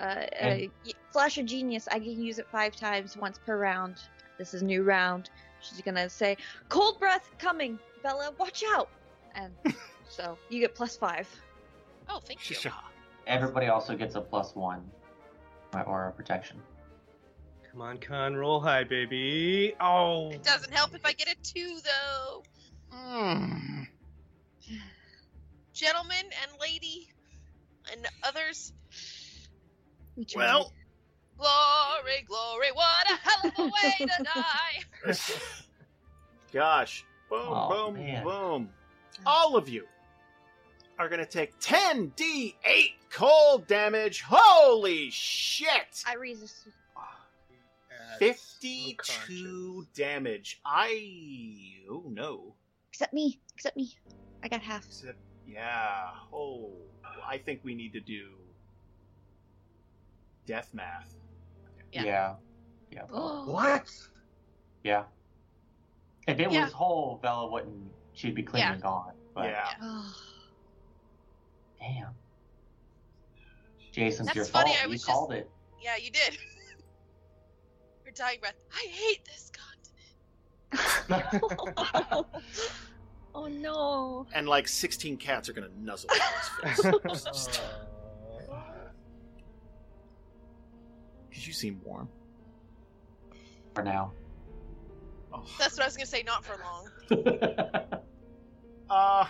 [0.00, 1.86] uh, uh, and- y- Flash of Genius.
[1.90, 3.96] I can use it five times, once per round.
[4.38, 5.30] This is new round.
[5.60, 6.36] She's gonna say,
[6.68, 8.32] "Cold breath coming, Vela.
[8.38, 8.90] Watch out!"
[9.34, 9.54] And
[10.08, 11.28] so you get plus five.
[12.08, 12.56] Oh, thank you.
[13.26, 14.82] everybody also gets a plus one
[15.72, 16.58] by aura protection.
[17.70, 19.74] Come on, Con, roll high, baby.
[19.80, 22.42] Oh, It doesn't help if I get a two, though.
[22.90, 23.82] Hmm.
[25.74, 27.08] Gentlemen and lady
[27.92, 28.72] and others,
[30.16, 30.24] We.
[30.34, 30.72] Well,
[31.36, 35.12] glory, glory, what a hell of a way to die.
[36.52, 37.04] gosh.
[37.28, 38.24] Boom, Oh, boom, man.
[38.24, 38.68] boom.
[39.26, 39.84] All of you
[40.98, 44.22] are going to take 10d8 cold damage.
[44.22, 46.02] Holy shit!
[46.06, 46.68] I resist.
[48.18, 50.60] 52 damage.
[50.64, 51.74] I.
[51.90, 52.54] Oh no.
[52.90, 53.38] Except me.
[53.54, 53.94] Except me.
[54.42, 54.84] I got half.
[54.86, 56.08] Except, yeah.
[56.32, 56.72] Oh.
[57.28, 58.28] I think we need to do
[60.46, 61.14] death math.
[61.92, 62.04] Yeah.
[62.04, 62.34] Yeah.
[62.92, 63.02] Yeah.
[63.12, 63.50] Oh.
[63.50, 63.90] What?
[64.84, 65.04] Yeah.
[66.28, 66.64] If it Yeah.
[66.64, 67.90] was whole, Vela wouldn't.
[68.14, 68.72] She'd be clean Yeah.
[68.74, 69.12] and gone.
[69.34, 69.68] But Yeah.
[69.82, 70.14] Oh.
[71.80, 72.08] Damn.
[73.92, 74.80] Jason's That's your funny, fault.
[74.80, 75.50] I you was just- called it.
[75.82, 76.36] Yeah, you did.
[78.04, 78.54] Your dying breath.
[78.72, 79.50] I hate this
[80.70, 81.26] continent.
[83.34, 84.26] oh no.
[84.34, 86.20] And like 16 cats are gonna nuzzle in
[86.70, 87.60] his face.
[91.28, 92.08] Because you seem warm.
[93.74, 94.12] For now.
[95.58, 96.22] That's what I was gonna say.
[96.24, 96.90] Not for long.
[98.88, 99.26] Uh,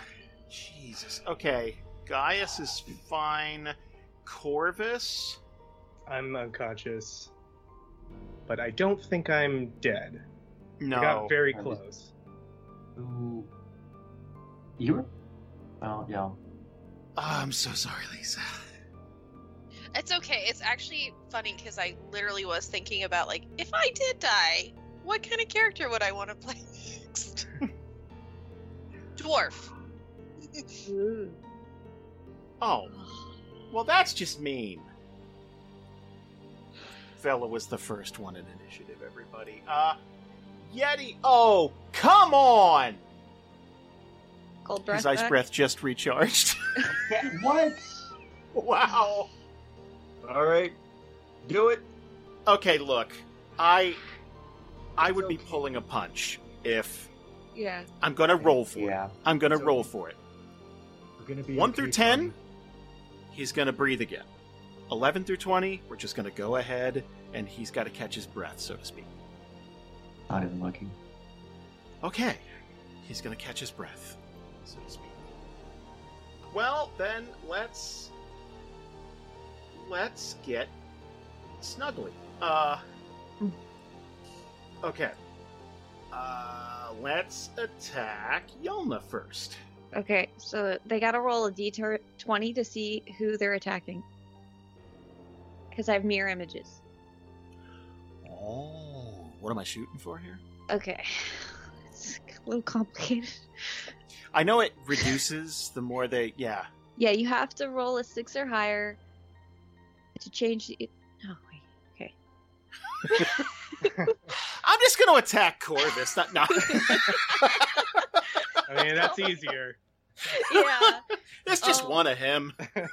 [0.49, 1.21] Jesus.
[1.27, 1.75] Okay.
[2.07, 3.73] Gaius is fine.
[4.25, 5.37] Corvis?
[6.07, 7.31] I'm unconscious,
[8.45, 10.21] but I don't think I'm dead.
[10.79, 10.97] No.
[10.97, 12.11] I got very I'm close.
[12.99, 13.43] Ooh.
[14.77, 15.05] You were?
[15.81, 16.29] Well, yeah.
[17.17, 18.41] Ah, I'm so sorry, Lisa.
[19.95, 20.43] It's okay.
[20.45, 24.73] It's actually funny because I literally was thinking about like, if I did die,
[25.03, 26.55] what kind of character would I want to play
[27.01, 27.47] next?
[29.15, 29.71] Dwarf.
[32.61, 32.89] Oh.
[33.71, 34.81] Well, that's just mean.
[37.21, 39.61] Vela was the first one in initiative, everybody.
[39.67, 39.95] Uh,
[40.75, 41.15] Yeti.
[41.23, 42.95] Oh, come on!
[44.63, 44.99] Cold breath.
[44.99, 45.29] His ice back.
[45.29, 46.55] breath just recharged.
[47.41, 47.73] What?
[48.53, 49.29] wow.
[50.29, 50.73] All right,
[51.47, 51.79] do it.
[52.47, 53.11] Okay, look.
[53.57, 53.95] I
[54.97, 57.09] I would be pulling a punch if
[57.55, 57.83] Yeah.
[58.01, 59.05] I'm gonna roll for Yeah.
[59.07, 59.11] it.
[59.25, 60.15] I'm gonna roll for it.
[61.19, 62.33] We're gonna be One okay, through ten,
[63.37, 64.25] he's gonna breathe again.
[64.91, 67.03] Eleven through twenty, we're just gonna go ahead
[67.33, 69.05] and he's gotta catch his breath, so to speak.
[70.29, 70.89] Not even looking.
[72.03, 72.35] Okay.
[73.07, 74.17] He's gonna catch his breath,
[74.65, 75.05] so to speak.
[76.53, 78.09] Well, then let's
[79.87, 80.67] let's get
[81.61, 82.11] snuggly.
[82.41, 82.79] Uh
[84.83, 85.11] Okay.
[86.11, 89.57] Uh let's attack Yialna first.
[89.95, 94.03] Okay, so they gotta roll a d20 to see who they're attacking.
[95.69, 96.81] Because I have mirror images.
[98.29, 100.39] Oh, what am I shooting for here?
[100.69, 101.03] Okay.
[101.89, 103.29] It's a little complicated.
[104.33, 106.65] I know it reduces the more they yeah.
[106.97, 108.97] Yeah, you have to roll a six or higher
[110.19, 110.89] to change the.
[111.27, 112.13] Oh, wait.
[113.09, 113.31] Okay.
[114.65, 116.15] I'm just gonna attack Corvis.
[116.17, 116.45] Not, no.
[118.69, 119.77] I mean, that's easier.
[120.53, 120.99] yeah.
[121.45, 121.89] There's just Oh.
[121.89, 122.53] one of him.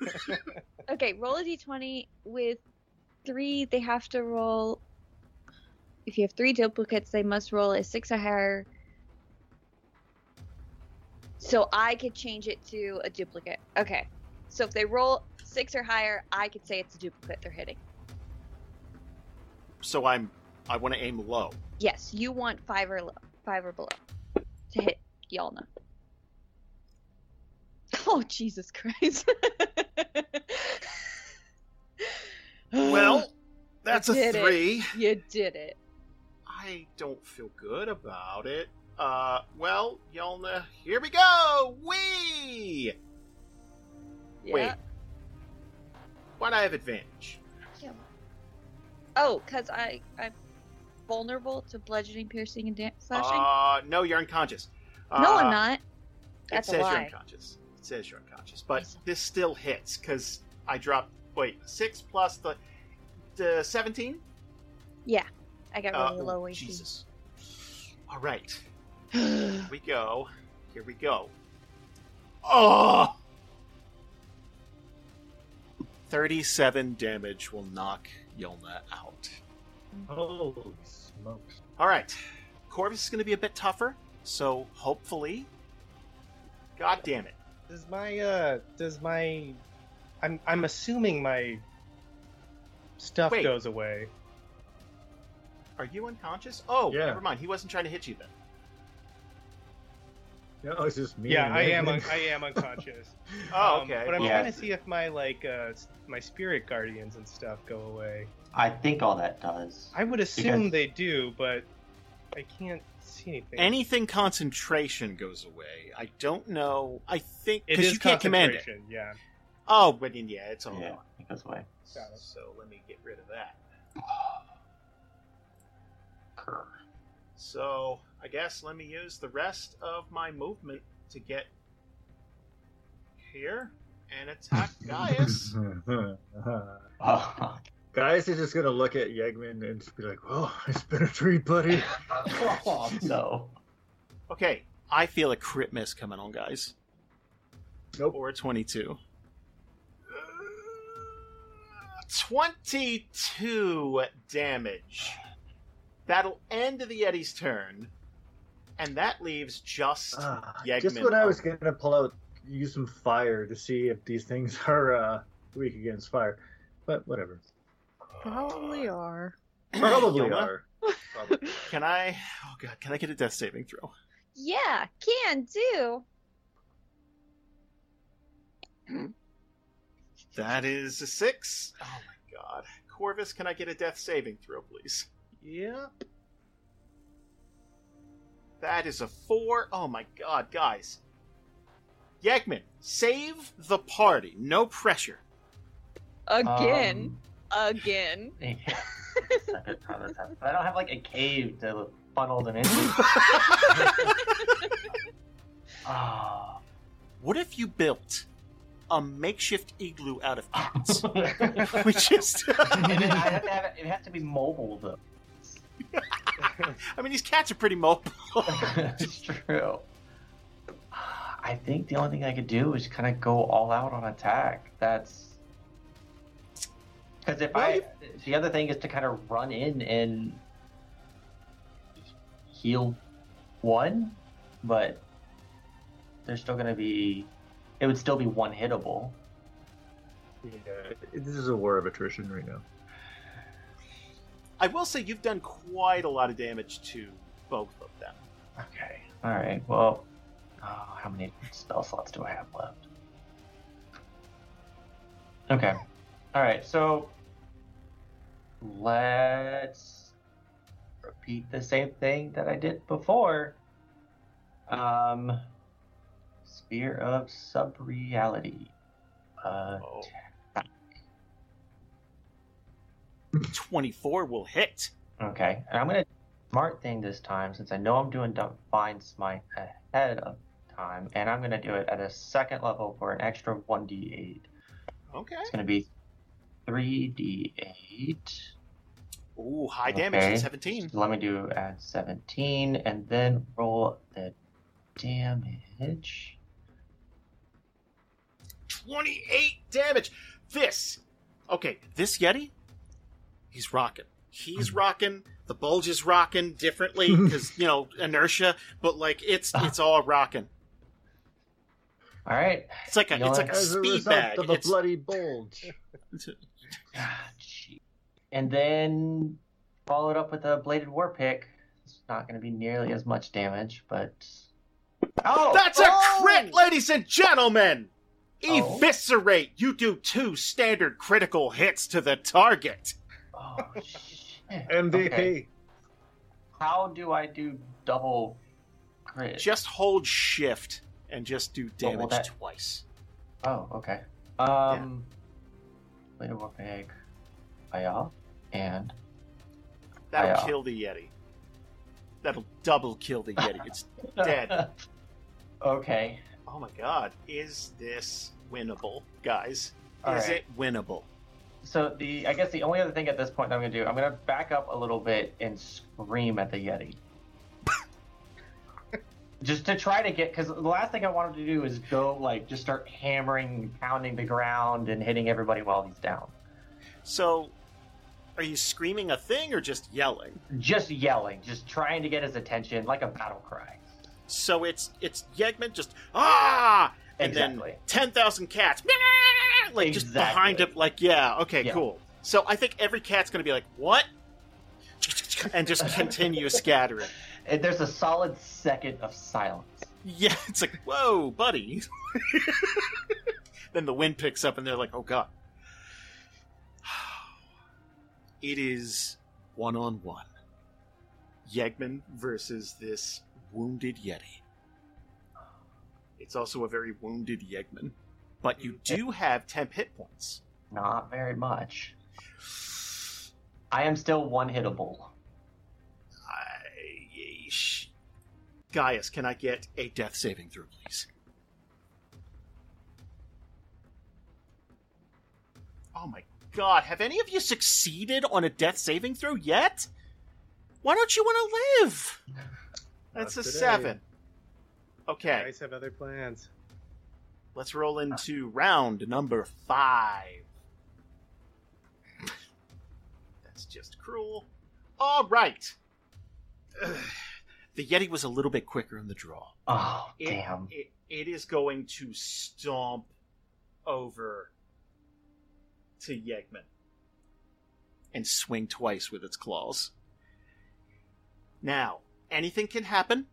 [0.91, 2.59] Okay, roll a d20 with
[3.25, 3.65] three.
[3.65, 4.83] They have to roll.
[6.05, 8.67] If you have three duplicates, they must roll a six or higher.
[11.39, 13.61] So I could change it to a duplicate.
[13.79, 14.07] Okay.
[14.51, 17.77] So if they roll six or higher, I could say it's a duplicate they're hitting.
[19.81, 20.31] So I'm
[20.69, 21.51] I want to aim low.
[21.79, 23.13] Yes, you want five or low,
[23.47, 23.89] five or below
[24.35, 24.99] to hit
[25.33, 25.65] Yialna.
[28.07, 29.31] Oh Jesus Christ!
[32.73, 33.33] Well,
[33.85, 34.41] that's a did it.
[34.41, 34.85] three.
[34.97, 35.77] You did it.
[36.49, 38.69] I don't feel good about it.
[38.99, 41.77] Uh, well, Yialna, here we go!
[41.87, 42.93] Wee!
[44.45, 44.73] Wait.
[46.39, 47.41] Why'd I have advantage?
[49.17, 50.33] Oh, cause I I'm
[51.07, 53.41] vulnerable to bludgeoning, piercing, and da- slashing.
[53.41, 54.69] Uh, no, you're unconscious.
[55.11, 55.81] No, Uh, I'm not.
[56.51, 57.59] That's it a says you're unconscious.
[57.79, 61.11] It says you're unconscious, but this still hits because I dropped.
[61.35, 62.57] Wait, six plus the
[63.37, 64.21] the seventeen.
[65.07, 65.25] Yeah,
[65.75, 66.67] I got Uh, really oh, low AC.
[66.67, 67.05] Jesus.
[68.09, 68.59] All right,
[69.11, 70.29] here we go.
[70.73, 71.29] Here we go.
[72.43, 73.17] Oh.
[76.11, 78.07] 37 damage will knock
[78.39, 79.29] Yialna out.
[80.07, 80.55] Holy
[80.85, 81.61] smokes!
[81.79, 82.15] All right,
[82.71, 85.47] Corvis is going to be a bit tougher, so hopefully.
[86.79, 87.35] God damn it!
[87.69, 89.53] Does my uh does my
[90.23, 91.59] I'm I'm assuming my
[92.99, 93.43] stuff Wait.
[93.45, 94.07] goes away.
[95.79, 96.63] Are you unconscious?
[96.69, 97.07] Oh, Yeah.
[97.07, 97.39] never mind.
[97.41, 98.29] He wasn't trying to hit you then.
[100.63, 101.31] No, it's just me.
[101.33, 102.03] Yeah, and I am Megan.
[102.03, 103.09] un- I am unconscious.
[103.55, 104.03] Oh, Um, okay.
[104.07, 104.41] but I'm Yeah.
[104.41, 108.27] trying to see if my like uh s- my spirit guardians and stuff go away.
[108.55, 109.91] I think all that does.
[109.97, 111.65] I would assume Because- they do, but
[112.37, 113.59] I can't see anything.
[113.59, 115.93] Anything concentration goes away.
[115.97, 117.01] I don't know.
[117.09, 118.65] I think because you can't command it.
[118.89, 119.13] Yeah.
[119.67, 120.99] Oh, but then, yeah, it's all Yeah, gone.
[121.21, 121.65] it goes away.
[121.85, 123.57] So let me get rid of that.
[127.37, 131.45] So I guess let me use the rest of my movement to get
[133.33, 133.71] here
[134.21, 135.55] and attack Gaius.
[137.01, 137.59] Oh.
[137.95, 141.09] Gaius is just gonna look at Yegman and just be like, "Oh, it's been a
[141.09, 141.83] treat, buddy."
[142.67, 143.51] oh no.
[144.31, 146.75] Okay, I feel a crit miss coming on, guys.
[147.99, 148.15] Nope.
[148.17, 148.99] Or a 22.
[152.19, 155.11] 22 damage.
[156.07, 157.89] That'll end the Yeti's turn.
[158.79, 160.83] And that leaves just Ah, Yegman.
[160.83, 162.15] Just when I was going to pull out,
[162.47, 165.23] use some fire to see if these things are uh,
[165.55, 166.39] weak against fire.
[166.87, 167.41] But whatever.
[168.25, 169.37] Probably are.
[169.73, 170.43] Probably Yoma?
[170.43, 170.65] are.
[171.71, 172.17] Can I?
[172.45, 173.91] Oh god, can I get a death saving throw?
[174.35, 176.03] Yeah, can do.
[180.37, 181.73] That is a six.
[181.83, 182.65] Oh my god.
[182.91, 185.07] Corvis, can I get a death saving throw, please?
[185.43, 185.87] Yeah.
[188.61, 189.69] That is a four.
[189.73, 191.01] Oh my god, guys.
[192.23, 194.35] Yegman, save the party.
[194.39, 195.21] No pressure.
[196.27, 196.97] Again.
[196.97, 197.19] Um,
[197.57, 198.33] Again.
[199.47, 200.39] Second time this happens.
[200.43, 202.71] I don't have like a cave to funnel them into.
[205.87, 206.61] Ah.
[207.21, 208.25] What if you built
[208.91, 211.03] a makeshift igloo out of cats?
[211.85, 212.49] we just.
[212.49, 214.99] and then I have to have it, it has to be mobile though.
[216.97, 218.13] I mean, these cats are pretty mobile.
[218.37, 219.79] it's true.
[220.93, 224.05] I think the only thing I could do is kind of go all out on
[224.05, 224.71] attack.
[224.79, 225.34] That's
[227.25, 227.83] because if I
[228.25, 230.33] the other thing is to kind of run in and
[232.47, 232.95] heal
[233.63, 234.15] one,
[234.63, 235.01] but
[236.27, 237.27] there's still going to be
[237.81, 239.11] it would still be one hittable.
[240.45, 242.61] Yeah, this is a war of attrition right now.
[244.61, 247.09] I will say you've done quite a lot of damage to
[247.49, 248.15] both of them.
[248.59, 249.01] Okay.
[249.23, 249.63] All right.
[249.67, 250.05] Well,
[250.63, 252.87] oh, how many spell slots do I have left?
[255.51, 255.75] Okay.
[256.35, 256.65] All right.
[256.65, 257.09] So
[258.79, 260.13] let's
[261.03, 263.55] repeat the same thing that I did before.
[264.69, 265.39] Um,
[266.45, 268.69] Sphere of Subreality.
[269.43, 269.79] Uh,
[273.53, 274.91] 24 will hit.
[275.21, 276.05] Okay, and I'm gonna
[276.51, 279.43] smart thing this time since I know I'm doing Divine Smite
[279.93, 280.37] ahead of
[280.75, 284.41] time, and I'm gonna do it at a second level for an extra 1d8.
[285.15, 285.37] Okay.
[285.41, 285.87] It's gonna be
[286.67, 288.54] 3d8.
[289.39, 290.91] Ooh, high damage at 17.
[290.91, 294.33] so let me do add 17, and then roll the
[294.97, 296.39] damage.
[298.69, 300.13] 28 damage.
[300.53, 300.99] This.
[301.51, 302.51] Okay, this Yeti,
[303.51, 304.05] he's rocking.
[304.31, 304.79] He's hmm.
[304.79, 305.23] rocking.
[305.47, 309.67] The bulge is rocking differently because, you know, inertia, but like it's ah.
[309.67, 310.49] it's all rocking.
[312.27, 312.67] All right.
[312.87, 314.39] It's like a You know it's like a As a speed result bag.
[314.39, 315.73] of a It's- bloody bulge.
[318.35, 319.39] And then
[319.87, 321.47] followed up with a bladed war pick.
[321.85, 324.13] It's not going to be nearly as much damage, but
[325.25, 325.89] oh, That's a
[326.21, 327.89] crit, ladies and gentlemen!
[328.45, 328.77] Oh.
[328.77, 329.53] Eviscerate!
[329.57, 332.95] You do two standard critical hits to the target.
[333.35, 334.69] Oh shit!
[334.69, 335.07] MVP.
[335.07, 335.49] Okay.
[336.59, 338.37] How do I do double
[339.05, 339.39] crit?
[339.39, 342.85] Just hold shift and just do well, damage that- twice.
[343.47, 344.01] Oh, okay.
[344.41, 345.05] Um,
[346.19, 346.89] bladed war pick,
[347.71, 348.09] fire,
[348.55, 348.93] and
[350.11, 351.09] That'll I, uh, kill the Yeti.
[352.23, 353.67] That'll double kill the Yeti.
[353.67, 353.85] It's
[354.17, 354.71] dead.
[355.61, 356.21] okay.
[356.49, 357.13] Oh my god.
[357.29, 359.73] Is this winnable, guys?
[360.05, 360.37] All is right.
[360.37, 361.03] it winnable?
[361.65, 363.85] So the I guess the only other thing at this point that I'm gonna do,
[363.85, 366.95] I'm gonna back up a little bit and scream at the Yeti.
[369.43, 372.17] just to try to get because the last thing I wanted to do is go
[372.21, 376.29] like just start hammering, pounding the ground, and hitting everybody while he's down.
[377.03, 377.51] So,
[378.37, 380.39] are you screaming a thing or just yelling?
[380.59, 383.77] Just yelling, just trying to get his attention like a battle cry.
[384.27, 387.71] So it's it's Yegman just ah, and Exactly.
[387.73, 388.83] then ten thousand cats,
[389.73, 390.35] like just Exactly.
[390.35, 390.71] behind him.
[390.75, 391.73] Like yeah, okay, Yeah.
[391.73, 391.99] cool.
[392.23, 394.05] So I think every cat's gonna be like what,
[395.53, 397.07] and just continue scattering.
[397.47, 399.67] And there's a solid second of silence.
[400.07, 401.83] Yeah, it's like whoa, buddy.
[403.73, 405.27] then the wind picks up, and they're like, oh god.
[408.45, 409.17] It is
[409.55, 410.27] one on one.
[411.51, 413.23] Yegman versus this
[413.53, 414.43] wounded Yeti.
[416.21, 417.93] It's also a very wounded Yegman.
[418.43, 420.43] But you do have temp hit points.
[420.71, 421.95] Not very much.
[423.73, 424.99] I am still one hittable.
[427.17, 427.87] Yeesh.
[428.73, 431.07] Gaius, can I get a death saving throw, please?
[435.97, 436.23] Oh my
[436.55, 439.87] god, have any of you succeeded on a death saving throw yet?
[440.83, 442.23] Why don't you want to live?
[443.15, 443.59] That's Not a today.
[443.59, 444.01] seven.
[445.09, 445.43] Okay.
[445.45, 446.49] Guys have other plans.
[447.55, 450.43] Let's roll into round number five.
[453.45, 454.47] That's just cruel.
[454.99, 455.73] All right.
[456.83, 456.97] Ugh.
[457.77, 459.49] The Yeti was a little bit quicker in the draw.
[459.67, 460.69] Oh, It- damn.
[460.71, 463.05] It, it is going to stomp
[463.87, 464.51] over
[466.07, 466.65] to Yegman
[468.13, 469.91] and swing twice with its claws.
[471.63, 472.01] Now,
[472.31, 473.27] anything can happen.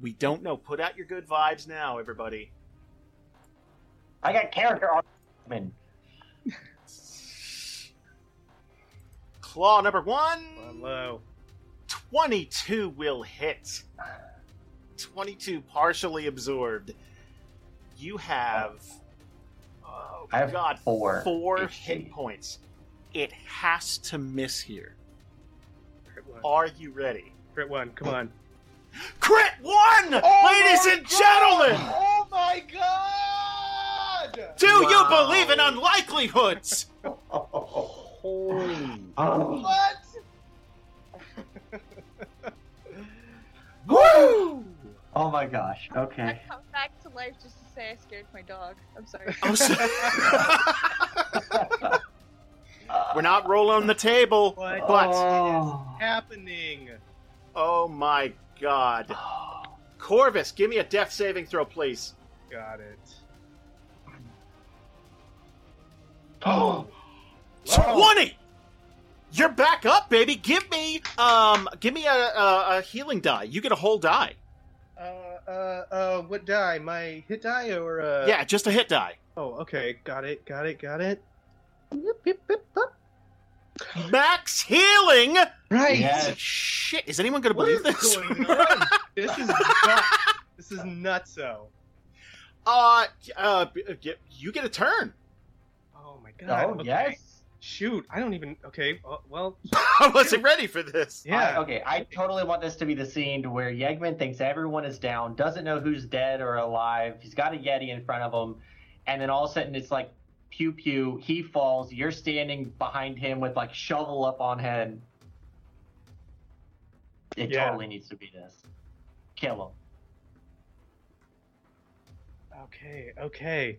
[0.00, 0.56] We don't know.
[0.56, 2.52] Put out your good vibes now, everybody.
[4.22, 5.74] I got character argument.
[9.40, 10.44] Claw number one.
[10.58, 11.20] Hello.
[11.88, 13.82] 22 will hit.
[14.96, 16.92] 22 partially absorbed.
[17.96, 18.82] You have.
[19.90, 20.78] Oh, I have God.
[20.78, 21.70] four Four HP.
[21.70, 22.58] hit points.
[23.12, 24.94] It has to miss here.
[26.12, 26.40] Crit one.
[26.44, 27.32] Are you ready?
[27.54, 27.90] Crit one.
[27.90, 28.14] Come oh.
[28.14, 28.32] on.
[29.20, 30.20] Crit one!
[30.22, 31.76] Oh ladies and gentlemen!
[31.94, 34.56] Oh my god!
[34.56, 36.86] Do you believe in unlikelihoods?
[37.28, 38.76] Holy.
[39.16, 39.96] What?
[43.86, 44.64] Woo!
[45.14, 45.88] Oh my gosh.
[45.96, 46.40] Okay.
[46.48, 48.76] Come back to life just to say I scared my dog.
[48.96, 49.34] I'm sorry.
[49.42, 49.88] I'm sorry.
[53.14, 55.86] We're not rolling the table, What but Oh.
[55.98, 56.90] happening?
[57.56, 59.16] oh my god.
[59.98, 62.14] Corvis, give me a death saving throw, please.
[62.50, 62.98] Got it.
[66.42, 66.86] Oh.
[67.66, 68.34] 20!
[69.32, 70.34] You're back up, baby.
[70.36, 73.42] Give me um give me a, a, a healing die.
[73.42, 74.32] You get a whole die.
[75.00, 76.78] Uh, uh, uh, what die?
[76.78, 78.26] My hit die or uh?
[78.26, 79.16] yeah, just a hit die.
[79.36, 79.98] Oh, okay.
[80.04, 80.44] Got it.
[80.44, 80.78] Got it.
[80.78, 81.22] Got it.
[84.10, 85.36] Max healing!
[85.70, 85.98] Right.
[85.98, 86.36] Yes.
[86.36, 88.16] Shit, is anyone gonna What believe is this?
[88.16, 88.86] going on?
[89.14, 90.08] This is nuts.
[90.56, 91.66] This is nutso.
[92.66, 93.06] uh,
[93.36, 93.66] uh,
[94.32, 95.14] you get a turn.
[95.96, 96.64] Oh my god.
[96.66, 96.84] Oh okay.
[96.84, 97.29] yes.
[97.62, 98.56] Shoot, I don't even.
[98.64, 99.58] Okay, uh, well,
[100.00, 101.24] I wasn't ready for this.
[101.26, 101.50] yeah.
[101.50, 104.86] I- okay, I totally want this to be the scene to where Yegman thinks everyone
[104.86, 107.16] is down, doesn't know who's dead or alive.
[107.20, 108.56] He's got a Yeti in front of him,
[109.06, 110.10] and then all of a sudden it's like
[110.48, 111.20] pew pew.
[111.22, 111.92] He falls.
[111.92, 114.98] You're standing behind him with like shovel up on head.
[117.36, 117.66] It Yeah.
[117.66, 118.54] totally needs to be this.
[119.36, 119.66] Kill
[122.52, 122.58] him.
[122.64, 123.78] Okay, okay.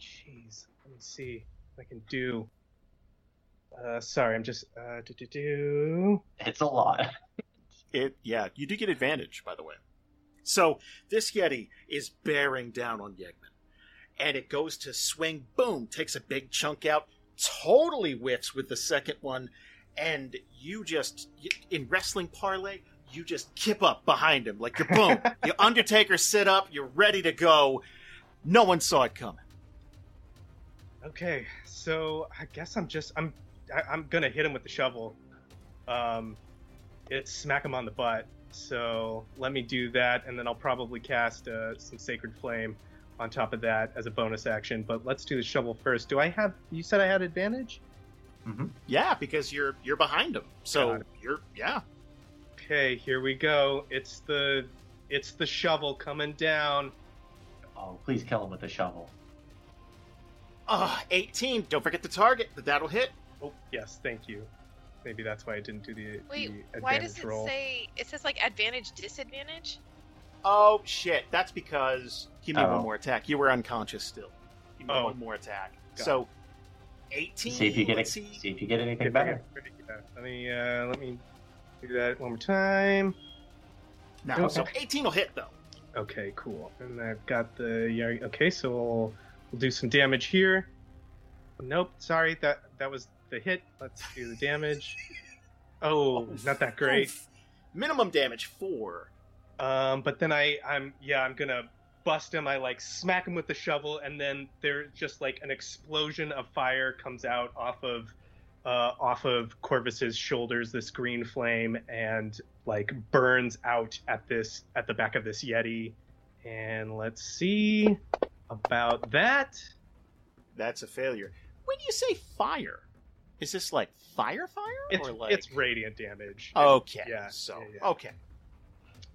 [0.00, 1.44] Jeez, let me see
[1.74, 2.46] what I can do.
[3.84, 6.22] Uh, sorry, I'm just uh, do do do.
[6.38, 7.00] It's a lot.
[7.92, 9.74] It yeah, you do get advantage, by the way.
[10.42, 10.78] So
[11.10, 13.50] this Yeti is bearing down on Yegman.
[14.18, 18.76] And it goes to swing, boom, takes a big chunk out, totally whiffs with the
[18.76, 19.50] second one,
[19.96, 21.28] and you just
[21.70, 22.80] in wrestling parlay,
[23.10, 25.18] you just kip up behind him like you're boom.
[25.44, 27.82] you Undertaker sit up, you're ready to go.
[28.44, 29.44] No one saw it coming.
[31.04, 33.32] Okay, so I guess I'm just I'm
[33.74, 35.14] I, I'm gonna hit him with the shovel.
[35.88, 36.36] Um,
[37.10, 38.26] it's smack him on the butt.
[38.50, 42.76] So let me do that, and then I'll probably cast uh, some sacred flame
[43.18, 44.82] on top of that as a bonus action.
[44.82, 46.08] But let's do the shovel first.
[46.08, 46.52] Do I have?
[46.70, 47.80] You said I had advantage.
[48.86, 50.44] Yeah, because you're you're behind him.
[50.64, 51.80] So you're yeah.
[52.54, 53.84] Okay, here we go.
[53.90, 54.66] It's the
[55.10, 56.92] it's the shovel coming down.
[57.76, 59.08] Oh, please kill him with the shovel.
[60.68, 61.66] Uh 18.
[61.68, 62.50] Don't forget the target.
[62.56, 63.10] That'll hit.
[63.42, 64.46] Oh yes, thank you.
[65.04, 67.46] Maybe that's why I didn't do the, Wait, the why advantage does it roll.
[67.46, 69.78] say it says like advantage disadvantage?
[70.44, 71.24] Oh shit!
[71.30, 72.74] That's because he made Oh.
[72.76, 73.28] one more attack.
[73.28, 74.30] You were unconscious still.
[74.78, 75.04] You made Oh.
[75.04, 75.72] one more attack.
[75.96, 76.28] Got so,
[77.10, 77.52] eighteen.
[77.52, 78.28] See if you get let's see.
[78.38, 79.40] See if you get anything If better.
[79.88, 81.18] yeah, Let me uh, let me
[81.80, 83.14] do that one more time.
[84.24, 85.48] No, so eighteen will hit though.
[85.96, 86.70] Okay, cool.
[86.78, 88.24] And I've got the yeah.
[88.26, 89.14] Okay, so we'll,
[89.50, 90.68] we'll do some damage here.
[91.60, 93.62] Nope, sorry that that was the hit.
[93.80, 94.96] Let's do the damage.
[95.84, 97.12] Oh, not that great.
[97.74, 99.10] Minimum damage four.
[99.58, 101.62] Um, but then I I'm yeah I'm gonna
[102.04, 102.46] bust him.
[102.46, 106.46] I like smack him with the shovel, and then there just like an explosion of
[106.54, 108.14] fire comes out off of
[108.64, 110.70] uh, off of Corvis's shoulders.
[110.70, 115.94] This green flame and like burns out at this at the back of this yeti.
[116.44, 117.98] And let's see
[118.50, 119.60] about that.
[120.56, 121.32] That's a failure.
[121.64, 122.80] When you say fire,
[123.42, 125.32] is this like fire fire It's, or like?
[125.32, 126.52] it's radiant damage.
[126.54, 127.02] okay.
[127.08, 127.28] Yeah.
[127.30, 127.88] So yeah, yeah.
[127.88, 128.10] okay.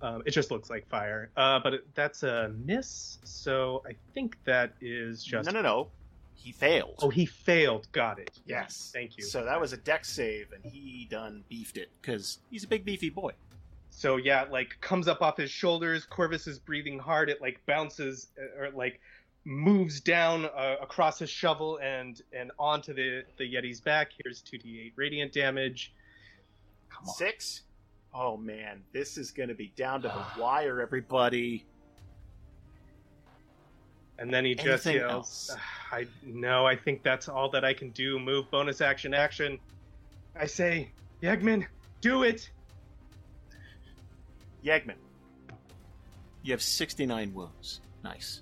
[0.01, 1.29] Um, it just looks like fire.
[1.35, 3.17] Uh, but it, that's a miss.
[3.23, 5.47] So I think that is just.
[5.47, 5.87] No, no, no.
[6.35, 6.95] He failed.
[7.01, 7.87] Oh, he failed.
[7.93, 8.31] Got it.
[8.45, 8.91] yes.
[8.93, 9.23] Thank you.
[9.23, 12.85] So that was a dex save, and he done beefed it because he's a big
[12.85, 13.31] beefy boy.
[13.89, 16.05] So yeah, like comes up off his shoulders.
[16.05, 17.29] Corvis is breathing hard.
[17.29, 18.99] It like bounces uh, or like
[19.47, 24.11] moves down uh, across his shovel and and onto the the Yeti's back.
[24.21, 25.93] Here's 2d8 radiant damage.
[27.15, 27.61] Six?
[28.13, 31.65] Oh man, this is going to be down to the wire, everybody.
[34.19, 35.55] And then he just Anything yells,
[35.91, 38.19] "I no, I think that's all that I can do.
[38.19, 39.59] Move, bonus action, action."
[40.35, 40.91] I say,
[41.21, 41.65] Yegman,
[42.01, 42.49] do it.
[44.65, 44.95] Yegman,
[46.43, 47.81] you have 69 wounds.
[48.03, 48.41] Nice.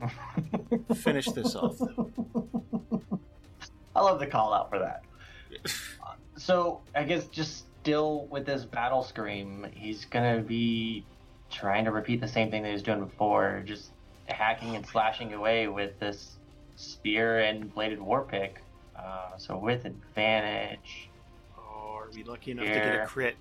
[0.94, 1.80] Finish this off.
[3.94, 5.02] I love the call out for that.
[6.36, 11.04] So I guess just still with this battle scream, he's gonna be
[11.50, 13.90] trying to repeat the same thing that he was doing before, just
[14.26, 16.36] hacking and slashing away with this
[16.76, 18.62] spear and bladed war pick.
[18.96, 21.08] Uh, so with advantage.
[21.58, 23.36] Oh, are we lucky enough to get a crit?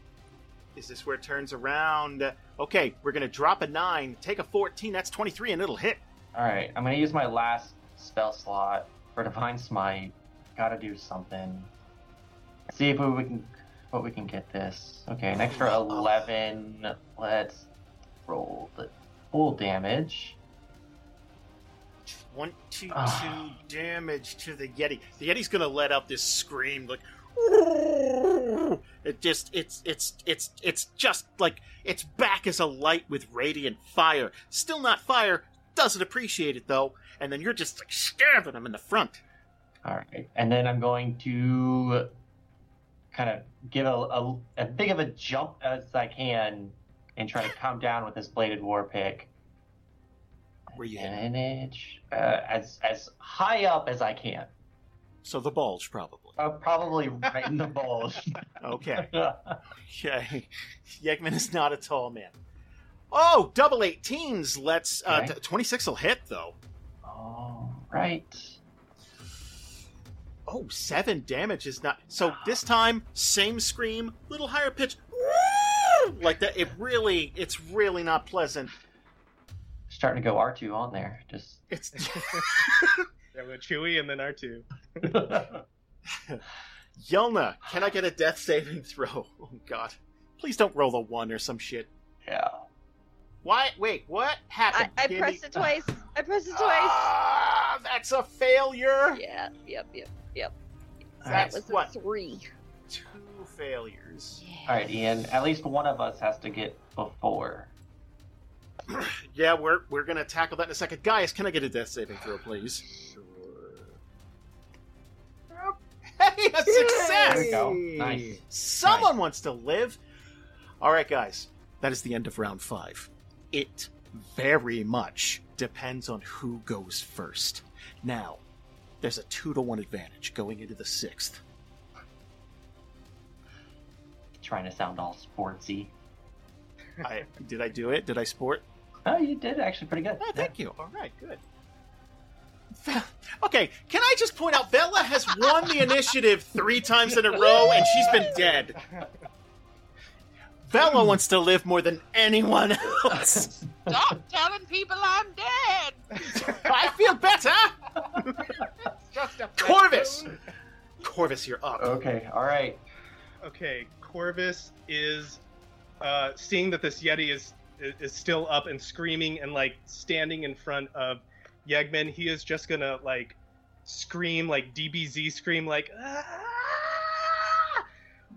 [0.75, 2.33] Is this where it turns around?
[2.59, 5.97] Okay, we're going to drop a 9, take a 14, that's 23, and it'll hit.
[6.37, 10.11] All right, I'm gonna use my last spell slot for divine smite.
[10.57, 11.63] Gotta do something.
[12.73, 13.45] See if we can
[13.91, 15.03] what we can get this.
[15.09, 16.85] Okay, an extra eleven.
[17.17, 17.65] Let's
[18.27, 18.89] roll the
[19.31, 20.35] full damage.
[22.35, 23.55] 22 Ah.
[23.69, 24.99] damage to the Yeti.
[25.19, 26.99] The Yeti's to let out this scream like
[29.05, 34.31] it just it's it's it's it's just like its back is alight with radiant fire.
[34.49, 35.43] Still not fire,
[35.75, 36.93] doesn't appreciate it though.
[37.19, 39.21] And then you're just like stabbing him in the front.
[39.85, 42.07] All right, and then I'm going to
[43.13, 46.71] kind of give a, a, a big of a jump as I can
[47.17, 49.27] and try to come down with this bladed war pick.
[50.75, 52.15] Where you Advantage uh,
[52.49, 54.45] as as high up as I can.
[55.23, 56.19] So the bulge probably.
[56.37, 58.19] Uh, probably right in the bulge.
[58.63, 59.07] Okay.
[60.03, 60.47] Okay.
[61.03, 62.31] Yegman is not a tall man.
[63.11, 64.57] Oh, double 18s.
[64.61, 65.03] Let's.
[65.05, 65.33] Uh, Okay.
[65.35, 66.55] t- 26 will hit, though.
[67.05, 68.25] Oh, right.
[70.47, 71.99] Oh, seven damage is not.
[72.07, 74.97] So this time, same scream, little higher pitch.
[76.21, 76.57] Like that.
[76.57, 77.33] It really.
[77.35, 78.69] It's really not pleasant.
[79.89, 81.21] Starting to go R2 on there.
[81.29, 81.91] Just It's.
[83.37, 84.61] Yeah, with Chewie and then R2.
[87.09, 89.27] Yialna, can I get a death saving throw?
[89.41, 89.93] Oh, God.
[90.39, 91.89] Please don't roll a one or some shit.
[92.25, 92.47] Yeah.
[93.45, 93.69] Why?
[93.77, 94.89] Wait, what I, happened?
[94.97, 95.19] I Candy?
[95.19, 95.83] pressed it twice.
[96.15, 96.79] I pressed it twice.
[96.81, 99.15] Ah, that's a failure.
[99.19, 100.51] Yeah, yep, yep, yep.
[101.23, 101.53] All that right.
[101.53, 101.93] was a what?
[101.93, 102.39] three.
[102.89, 103.03] Two
[103.55, 104.43] failures.
[104.67, 105.27] All right, Ian.
[105.27, 107.67] At least one of us has to get before.
[109.35, 111.03] Yeah, we're we're gonna tackle that in a second.
[111.03, 113.13] Guys, can I get a death saving throw, please?
[113.13, 113.21] Sure.
[116.19, 117.33] Hey, a success!
[117.33, 117.73] There we go.
[117.73, 118.39] Nice.
[118.47, 119.97] Someone wants to live.
[120.81, 121.49] All right, guys,
[121.81, 123.09] that is the end of round five.
[123.55, 123.87] It
[124.35, 127.61] very much depends on who goes first.
[128.03, 128.39] Now,
[128.99, 131.39] there's a two to one advantage going into the sixth.
[134.41, 135.87] Trying to sound all sportsy.
[137.05, 138.05] I did I do it?
[138.05, 138.61] Did I sport?
[139.05, 140.17] Oh, you did actually pretty good.
[140.21, 140.75] Oh, thank you.
[140.77, 141.39] All right, good.
[143.43, 147.31] Okay, can I just point out Vela has won the initiative three times in a
[147.31, 148.75] row and she's been dead.
[150.75, 152.73] Vela wants to live more than anyone
[153.05, 153.65] else.
[153.87, 155.93] Stop telling people I'm dead.
[156.65, 157.49] I feel better.
[159.13, 160.27] Just a Corvis.
[161.03, 161.81] Corvis, you're up.
[161.81, 162.27] Okay.
[162.33, 162.77] All right.
[163.45, 165.39] Okay, Corvis is
[166.01, 170.55] uh, seeing that this Yeti is is still up and screaming and like standing in
[170.55, 171.19] front of
[171.69, 172.09] Yegman.
[172.09, 173.35] He is just gonna like
[173.83, 176.25] scream like DBZ scream like "Ah!"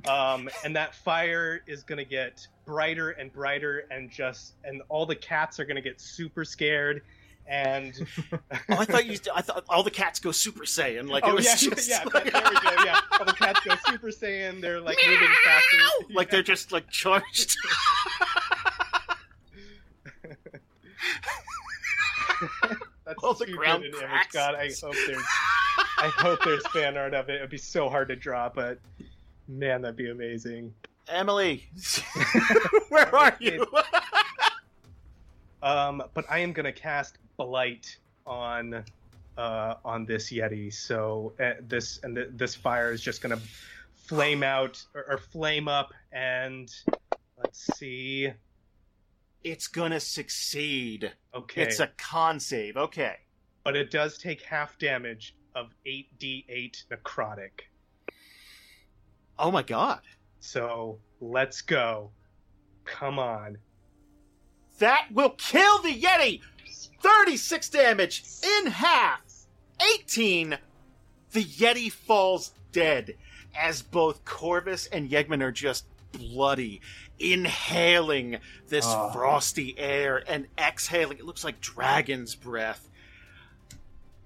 [0.07, 5.17] Um, and that fire is gonna get brighter and brighter and just and all the
[5.17, 7.03] cats are gonna get super scared
[7.49, 7.95] and
[8.53, 9.19] Oh, I thought you.
[9.35, 11.09] I thought all the cats go Super Saiyan.
[11.09, 12.85] Like it oh was yeah, just yeah, like, there we go.
[12.85, 14.61] Yeah, all the cats go Super Saiyan.
[14.61, 15.77] They're like moving faster.
[16.11, 17.57] like they're just like charged.
[23.05, 24.11] That's All the ground good an image.
[24.11, 24.35] cracks.
[24.35, 25.25] God, I hope there's,
[25.99, 27.37] I hope there's fan art of it.
[27.37, 28.79] It'd be so hard to draw, but
[29.49, 30.73] man, that'd be amazing.
[31.09, 31.69] Emily,
[32.91, 33.67] where are you?
[35.63, 37.97] Um, but I am gonna cast blight
[38.27, 38.85] on,
[39.37, 40.73] uh, on this yeti.
[40.73, 43.41] So uh, this and th- this fire is just gonna
[43.95, 46.71] flame out or, or flame up, and
[47.43, 48.31] let's see.
[49.45, 51.13] It's gonna succeed.
[51.35, 52.77] Okay, It's a con save.
[52.77, 53.17] Okay.
[53.65, 57.51] but it does take half damage of 8d8 necrotic.
[59.39, 60.01] Oh my god.
[60.41, 62.11] So let's go.
[62.85, 63.59] come on.
[64.79, 66.41] That will kill the Yeti!
[67.03, 69.21] 36 damage in half!
[69.95, 70.57] 18!
[71.33, 73.15] The Yeti falls dead
[73.55, 76.81] as both Corvis and Yegman are just bloody,
[77.19, 78.39] inhaling
[78.69, 79.11] this Oh.
[79.13, 81.19] frosty air and exhaling.
[81.19, 82.89] It looks like dragon's breath.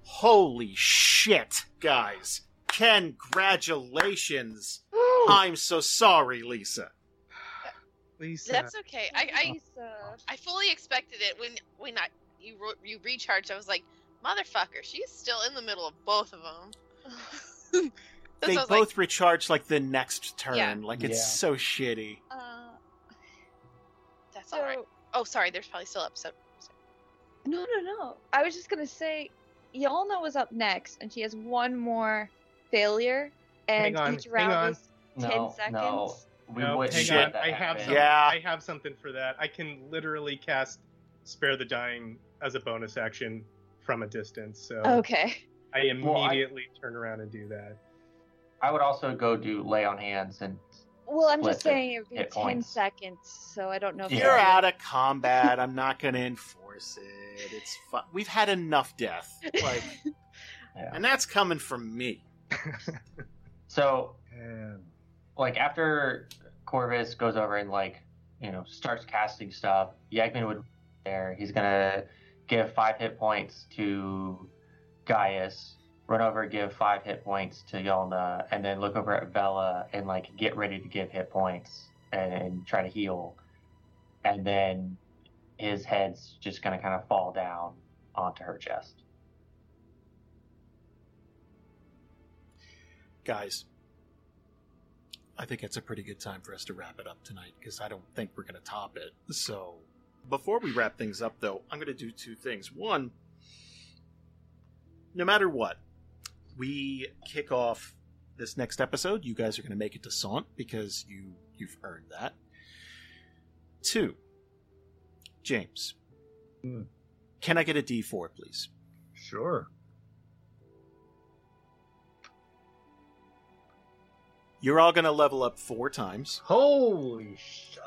[0.03, 2.41] Holy shit, guys.
[2.67, 4.82] Congratulations.
[5.27, 6.89] I'm so sorry, Lisa.
[8.19, 8.51] Lisa.
[8.51, 9.09] That's okay.
[9.13, 9.83] I I,
[10.29, 12.07] I fully expected it when when I
[12.41, 13.51] you you recharged.
[13.51, 13.83] I was like,
[14.23, 17.91] motherfucker, she's still in the middle of both of them.
[18.45, 20.57] They I was both recharge like the next turn.
[20.57, 20.75] Yeah.
[20.81, 21.23] Like it's Yeah.
[21.23, 22.17] so shitty.
[22.29, 22.71] Uh,
[24.33, 24.79] That's all right.
[25.13, 25.49] Oh, sorry.
[25.49, 26.33] There's probably still episode.
[27.45, 28.17] no, no, no.
[28.33, 29.29] I was just gonna say,
[29.73, 32.29] Yialna was up next, and she has one more
[32.69, 33.31] failure,
[33.69, 34.77] and Hang on, each hang round on.
[35.17, 35.73] Is ten seconds.
[35.73, 36.15] no.
[36.49, 37.35] We No, wouldn't hang on.
[37.35, 37.77] I have happen.
[37.79, 37.93] something.
[37.95, 38.29] Yeah.
[38.31, 39.35] I have something for that.
[39.39, 40.79] I can literally cast
[41.23, 43.45] Spare the Dying as a bonus action
[43.79, 44.59] from a distance.
[44.59, 45.35] So Okay.
[45.73, 47.77] I Well, I- immediately turn around and do that.
[48.61, 50.59] I would also go do lay on hands and
[51.05, 52.67] Well, I'm just saying it would be ten points.
[52.69, 53.19] seconds,
[53.53, 55.59] so I don't know if You're out of combat.
[55.59, 57.51] I'm not going to enforce it.
[57.53, 58.03] It's fun.
[58.13, 59.39] We've had enough death.
[59.63, 59.83] Like,
[60.75, 60.91] Yeah.
[60.93, 62.23] and that's coming from me.
[63.67, 64.83] So, And
[65.37, 66.27] like after
[66.65, 68.01] Corvis goes over and like
[68.41, 70.63] you know starts casting stuff, Yagman would
[71.05, 71.35] there.
[71.37, 72.03] He's gonna
[72.47, 74.49] give five hit points to
[75.05, 75.75] Gaius,
[76.07, 80.07] run over, give five hit points to Yialna, and then look over at Vela and
[80.07, 83.35] like get ready to give hit points and, and try to heal.
[84.25, 84.97] And then
[85.57, 87.73] his head's just gonna kind of fall down
[88.15, 89.03] onto her chest.
[93.25, 93.65] Guys,
[95.43, 97.81] I think it's a pretty good time for us to wrap it up tonight because
[97.81, 99.11] I don't think we're going to top it.
[99.33, 99.73] So,
[100.29, 102.71] before we wrap things up, though, I'm going to do two things.
[102.71, 103.11] One,
[105.13, 105.79] no matter what,
[106.57, 107.93] we kick off
[108.37, 109.25] this next episode.
[109.25, 112.35] You guys are going to make it to Sont because you you've earned that.
[113.81, 114.15] Two,
[115.43, 115.95] James,
[116.61, 116.83] Hmm.
[117.41, 118.69] can I get a D4, please?
[119.13, 119.67] sure.
[124.63, 126.39] You're all going to level up four times.
[126.45, 127.77] Holy sh!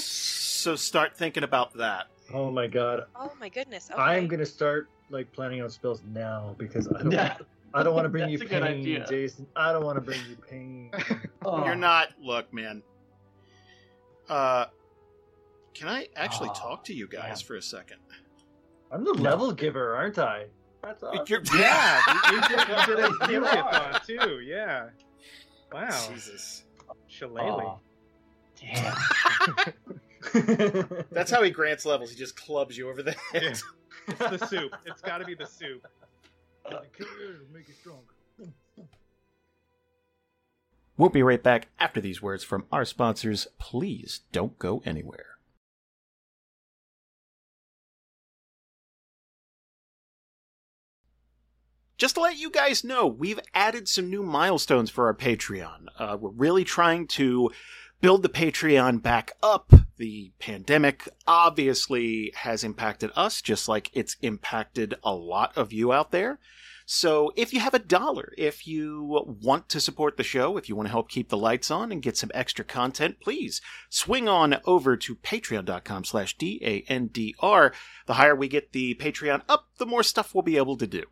[0.00, 2.08] So start thinking about that.
[2.34, 3.04] Oh my god.
[3.14, 3.88] Oh my goodness.
[3.92, 4.00] Okay.
[4.00, 7.12] I'm gonna start like planning out spells now because I don't.
[7.12, 7.36] Yeah.
[7.74, 9.06] I don't want to bring you That's a good pain, idea.
[9.08, 9.46] Jason.
[9.54, 10.90] I don't want to bring you pain.
[11.44, 11.64] Oh.
[11.64, 12.08] You're not.
[12.20, 12.82] Look, man.
[14.28, 14.66] Uh,
[15.74, 17.46] can I actually Oh, talk to you guys damn.
[17.46, 17.98] for a second?
[18.92, 20.46] I'm the level giver, aren't I?
[20.84, 21.24] That's awesome.
[21.28, 24.00] You're- Yeah, you, you did, you did a You you are.
[24.06, 24.40] too.
[24.40, 24.88] Yeah.
[25.72, 26.08] Wow.
[26.12, 26.64] Jesus.
[27.06, 27.44] Shillelagh.
[27.44, 27.80] Oh,
[28.60, 28.94] damn.
[31.10, 32.10] That's how he grants levels.
[32.10, 33.42] He just clubs you over the head.
[33.42, 33.54] Yeah.
[34.08, 34.74] It's the soup.
[34.84, 35.86] It's got to be the soup.
[37.52, 38.00] Make it strong.
[40.96, 43.46] We'll be right back after these words from our sponsors.
[43.58, 45.31] Please don't go anywhere.
[52.02, 55.86] Just to let you guys know, we've added some new milestones for our Patreon.
[55.96, 57.52] Uh, we're really trying to
[58.00, 59.72] build the Patreon back up.
[59.98, 66.10] The pandemic obviously has impacted us, just like it's impacted a lot of you out
[66.10, 66.40] there.
[66.86, 70.74] So if you have a dollar, if you want to support the show, if you
[70.74, 73.60] want to help keep the lights on and get some extra content, please
[73.90, 77.72] swing on over to patreon.com slash D-A-N-D-R.
[78.06, 81.04] The higher we get the Patreon up, the more stuff we'll be able to do.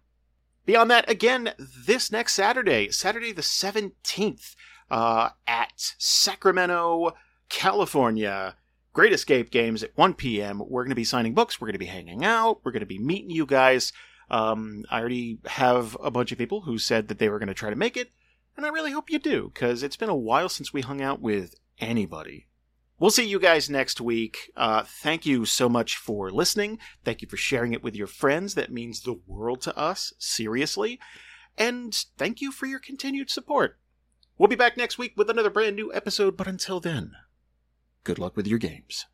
[0.71, 4.55] Beyond that, again, this next Saturday, Saturday the 17th,
[4.89, 7.11] uh, at Sacramento,
[7.49, 8.55] California,
[8.93, 10.63] Great Escape Games at 1 p.m.
[10.65, 11.61] We're going to be signing books.
[11.61, 12.61] We're going to be hanging out.
[12.63, 13.93] We're going to be meeting you guys.
[14.31, 17.55] Um, I already have a bunch of people who said that they were going to
[17.55, 18.13] try to make it,
[18.57, 21.21] and I really hope you do, because it's been a while since we hung out
[21.21, 22.47] with anybody.
[23.01, 24.53] We'll see you guys next week.
[24.55, 26.79] Uh, thank you so much for listening.
[27.03, 28.55] Thank you for sharing it with your friends.
[28.55, 31.01] That means the world to us, seriously.
[31.57, 33.79] And thank you for your continued support.
[34.37, 37.13] We'll be back next week with another brand new episode, but until then,
[38.05, 39.07] good luck with your games.